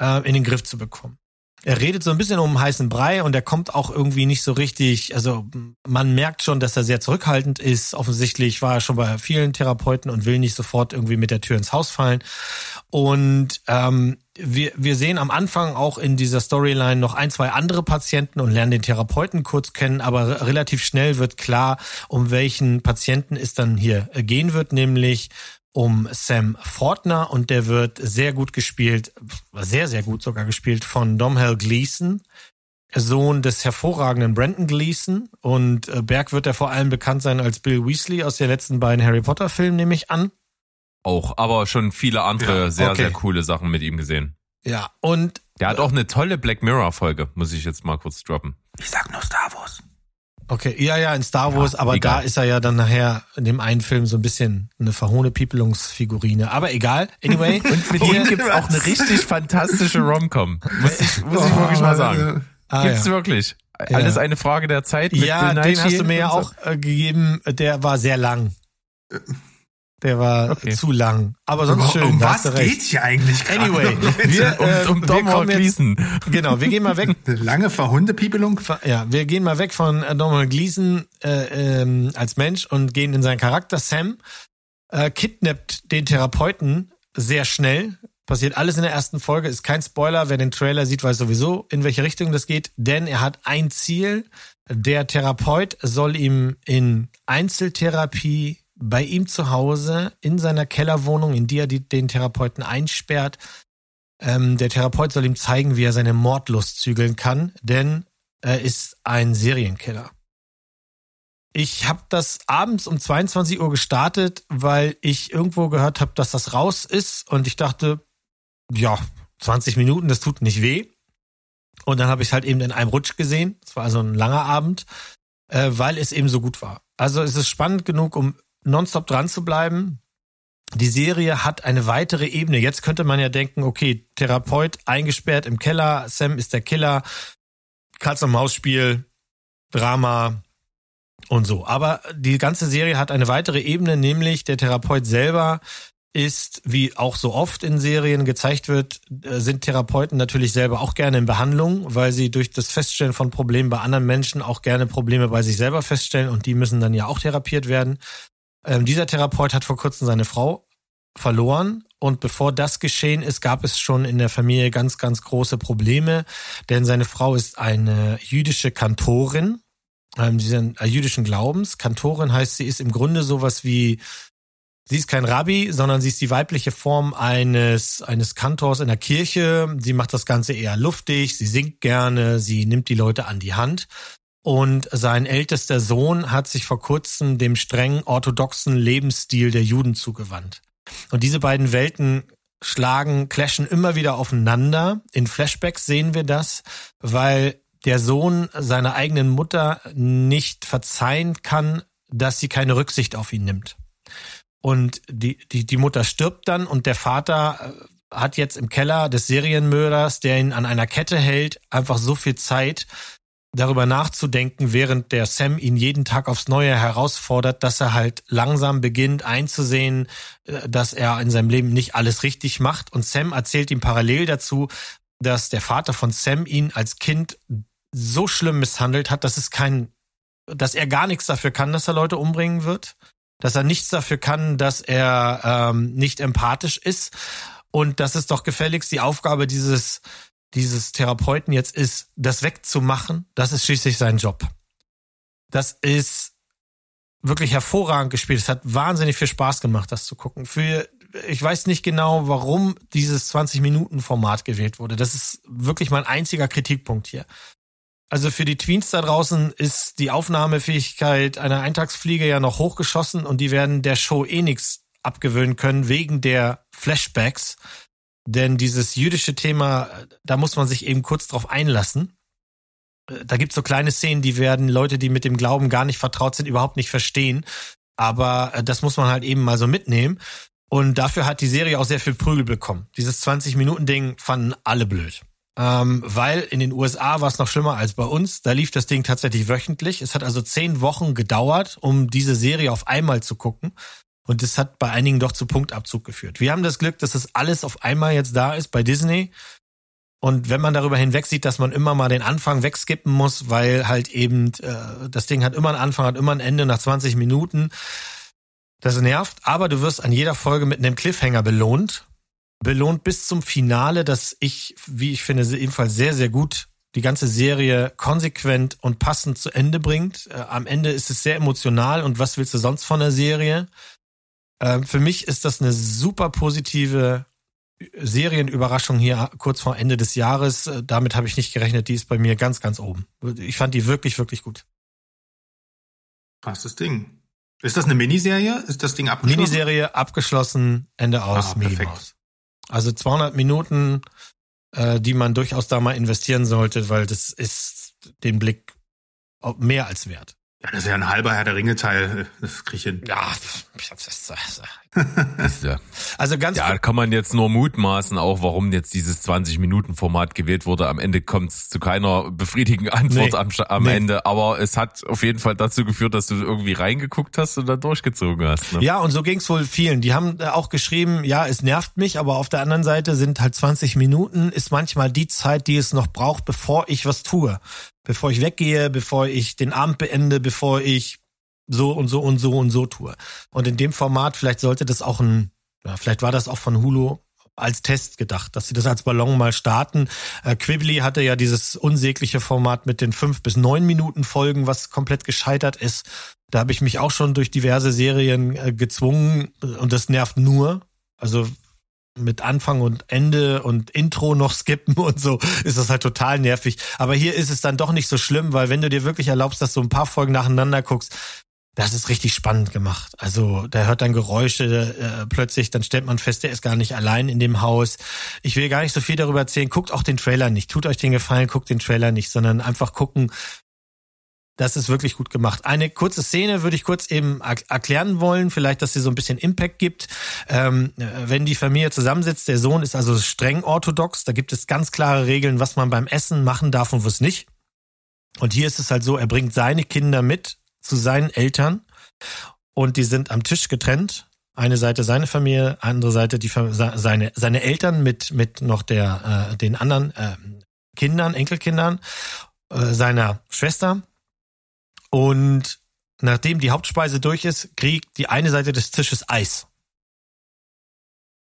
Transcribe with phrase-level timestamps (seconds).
[0.00, 1.18] äh, in den Griff zu bekommen.
[1.64, 4.52] Er redet so ein bisschen um heißen Brei und er kommt auch irgendwie nicht so
[4.52, 5.46] richtig, also
[5.86, 7.94] man merkt schon, dass er sehr zurückhaltend ist.
[7.94, 11.56] Offensichtlich war er schon bei vielen Therapeuten und will nicht sofort irgendwie mit der Tür
[11.56, 12.24] ins Haus fallen.
[12.90, 17.84] Und ähm, wir, wir sehen am Anfang auch in dieser Storyline noch ein, zwei andere
[17.84, 21.78] Patienten und lernen den Therapeuten kurz kennen, aber re- relativ schnell wird klar,
[22.08, 25.28] um welchen Patienten es dann hier gehen wird, nämlich
[25.72, 29.12] um Sam Fortner und der wird sehr gut gespielt,
[29.52, 32.22] sehr, sehr gut sogar gespielt von Domhnall Gleeson,
[32.94, 37.60] Sohn des hervorragenden Brandon Gleeson und äh, Berg wird er vor allem bekannt sein als
[37.60, 40.30] Bill Weasley aus den letzten beiden Harry Potter Filmen, nehme ich an.
[41.02, 43.02] Auch, aber schon viele andere Ja, sehr, okay.
[43.02, 44.36] sehr coole Sachen mit ihm gesehen.
[44.64, 48.22] Ja, und Der hat auch eine tolle Black Mirror Folge, muss ich jetzt mal kurz
[48.22, 48.56] droppen.
[48.78, 49.82] Ich sag nur Star Wars.
[50.52, 52.18] Okay, ja, ja, in Star Wars, aber egal.
[52.18, 55.30] da ist er ja dann nachher in dem einen Film so ein bisschen eine verhohne
[55.30, 56.50] Piepelungsfigurine.
[56.50, 57.62] Aber egal, anyway.
[57.64, 60.60] Und mit ihm gibt's auch eine richtig fantastische Romcom.
[60.82, 62.44] Muss ich, muss ich wirklich mal sagen.
[62.68, 63.12] Ah, Gibt's ja.
[63.12, 63.56] wirklich.
[63.78, 65.12] Alles eine Frage der Zeit.
[65.12, 67.40] Mit ja, Bill den Nighy hast du mir ja auch äh, gegeben.
[67.46, 68.54] Der war sehr lang.
[70.02, 70.72] Der war Okay.
[70.74, 71.34] zu lang.
[71.46, 72.02] Aber sonst schön.
[72.02, 73.60] um was geht's hier eigentlich gerade?
[73.60, 75.96] Anyway, wir, äh, Um wir Domhnall kommen jetzt, Gleeson.
[76.30, 77.16] genau, wir gehen mal weg.
[77.26, 78.60] Lange Verhundepiepelung?
[78.84, 83.14] Ja, wir gehen mal weg von äh, Domhnall Gleeson äh, ähm, als Mensch und gehen
[83.14, 83.78] in seinen Charakter.
[83.78, 84.18] Sam
[84.88, 87.96] äh, kidnappt den Therapeuten sehr schnell.
[88.26, 90.28] Passiert alles in der ersten Folge, ist kein Spoiler.
[90.28, 92.70] Wer den Trailer sieht, weiß sowieso, in welche Richtung das geht.
[92.76, 94.26] Denn er hat ein Ziel.
[94.70, 101.58] Der Therapeut soll ihm in Einzeltherapie bei ihm zu Hause in seiner Kellerwohnung, in die
[101.58, 103.38] er die, den Therapeuten einsperrt,
[104.20, 108.06] ähm, der Therapeut soll ihm zeigen, wie er seine Mordlust zügeln kann, denn
[108.40, 110.10] er ist ein Serienkiller.
[111.52, 116.52] Ich habe das abends um 22 Uhr gestartet, weil ich irgendwo gehört habe, dass das
[116.52, 118.00] raus ist und ich dachte,
[118.72, 118.98] ja,
[119.38, 120.88] 20 Minuten, das tut nicht weh.
[121.84, 123.58] Und dann habe ich halt eben in einem Rutsch gesehen.
[123.64, 124.86] Es war also ein langer Abend,
[125.48, 126.82] äh, weil es eben so gut war.
[126.96, 129.98] Also es ist spannend genug, um nonstop dran zu bleiben.
[130.74, 132.58] Die Serie hat eine weitere Ebene.
[132.58, 137.02] Jetzt könnte man ja denken, okay, Therapeut eingesperrt im Keller, Sam ist der Killer,
[137.98, 139.04] Katz- und Maus-Spiel,
[139.70, 140.42] Drama
[141.28, 141.66] und so.
[141.66, 145.60] Aber die ganze Serie hat eine weitere Ebene, nämlich der Therapeut selber
[146.14, 150.94] ist, wie auch so oft in Serien gezeigt wird, äh, sind Therapeuten natürlich selber auch
[150.94, 154.86] gerne in Behandlung, weil sie durch das Feststellen von Problemen bei anderen Menschen auch gerne
[154.86, 157.98] Probleme bei sich selber feststellen und die müssen dann ja auch therapiert werden.
[158.66, 160.66] Ähm, dieser Therapeut hat vor kurzem seine Frau
[161.16, 165.58] verloren und bevor das geschehen ist, gab es schon in der Familie ganz, ganz große
[165.58, 166.24] Probleme,
[166.68, 169.62] denn seine Frau ist eine jüdische Kantorin,
[170.18, 171.78] ähm, sie sind äh, jüdischen Glaubens.
[171.78, 174.00] Kantorin heißt, sie ist im Grunde sowas wie
[174.88, 178.96] Sie ist kein Rabbi, sondern sie ist die weibliche Form eines, eines Kantors in der
[178.96, 179.74] Kirche.
[179.78, 183.54] Sie macht das Ganze eher luftig, sie singt gerne, sie nimmt die Leute an die
[183.54, 183.86] Hand.
[184.42, 190.62] Und sein ältester Sohn hat sich vor kurzem dem streng orthodoxen Lebensstil der Juden zugewandt.
[191.10, 192.24] Und diese beiden Welten
[192.60, 195.02] schlagen, clashen immer wieder aufeinander.
[195.12, 196.62] In Flashbacks sehen wir das,
[197.00, 203.44] weil der Sohn seiner eigenen Mutter nicht verzeihen kann, dass sie keine Rücksicht auf ihn
[203.44, 203.76] nimmt.
[204.60, 209.08] Und die, die, die Mutter stirbt dann und der Vater äh, hat jetzt im Keller
[209.08, 212.86] des Serienmörders, der ihn an einer Kette hält, einfach so viel Zeit,
[213.54, 218.80] darüber nachzudenken, während der Sam ihn jeden Tag aufs Neue herausfordert, dass er halt langsam
[218.80, 220.08] beginnt einzusehen,
[220.44, 222.92] äh, dass er in seinem Leben nicht alles richtig macht.
[222.92, 224.68] Und Sam erzählt ihm parallel dazu,
[225.20, 227.38] dass der Vater von Sam ihn als Kind
[227.94, 229.92] so schlimm misshandelt hat, dass es kein,
[230.46, 232.96] dass er gar nichts dafür kann, dass er Leute umbringen wird
[233.42, 237.12] dass er nichts dafür kann, dass er ähm, nicht empathisch ist
[237.72, 240.00] und dass es doch gefälligst die Aufgabe dieses
[240.54, 243.26] dieses Therapeuten jetzt ist, das wegzumachen.
[243.34, 244.46] Das ist schließlich sein Job.
[245.50, 246.32] Das ist
[247.22, 248.40] wirklich hervorragend gespielt.
[248.40, 250.46] Es hat wahnsinnig viel Spaß gemacht, das zu gucken.
[250.46, 250.88] Für
[251.28, 254.96] ich weiß nicht genau, warum dieses 20 Minuten Format gewählt wurde.
[254.96, 257.26] Das ist wirklich mein einziger Kritikpunkt hier.
[258.08, 263.40] Also für die Tweens da draußen ist die Aufnahmefähigkeit einer Eintagsfliege ja noch hochgeschossen und
[263.40, 267.56] die werden der Show eh nichts abgewöhnen können wegen der Flashbacks.
[268.26, 269.90] Denn dieses jüdische Thema,
[270.24, 272.16] da muss man sich eben kurz drauf einlassen.
[273.26, 276.36] Da gibt's so kleine Szenen, die werden Leute, die mit dem Glauben gar nicht vertraut
[276.36, 277.44] sind, überhaupt nicht verstehen.
[277.96, 280.20] Aber äh, das muss man halt eben mal so mitnehmen.
[280.70, 282.86] Und dafür hat die Serie auch sehr viel Prügel bekommen.
[282.96, 285.22] Dieses 20-Minuten-Ding fanden alle blöd
[285.58, 288.42] ähm, weil in den USA war es noch schlimmer als bei uns.
[288.42, 290.00] Da lief das Ding tatsächlich wöchentlich.
[290.00, 293.72] Es hat also zehn Wochen gedauert, um diese Serie auf einmal zu gucken.
[294.26, 296.40] Und das hat bei einigen doch zu Punktabzug geführt.
[296.40, 299.32] Wir haben das Glück, dass das alles auf einmal jetzt da ist bei Disney.
[300.20, 303.88] Und wenn man darüber hinweg sieht, dass man immer mal den Anfang wegskippen muss, weil
[303.88, 307.16] halt eben äh, das Ding hat immer einen Anfang, hat immer ein Ende nach 20
[307.16, 307.70] Minuten.
[308.80, 312.06] Das nervt, aber du wirst an jeder Folge mit einem Cliffhanger belohnt
[312.62, 317.26] belohnt bis zum Finale, dass ich, wie ich finde, ebenfalls sehr, sehr gut die ganze
[317.26, 320.28] Serie konsequent und passend zu Ende bringt.
[320.30, 323.68] Äh, am Ende ist es sehr emotional und was willst du sonst von der Serie?
[324.62, 327.26] Äh, für mich ist das eine super positive
[327.98, 330.68] Serienüberraschung hier kurz vor Ende des Jahres.
[330.68, 331.88] Äh, damit habe ich nicht gerechnet.
[331.88, 333.06] Die ist bei mir ganz, ganz oben.
[333.38, 334.64] Ich fand die wirklich, wirklich gut.
[336.42, 337.18] Krasses Ding.
[337.60, 338.64] Ist das eine Miniserie?
[338.68, 339.40] Ist das Ding abgeschlossen?
[339.40, 342.14] Miniserie abgeschlossen, Ende aus, ah, Mickey Mouse.
[342.68, 344.02] Also 200 Minuten,
[344.72, 347.94] äh, die man durchaus da mal investieren sollte, weil das ist
[348.24, 348.74] den Blick
[349.58, 350.36] mehr als wert.
[350.62, 352.28] Ja, das ist ja ein halber Herr der Ringe-Teil.
[352.40, 353.02] Das krieg ich hin.
[353.06, 353.32] Ja,
[356.18, 360.86] also ganz Ja, kann man jetzt nur mutmaßen, auch warum jetzt dieses 20-Minuten-Format gewählt wurde.
[360.88, 363.96] Am Ende kommt es zu keiner befriedigenden Antwort nee, am, am nee.
[363.96, 364.24] Ende.
[364.24, 367.80] Aber es hat auf jeden Fall dazu geführt, dass du irgendwie reingeguckt hast und dann
[367.80, 368.74] durchgezogen hast.
[368.74, 368.84] Ne?
[368.84, 370.00] Ja, und so ging es wohl vielen.
[370.00, 373.56] Die haben auch geschrieben, ja, es nervt mich, aber auf der anderen Seite sind halt
[373.56, 377.58] 20 Minuten, ist manchmal die Zeit, die es noch braucht, bevor ich was tue
[378.04, 381.18] bevor ich weggehe, bevor ich den Abend beende, bevor ich
[381.68, 383.14] so und so und so und so tue.
[383.50, 385.50] Und in dem Format, vielleicht sollte das auch ein,
[385.84, 387.18] ja, vielleicht war das auch von Hulu
[387.54, 390.08] als Test gedacht, dass sie das als Ballon mal starten.
[390.42, 394.90] Äh, Quibbly hatte ja dieses unsägliche Format mit den fünf bis neun Minuten Folgen, was
[394.90, 396.06] komplett gescheitert ist.
[396.50, 400.80] Da habe ich mich auch schon durch diverse Serien äh, gezwungen und das nervt nur.
[401.18, 401.46] Also
[402.18, 406.76] mit Anfang und Ende und Intro noch skippen und so, ist das halt total nervig.
[406.98, 409.62] Aber hier ist es dann doch nicht so schlimm, weil wenn du dir wirklich erlaubst,
[409.62, 411.16] dass du ein paar Folgen nacheinander guckst,
[411.74, 413.14] das ist richtig spannend gemacht.
[413.16, 416.94] Also da hört dann Geräusche äh, plötzlich, dann stellt man fest, der ist gar nicht
[416.94, 417.96] allein in dem Haus.
[418.42, 419.70] Ich will gar nicht so viel darüber erzählen.
[419.70, 420.70] Guckt auch den Trailer nicht.
[420.70, 423.32] Tut euch den Gefallen, guckt den Trailer nicht, sondern einfach gucken,
[424.56, 425.64] das ist wirklich gut gemacht.
[425.64, 429.38] Eine kurze Szene würde ich kurz eben erklären wollen, vielleicht, dass sie so ein bisschen
[429.38, 430.08] Impact gibt.
[430.48, 434.92] Ähm, wenn die Familie zusammensitzt, der Sohn ist also streng orthodox, da gibt es ganz
[434.92, 437.46] klare Regeln, was man beim Essen machen darf und was nicht.
[438.40, 441.82] Und hier ist es halt so, er bringt seine Kinder mit zu seinen Eltern
[442.74, 447.62] und die sind am Tisch getrennt Eine Seite seine Familie, andere Seite die seine seine
[447.62, 450.36] Eltern mit mit noch der äh, den anderen äh,
[450.96, 452.00] Kindern, Enkelkindern
[452.70, 454.02] äh, seiner Schwester.
[455.14, 455.78] Und
[456.22, 459.66] nachdem die Hauptspeise durch ist, kriegt die eine Seite des Tisches Eis.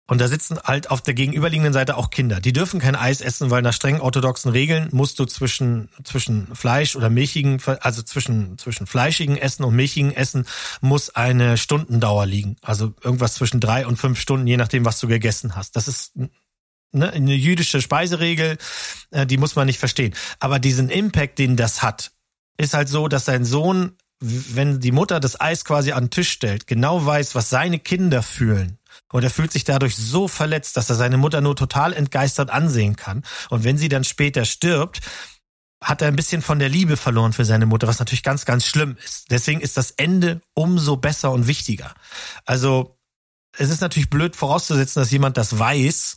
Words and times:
Und 0.07 0.21
da 0.21 0.29
sitzen 0.29 0.59
halt 0.63 0.91
auf 0.91 1.01
der 1.01 1.15
gegenüberliegenden 1.15 1.73
Seite 1.73 1.97
auch 1.97 2.11
Kinder. 2.11 2.39
Die 2.39 2.53
dürfen 2.53 2.79
kein 2.79 2.95
Eis 2.95 3.23
essen, 3.23 3.51
weil 3.51 3.63
nach 3.63 3.73
strengen 3.73 4.03
orthodoxen 4.03 4.53
Regeln 4.53 4.91
musst 4.93 5.19
du 5.19 5.25
zwischen, 5.25 5.89
zwischen 6.03 6.55
Fleisch 6.55 6.95
oder 6.95 7.09
milchigen, 7.09 7.59
also 7.81 8.03
zwischen, 8.03 8.59
zwischen 8.59 8.87
fleischigen 8.87 9.39
Essen 9.39 9.65
und 9.65 9.75
milchigen 9.75 10.13
Essen 10.13 10.45
muss 10.83 11.09
eine 11.09 11.57
Stundendauer 11.57 12.27
liegen. 12.27 12.57
Also 12.61 12.93
irgendwas 13.03 13.33
zwischen 13.33 13.61
drei 13.61 13.87
und 13.87 13.97
fünf 13.97 14.21
Stunden, 14.21 14.47
je 14.47 14.59
nachdem, 14.59 14.85
was 14.85 15.01
du 15.01 15.09
gegessen 15.09 15.57
hast. 15.57 15.75
Das 15.75 15.89
ist 15.89 16.13
ne, 16.93 17.11
eine 17.11 17.35
jüdische 17.35 17.81
Speiseregel, 17.81 18.59
äh, 19.11 19.25
die 19.25 19.39
muss 19.39 19.57
man 19.57 19.67
nicht 19.67 19.79
verstehen. 19.79 20.15
Aber 20.39 20.59
diesen 20.59 20.91
Impact, 20.91 21.39
den 21.39 21.57
das 21.57 21.83
hat, 21.83 22.14
ist 22.57 22.75
halt 22.75 22.89
so, 22.89 23.09
dass 23.09 23.25
sein 23.25 23.45
Sohn, 23.45 23.97
wenn 24.21 24.81
die 24.81 24.93
Mutter 24.93 25.21
das 25.21 25.41
Eis 25.41 25.65
quasi 25.65 25.93
an 25.93 26.05
den 26.05 26.11
Tisch 26.11 26.31
stellt, 26.31 26.67
genau 26.67 27.05
weiß, 27.05 27.35
was 27.35 27.51
seine 27.51 27.79
Kinder 27.79 28.23
fühlen. 28.23 28.79
Und 29.13 29.23
er 29.23 29.31
fühlt 29.31 29.53
sich 29.53 29.65
dadurch 29.65 29.97
so 29.97 30.29
verletzt, 30.29 30.77
dass 30.77 30.89
er 30.91 30.97
seine 30.97 31.17
Mutter 31.17 31.41
nur 31.41 31.57
total 31.57 31.93
entgeistert 31.93 32.51
ansehen 32.51 32.97
kann. 32.97 33.25
Und 33.51 33.65
wenn 33.65 33.79
sie 33.79 33.89
dann 33.89 34.05
später 34.05 34.45
stirbt, 34.45 35.01
hat 35.81 36.01
er 36.01 36.09
ein 36.09 36.17
bisschen 36.17 36.43
von 36.43 36.59
der 36.59 36.69
Liebe 36.69 36.97
verloren 36.97 37.33
für 37.33 37.45
seine 37.45 37.67
Mutter, 37.67 37.87
was 37.87 37.99
natürlich 37.99 38.23
ganz, 38.23 38.45
ganz 38.45 38.67
schlimm 38.67 38.97
ist. 39.05 39.31
Deswegen 39.31 39.61
ist 39.61 39.77
das 39.77 39.91
Ende 39.91 40.41
umso 40.55 40.97
besser 40.97 41.31
und 41.31 41.47
wichtiger. 41.47 41.95
Also, 42.47 42.99
es 43.57 43.71
ist 43.71 43.83
natürlich 43.83 44.11
blöd 44.11 44.35
vorauszusetzen, 44.35 45.01
dass 45.01 45.11
jemand 45.11 45.37
das 45.37 45.59
weiß. 45.59 46.17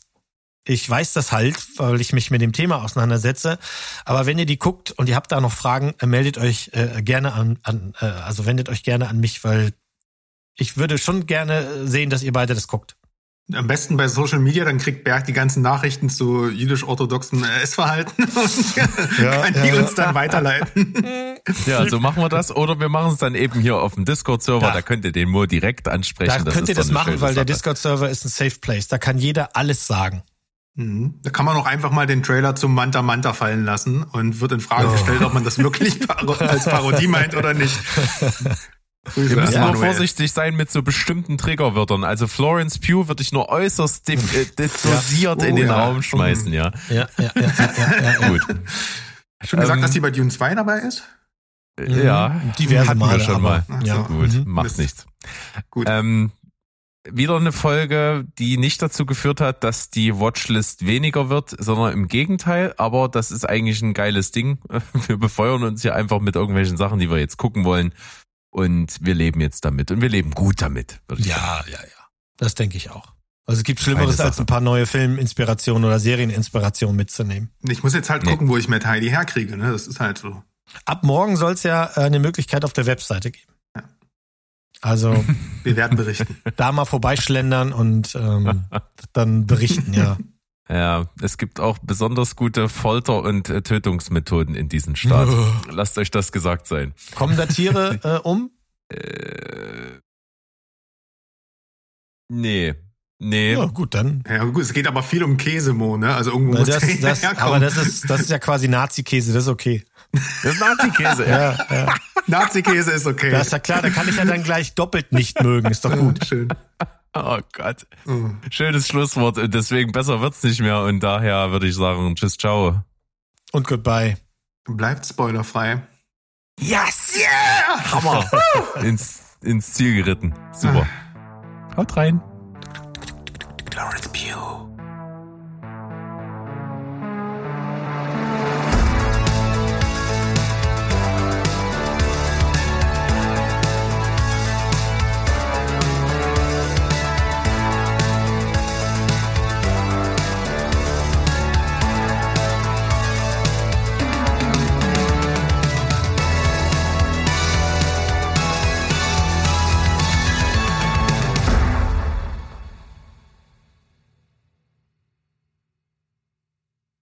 Ich 0.68 0.90
weiß 0.90 1.14
das 1.14 1.32
halt, 1.32 1.56
weil 1.78 2.02
ich 2.02 2.14
mich 2.14 2.30
mit 2.30 2.42
dem 2.42 2.52
Thema 2.52 2.84
auseinandersetze. 2.84 3.58
Aber 4.06 4.26
wenn 4.26 4.38
ihr 4.38 4.46
die 4.46 4.60
guckt 4.60 4.92
und 4.92 5.08
ihr 5.08 5.16
habt 5.16 5.32
da 5.32 5.40
noch 5.40 5.54
Fragen, 5.54 5.94
äh, 6.00 6.06
meldet 6.06 6.38
euch 6.38 6.72
äh, 6.74 7.02
gerne 7.02 7.34
an, 7.34 7.60
an 7.64 7.94
äh, 8.00 8.06
also 8.06 8.46
wendet 8.46 8.70
euch 8.70 8.84
gerne 8.84 9.08
an 9.08 9.20
mich, 9.20 9.44
weil 9.44 9.74
ich 10.56 10.78
würde 10.78 10.98
schon 10.98 11.26
gerne 11.26 11.88
sehen, 11.88 12.10
dass 12.10 12.24
ihr 12.24 12.34
beide 12.34 12.54
das 12.54 12.68
guckt. 12.68 12.98
Am 13.54 13.66
besten 13.66 13.96
bei 13.96 14.10
Social 14.10 14.40
Media, 14.40 14.66
dann 14.66 14.78
kriegt 14.78 15.06
Berg 15.06 15.24
die 15.24 15.32
ganzen 15.32 15.62
Nachrichten 15.62 16.10
zu 16.10 16.50
jüdisch-orthodoxen 16.50 17.46
äh, 17.46 17.62
Essverhalten 17.62 18.26
und 18.36 18.76
Ja, 19.20 19.38
kann 19.38 19.54
die 19.54 19.70
ja. 19.70 19.76
uns 19.76 19.96
dann 19.96 20.14
weiterleiten. 20.16 20.94
Ja, 21.66 21.88
so 21.88 22.02
machen 22.02 22.22
wir 22.22 22.28
das. 22.28 22.54
Oder 22.54 22.78
wir 22.82 22.90
machen 22.90 23.14
es 23.14 23.20
dann 23.20 23.36
eben 23.36 23.62
hier 23.62 23.78
auf 23.78 23.94
dem 23.94 24.04
Discord-Server. 24.04 24.68
Da. 24.68 24.74
Da 24.74 24.82
könnt 24.82 25.06
ihr 25.06 25.14
den 25.14 25.30
Mo 25.30 25.46
direkt 25.46 25.88
ansprechen. 25.88 26.44
Da 26.44 26.52
könnt 26.52 26.68
ihr 26.68 26.76
das 26.76 26.92
machen, 26.92 27.22
weil 27.22 27.36
der 27.36 27.44
Sache. 27.44 27.46
Discord-Server 27.46 28.10
ist 28.10 28.26
ein 28.26 28.30
Safe 28.30 28.60
Place. 28.60 28.90
Da 28.90 28.98
kann 28.98 29.18
jeder 29.18 29.56
alles 29.56 29.88
sagen. 29.88 30.24
Mhm. 30.78 31.16
Da 31.24 31.32
kann 31.32 31.44
man 31.46 31.56
auch 31.58 31.66
einfach 31.66 31.90
mal 31.92 32.06
den 32.06 32.22
Trailer 32.24 32.56
zum 32.56 32.74
Manta 32.76 33.02
Manta 33.02 33.34
fallen 33.34 33.66
lassen 33.66 34.04
und 34.04 34.40
wird 34.42 34.52
in 34.52 34.60
Frage 34.60 34.88
Oh. 34.88 34.92
gestellt, 34.92 35.22
ob 35.24 35.34
man 35.34 35.44
das 35.44 35.58
wirklich 35.58 36.00
als 36.40 36.66
Parodie 36.66 37.08
meint 37.08 37.36
oder 37.36 37.54
nicht. 37.56 37.76
Grüße 39.06 39.30
Wir 39.36 39.42
müssen 39.42 39.62
nur 39.62 39.76
vorsichtig 39.78 40.32
sein 40.34 40.56
mit 40.56 40.70
so 40.70 40.84
bestimmten 40.84 41.38
Triggerwörtern. 41.38 42.04
Also 42.04 42.28
Florence 42.28 42.78
Pugh 42.78 43.08
würde 43.08 43.24
ich 43.24 43.32
nur 43.32 43.50
äußerst 43.50 44.08
äh, 44.10 44.18
dosiert 44.84 45.42
Oh, 45.42 45.46
in 45.46 45.56
den 45.56 45.68
ja. 45.68 45.86
Raum 45.86 46.04
schmeißen, 46.04 46.52
ja. 46.54 46.72
Ja, 46.90 46.96
ja, 46.96 47.08
ja, 47.18 47.32
ja, 47.36 47.52
ja, 47.58 48.02
ja, 48.02 48.22
ja. 48.22 48.28
Gut. 48.30 48.42
Schon 49.46 49.60
gesagt, 49.62 49.78
Ähm, 49.78 49.82
dass 49.82 49.92
die 49.92 50.00
bei 50.02 50.12
Dune 50.12 50.30
2 50.30 50.56
dabei 50.56 50.80
ist? 50.80 51.04
Mhm. 51.80 52.04
Ja, 52.04 52.42
Diverse 52.60 52.90
hatten 52.90 53.00
Male, 53.00 53.18
wir 53.20 53.26
schon 53.26 53.36
aber- 53.36 53.64
mal. 53.70 53.80
Ja. 53.86 53.96
so. 53.96 54.04
Gut, 54.04 54.34
Mhm. 54.34 54.44
macht 54.52 54.78
nichts. 54.78 55.06
Gut. 55.70 55.88
Ähm, 55.90 56.32
wieder 57.12 57.36
eine 57.38 57.52
Folge, 57.52 58.26
die 58.38 58.58
nicht 58.58 58.82
dazu 58.82 59.06
geführt 59.06 59.42
hat, 59.42 59.64
dass 59.64 59.90
die 59.90 60.20
Watchlist 60.20 60.86
weniger 60.86 61.30
wird, 61.30 61.56
sondern 61.58 61.94
im 61.94 62.08
Gegenteil. 62.08 62.74
Aber 62.78 63.10
das 63.10 63.32
ist 63.32 63.48
eigentlich 63.48 63.82
ein 63.82 63.94
geiles 63.94 64.32
Ding. 64.32 64.60
Wir 65.08 65.18
befeuern 65.18 65.64
uns 65.64 65.82
hier 65.82 65.96
einfach 65.96 66.20
mit 66.20 66.36
irgendwelchen 66.36 66.78
Sachen, 66.78 67.00
die 67.00 67.10
wir 67.10 67.18
jetzt 67.20 67.38
gucken 67.38 67.64
wollen. 67.66 67.94
Und 68.50 68.98
wir 69.02 69.14
leben 69.14 69.40
jetzt 69.42 69.66
damit. 69.66 69.92
Und 69.92 70.02
wir 70.02 70.10
leben 70.10 70.32
gut 70.32 70.62
damit, 70.62 71.00
würde 71.08 71.22
ich 71.22 71.28
sagen. 71.30 71.42
Ja, 71.70 71.78
ja, 71.80 71.84
ja. 71.84 72.06
Das 72.38 72.56
denke 72.56 72.78
ich 72.78 72.90
auch. 72.90 73.14
Also 73.46 73.60
es 73.60 73.64
gibt 73.64 73.80
Schlimmeres, 73.80 74.20
als 74.20 74.40
ein 74.40 74.46
paar 74.46 74.62
neue 74.62 74.86
Filminspirationen 74.86 75.86
oder 75.86 76.00
Serieninspirationen 76.00 76.96
mitzunehmen. 76.96 77.52
Ich 77.68 77.84
muss 77.84 77.94
jetzt 77.94 78.10
halt 78.10 78.24
Nee. 78.24 78.32
gucken, 78.32 78.48
wo 78.50 78.58
ich 78.58 78.68
Matt 78.68 78.86
Heidi 78.86 79.10
herkriege. 79.10 79.56
Ne? 79.58 79.72
Das 79.72 79.86
ist 79.88 80.00
halt 80.00 80.18
so. 80.18 80.44
Ab 80.86 81.04
morgen 81.04 81.38
soll 81.38 81.54
es 81.54 81.64
ja 81.64 81.86
äh, 81.96 82.02
eine 82.02 82.20
Möglichkeit 82.20 82.66
auf 82.66 82.74
der 82.74 82.86
Webseite 82.88 83.32
geben. 83.32 83.54
Also 84.82 85.24
Wir 85.64 85.76
werden 85.76 85.98
berichten. 85.98 86.38
da 86.56 86.72
mal 86.72 86.86
vorbeischlendern 86.86 87.74
und 87.74 88.16
ähm, 88.16 88.66
dann 89.14 89.46
berichten, 89.48 89.94
ja. 89.94 90.18
Ja, 90.70 91.10
es 91.22 91.38
gibt 91.38 91.62
auch 91.62 91.78
besonders 91.78 92.36
gute 92.36 92.68
Folter- 92.68 93.24
und 93.24 93.50
äh, 93.50 93.62
Tötungsmethoden 93.62 94.54
in 94.54 94.68
diesem 94.68 94.96
Staat. 94.98 95.30
Lasst 95.72 95.98
euch 95.98 96.12
das 96.12 96.32
gesagt 96.34 96.68
sein. 96.68 96.94
Kommen 97.16 97.38
da 97.38 97.46
Tiere 97.46 98.00
äh, 98.04 98.20
um? 98.28 98.52
Äh, 98.90 100.00
nee. 102.30 102.76
Nee. 103.20 103.54
Ja, 103.54 103.66
gut, 103.66 103.96
dann. 103.96 104.24
Ja, 104.30 104.44
gut, 104.44 104.62
es 104.62 104.74
geht 104.74 104.86
aber 104.88 105.02
viel 105.02 105.24
um 105.24 105.38
Käsemo, 105.38 105.98
ne? 105.98 106.14
Also 106.14 106.32
irgendwo 106.32 106.60
muss 106.60 106.68
Das, 106.70 106.86
der 106.86 106.98
das, 106.98 107.24
herkommen. 107.24 107.48
aber 107.48 107.60
das 107.60 107.78
ist, 107.78 108.08
das 108.10 108.22
ist 108.22 108.30
ja 108.30 108.38
quasi 108.38 108.68
Nazi-Käse, 108.68 109.34
das 109.34 109.44
ist 109.46 109.50
okay. 109.50 109.84
Das 110.44 110.54
ist 110.54 110.60
Nazi-Käse. 110.60 111.28
ja. 111.28 111.58
Ja. 111.70 111.94
Nazi-Käse 112.28 112.92
ist 112.92 113.06
okay. 113.08 113.32
Das 113.32 113.48
ist 113.48 113.54
ja 113.54 113.60
klar, 113.60 113.82
da 113.82 113.90
kann 113.90 114.08
ich 114.08 114.18
ja 114.18 114.26
dann 114.26 114.44
gleich 114.44 114.76
doppelt 114.76 115.12
nicht 115.12 115.42
mögen, 115.42 115.70
ist 115.72 115.86
doch 115.86 115.96
gut. 115.96 116.26
Schön. 116.26 116.50
Oh 117.14 117.40
Gott. 117.54 117.88
Oh. 118.06 118.30
Schönes 118.52 118.88
Schlusswort. 118.88 119.38
Und 119.38 119.54
Deswegen 119.54 119.92
besser 119.92 120.22
wird's 120.22 120.44
nicht 120.44 120.62
mehr. 120.62 120.82
Und 120.82 121.00
daher 121.00 121.52
würde 121.52 121.68
ich 121.68 121.76
sagen, 121.76 122.16
tschüss, 122.16 122.38
ciao. 122.38 122.82
Und 123.54 123.68
goodbye. 123.68 124.18
Bleibt 124.66 125.06
spoilerfrei. 125.06 125.82
Yes! 126.60 127.16
Yeah! 127.18 127.92
Hammer. 127.92 128.26
ins, 128.84 129.22
ins 129.42 129.74
Ziel 129.74 129.96
geritten. 129.96 130.34
Super. 130.52 130.86
Haut 131.76 131.96
rein. 131.96 132.22
Florence 133.72 134.10
Pugh. 134.10 134.67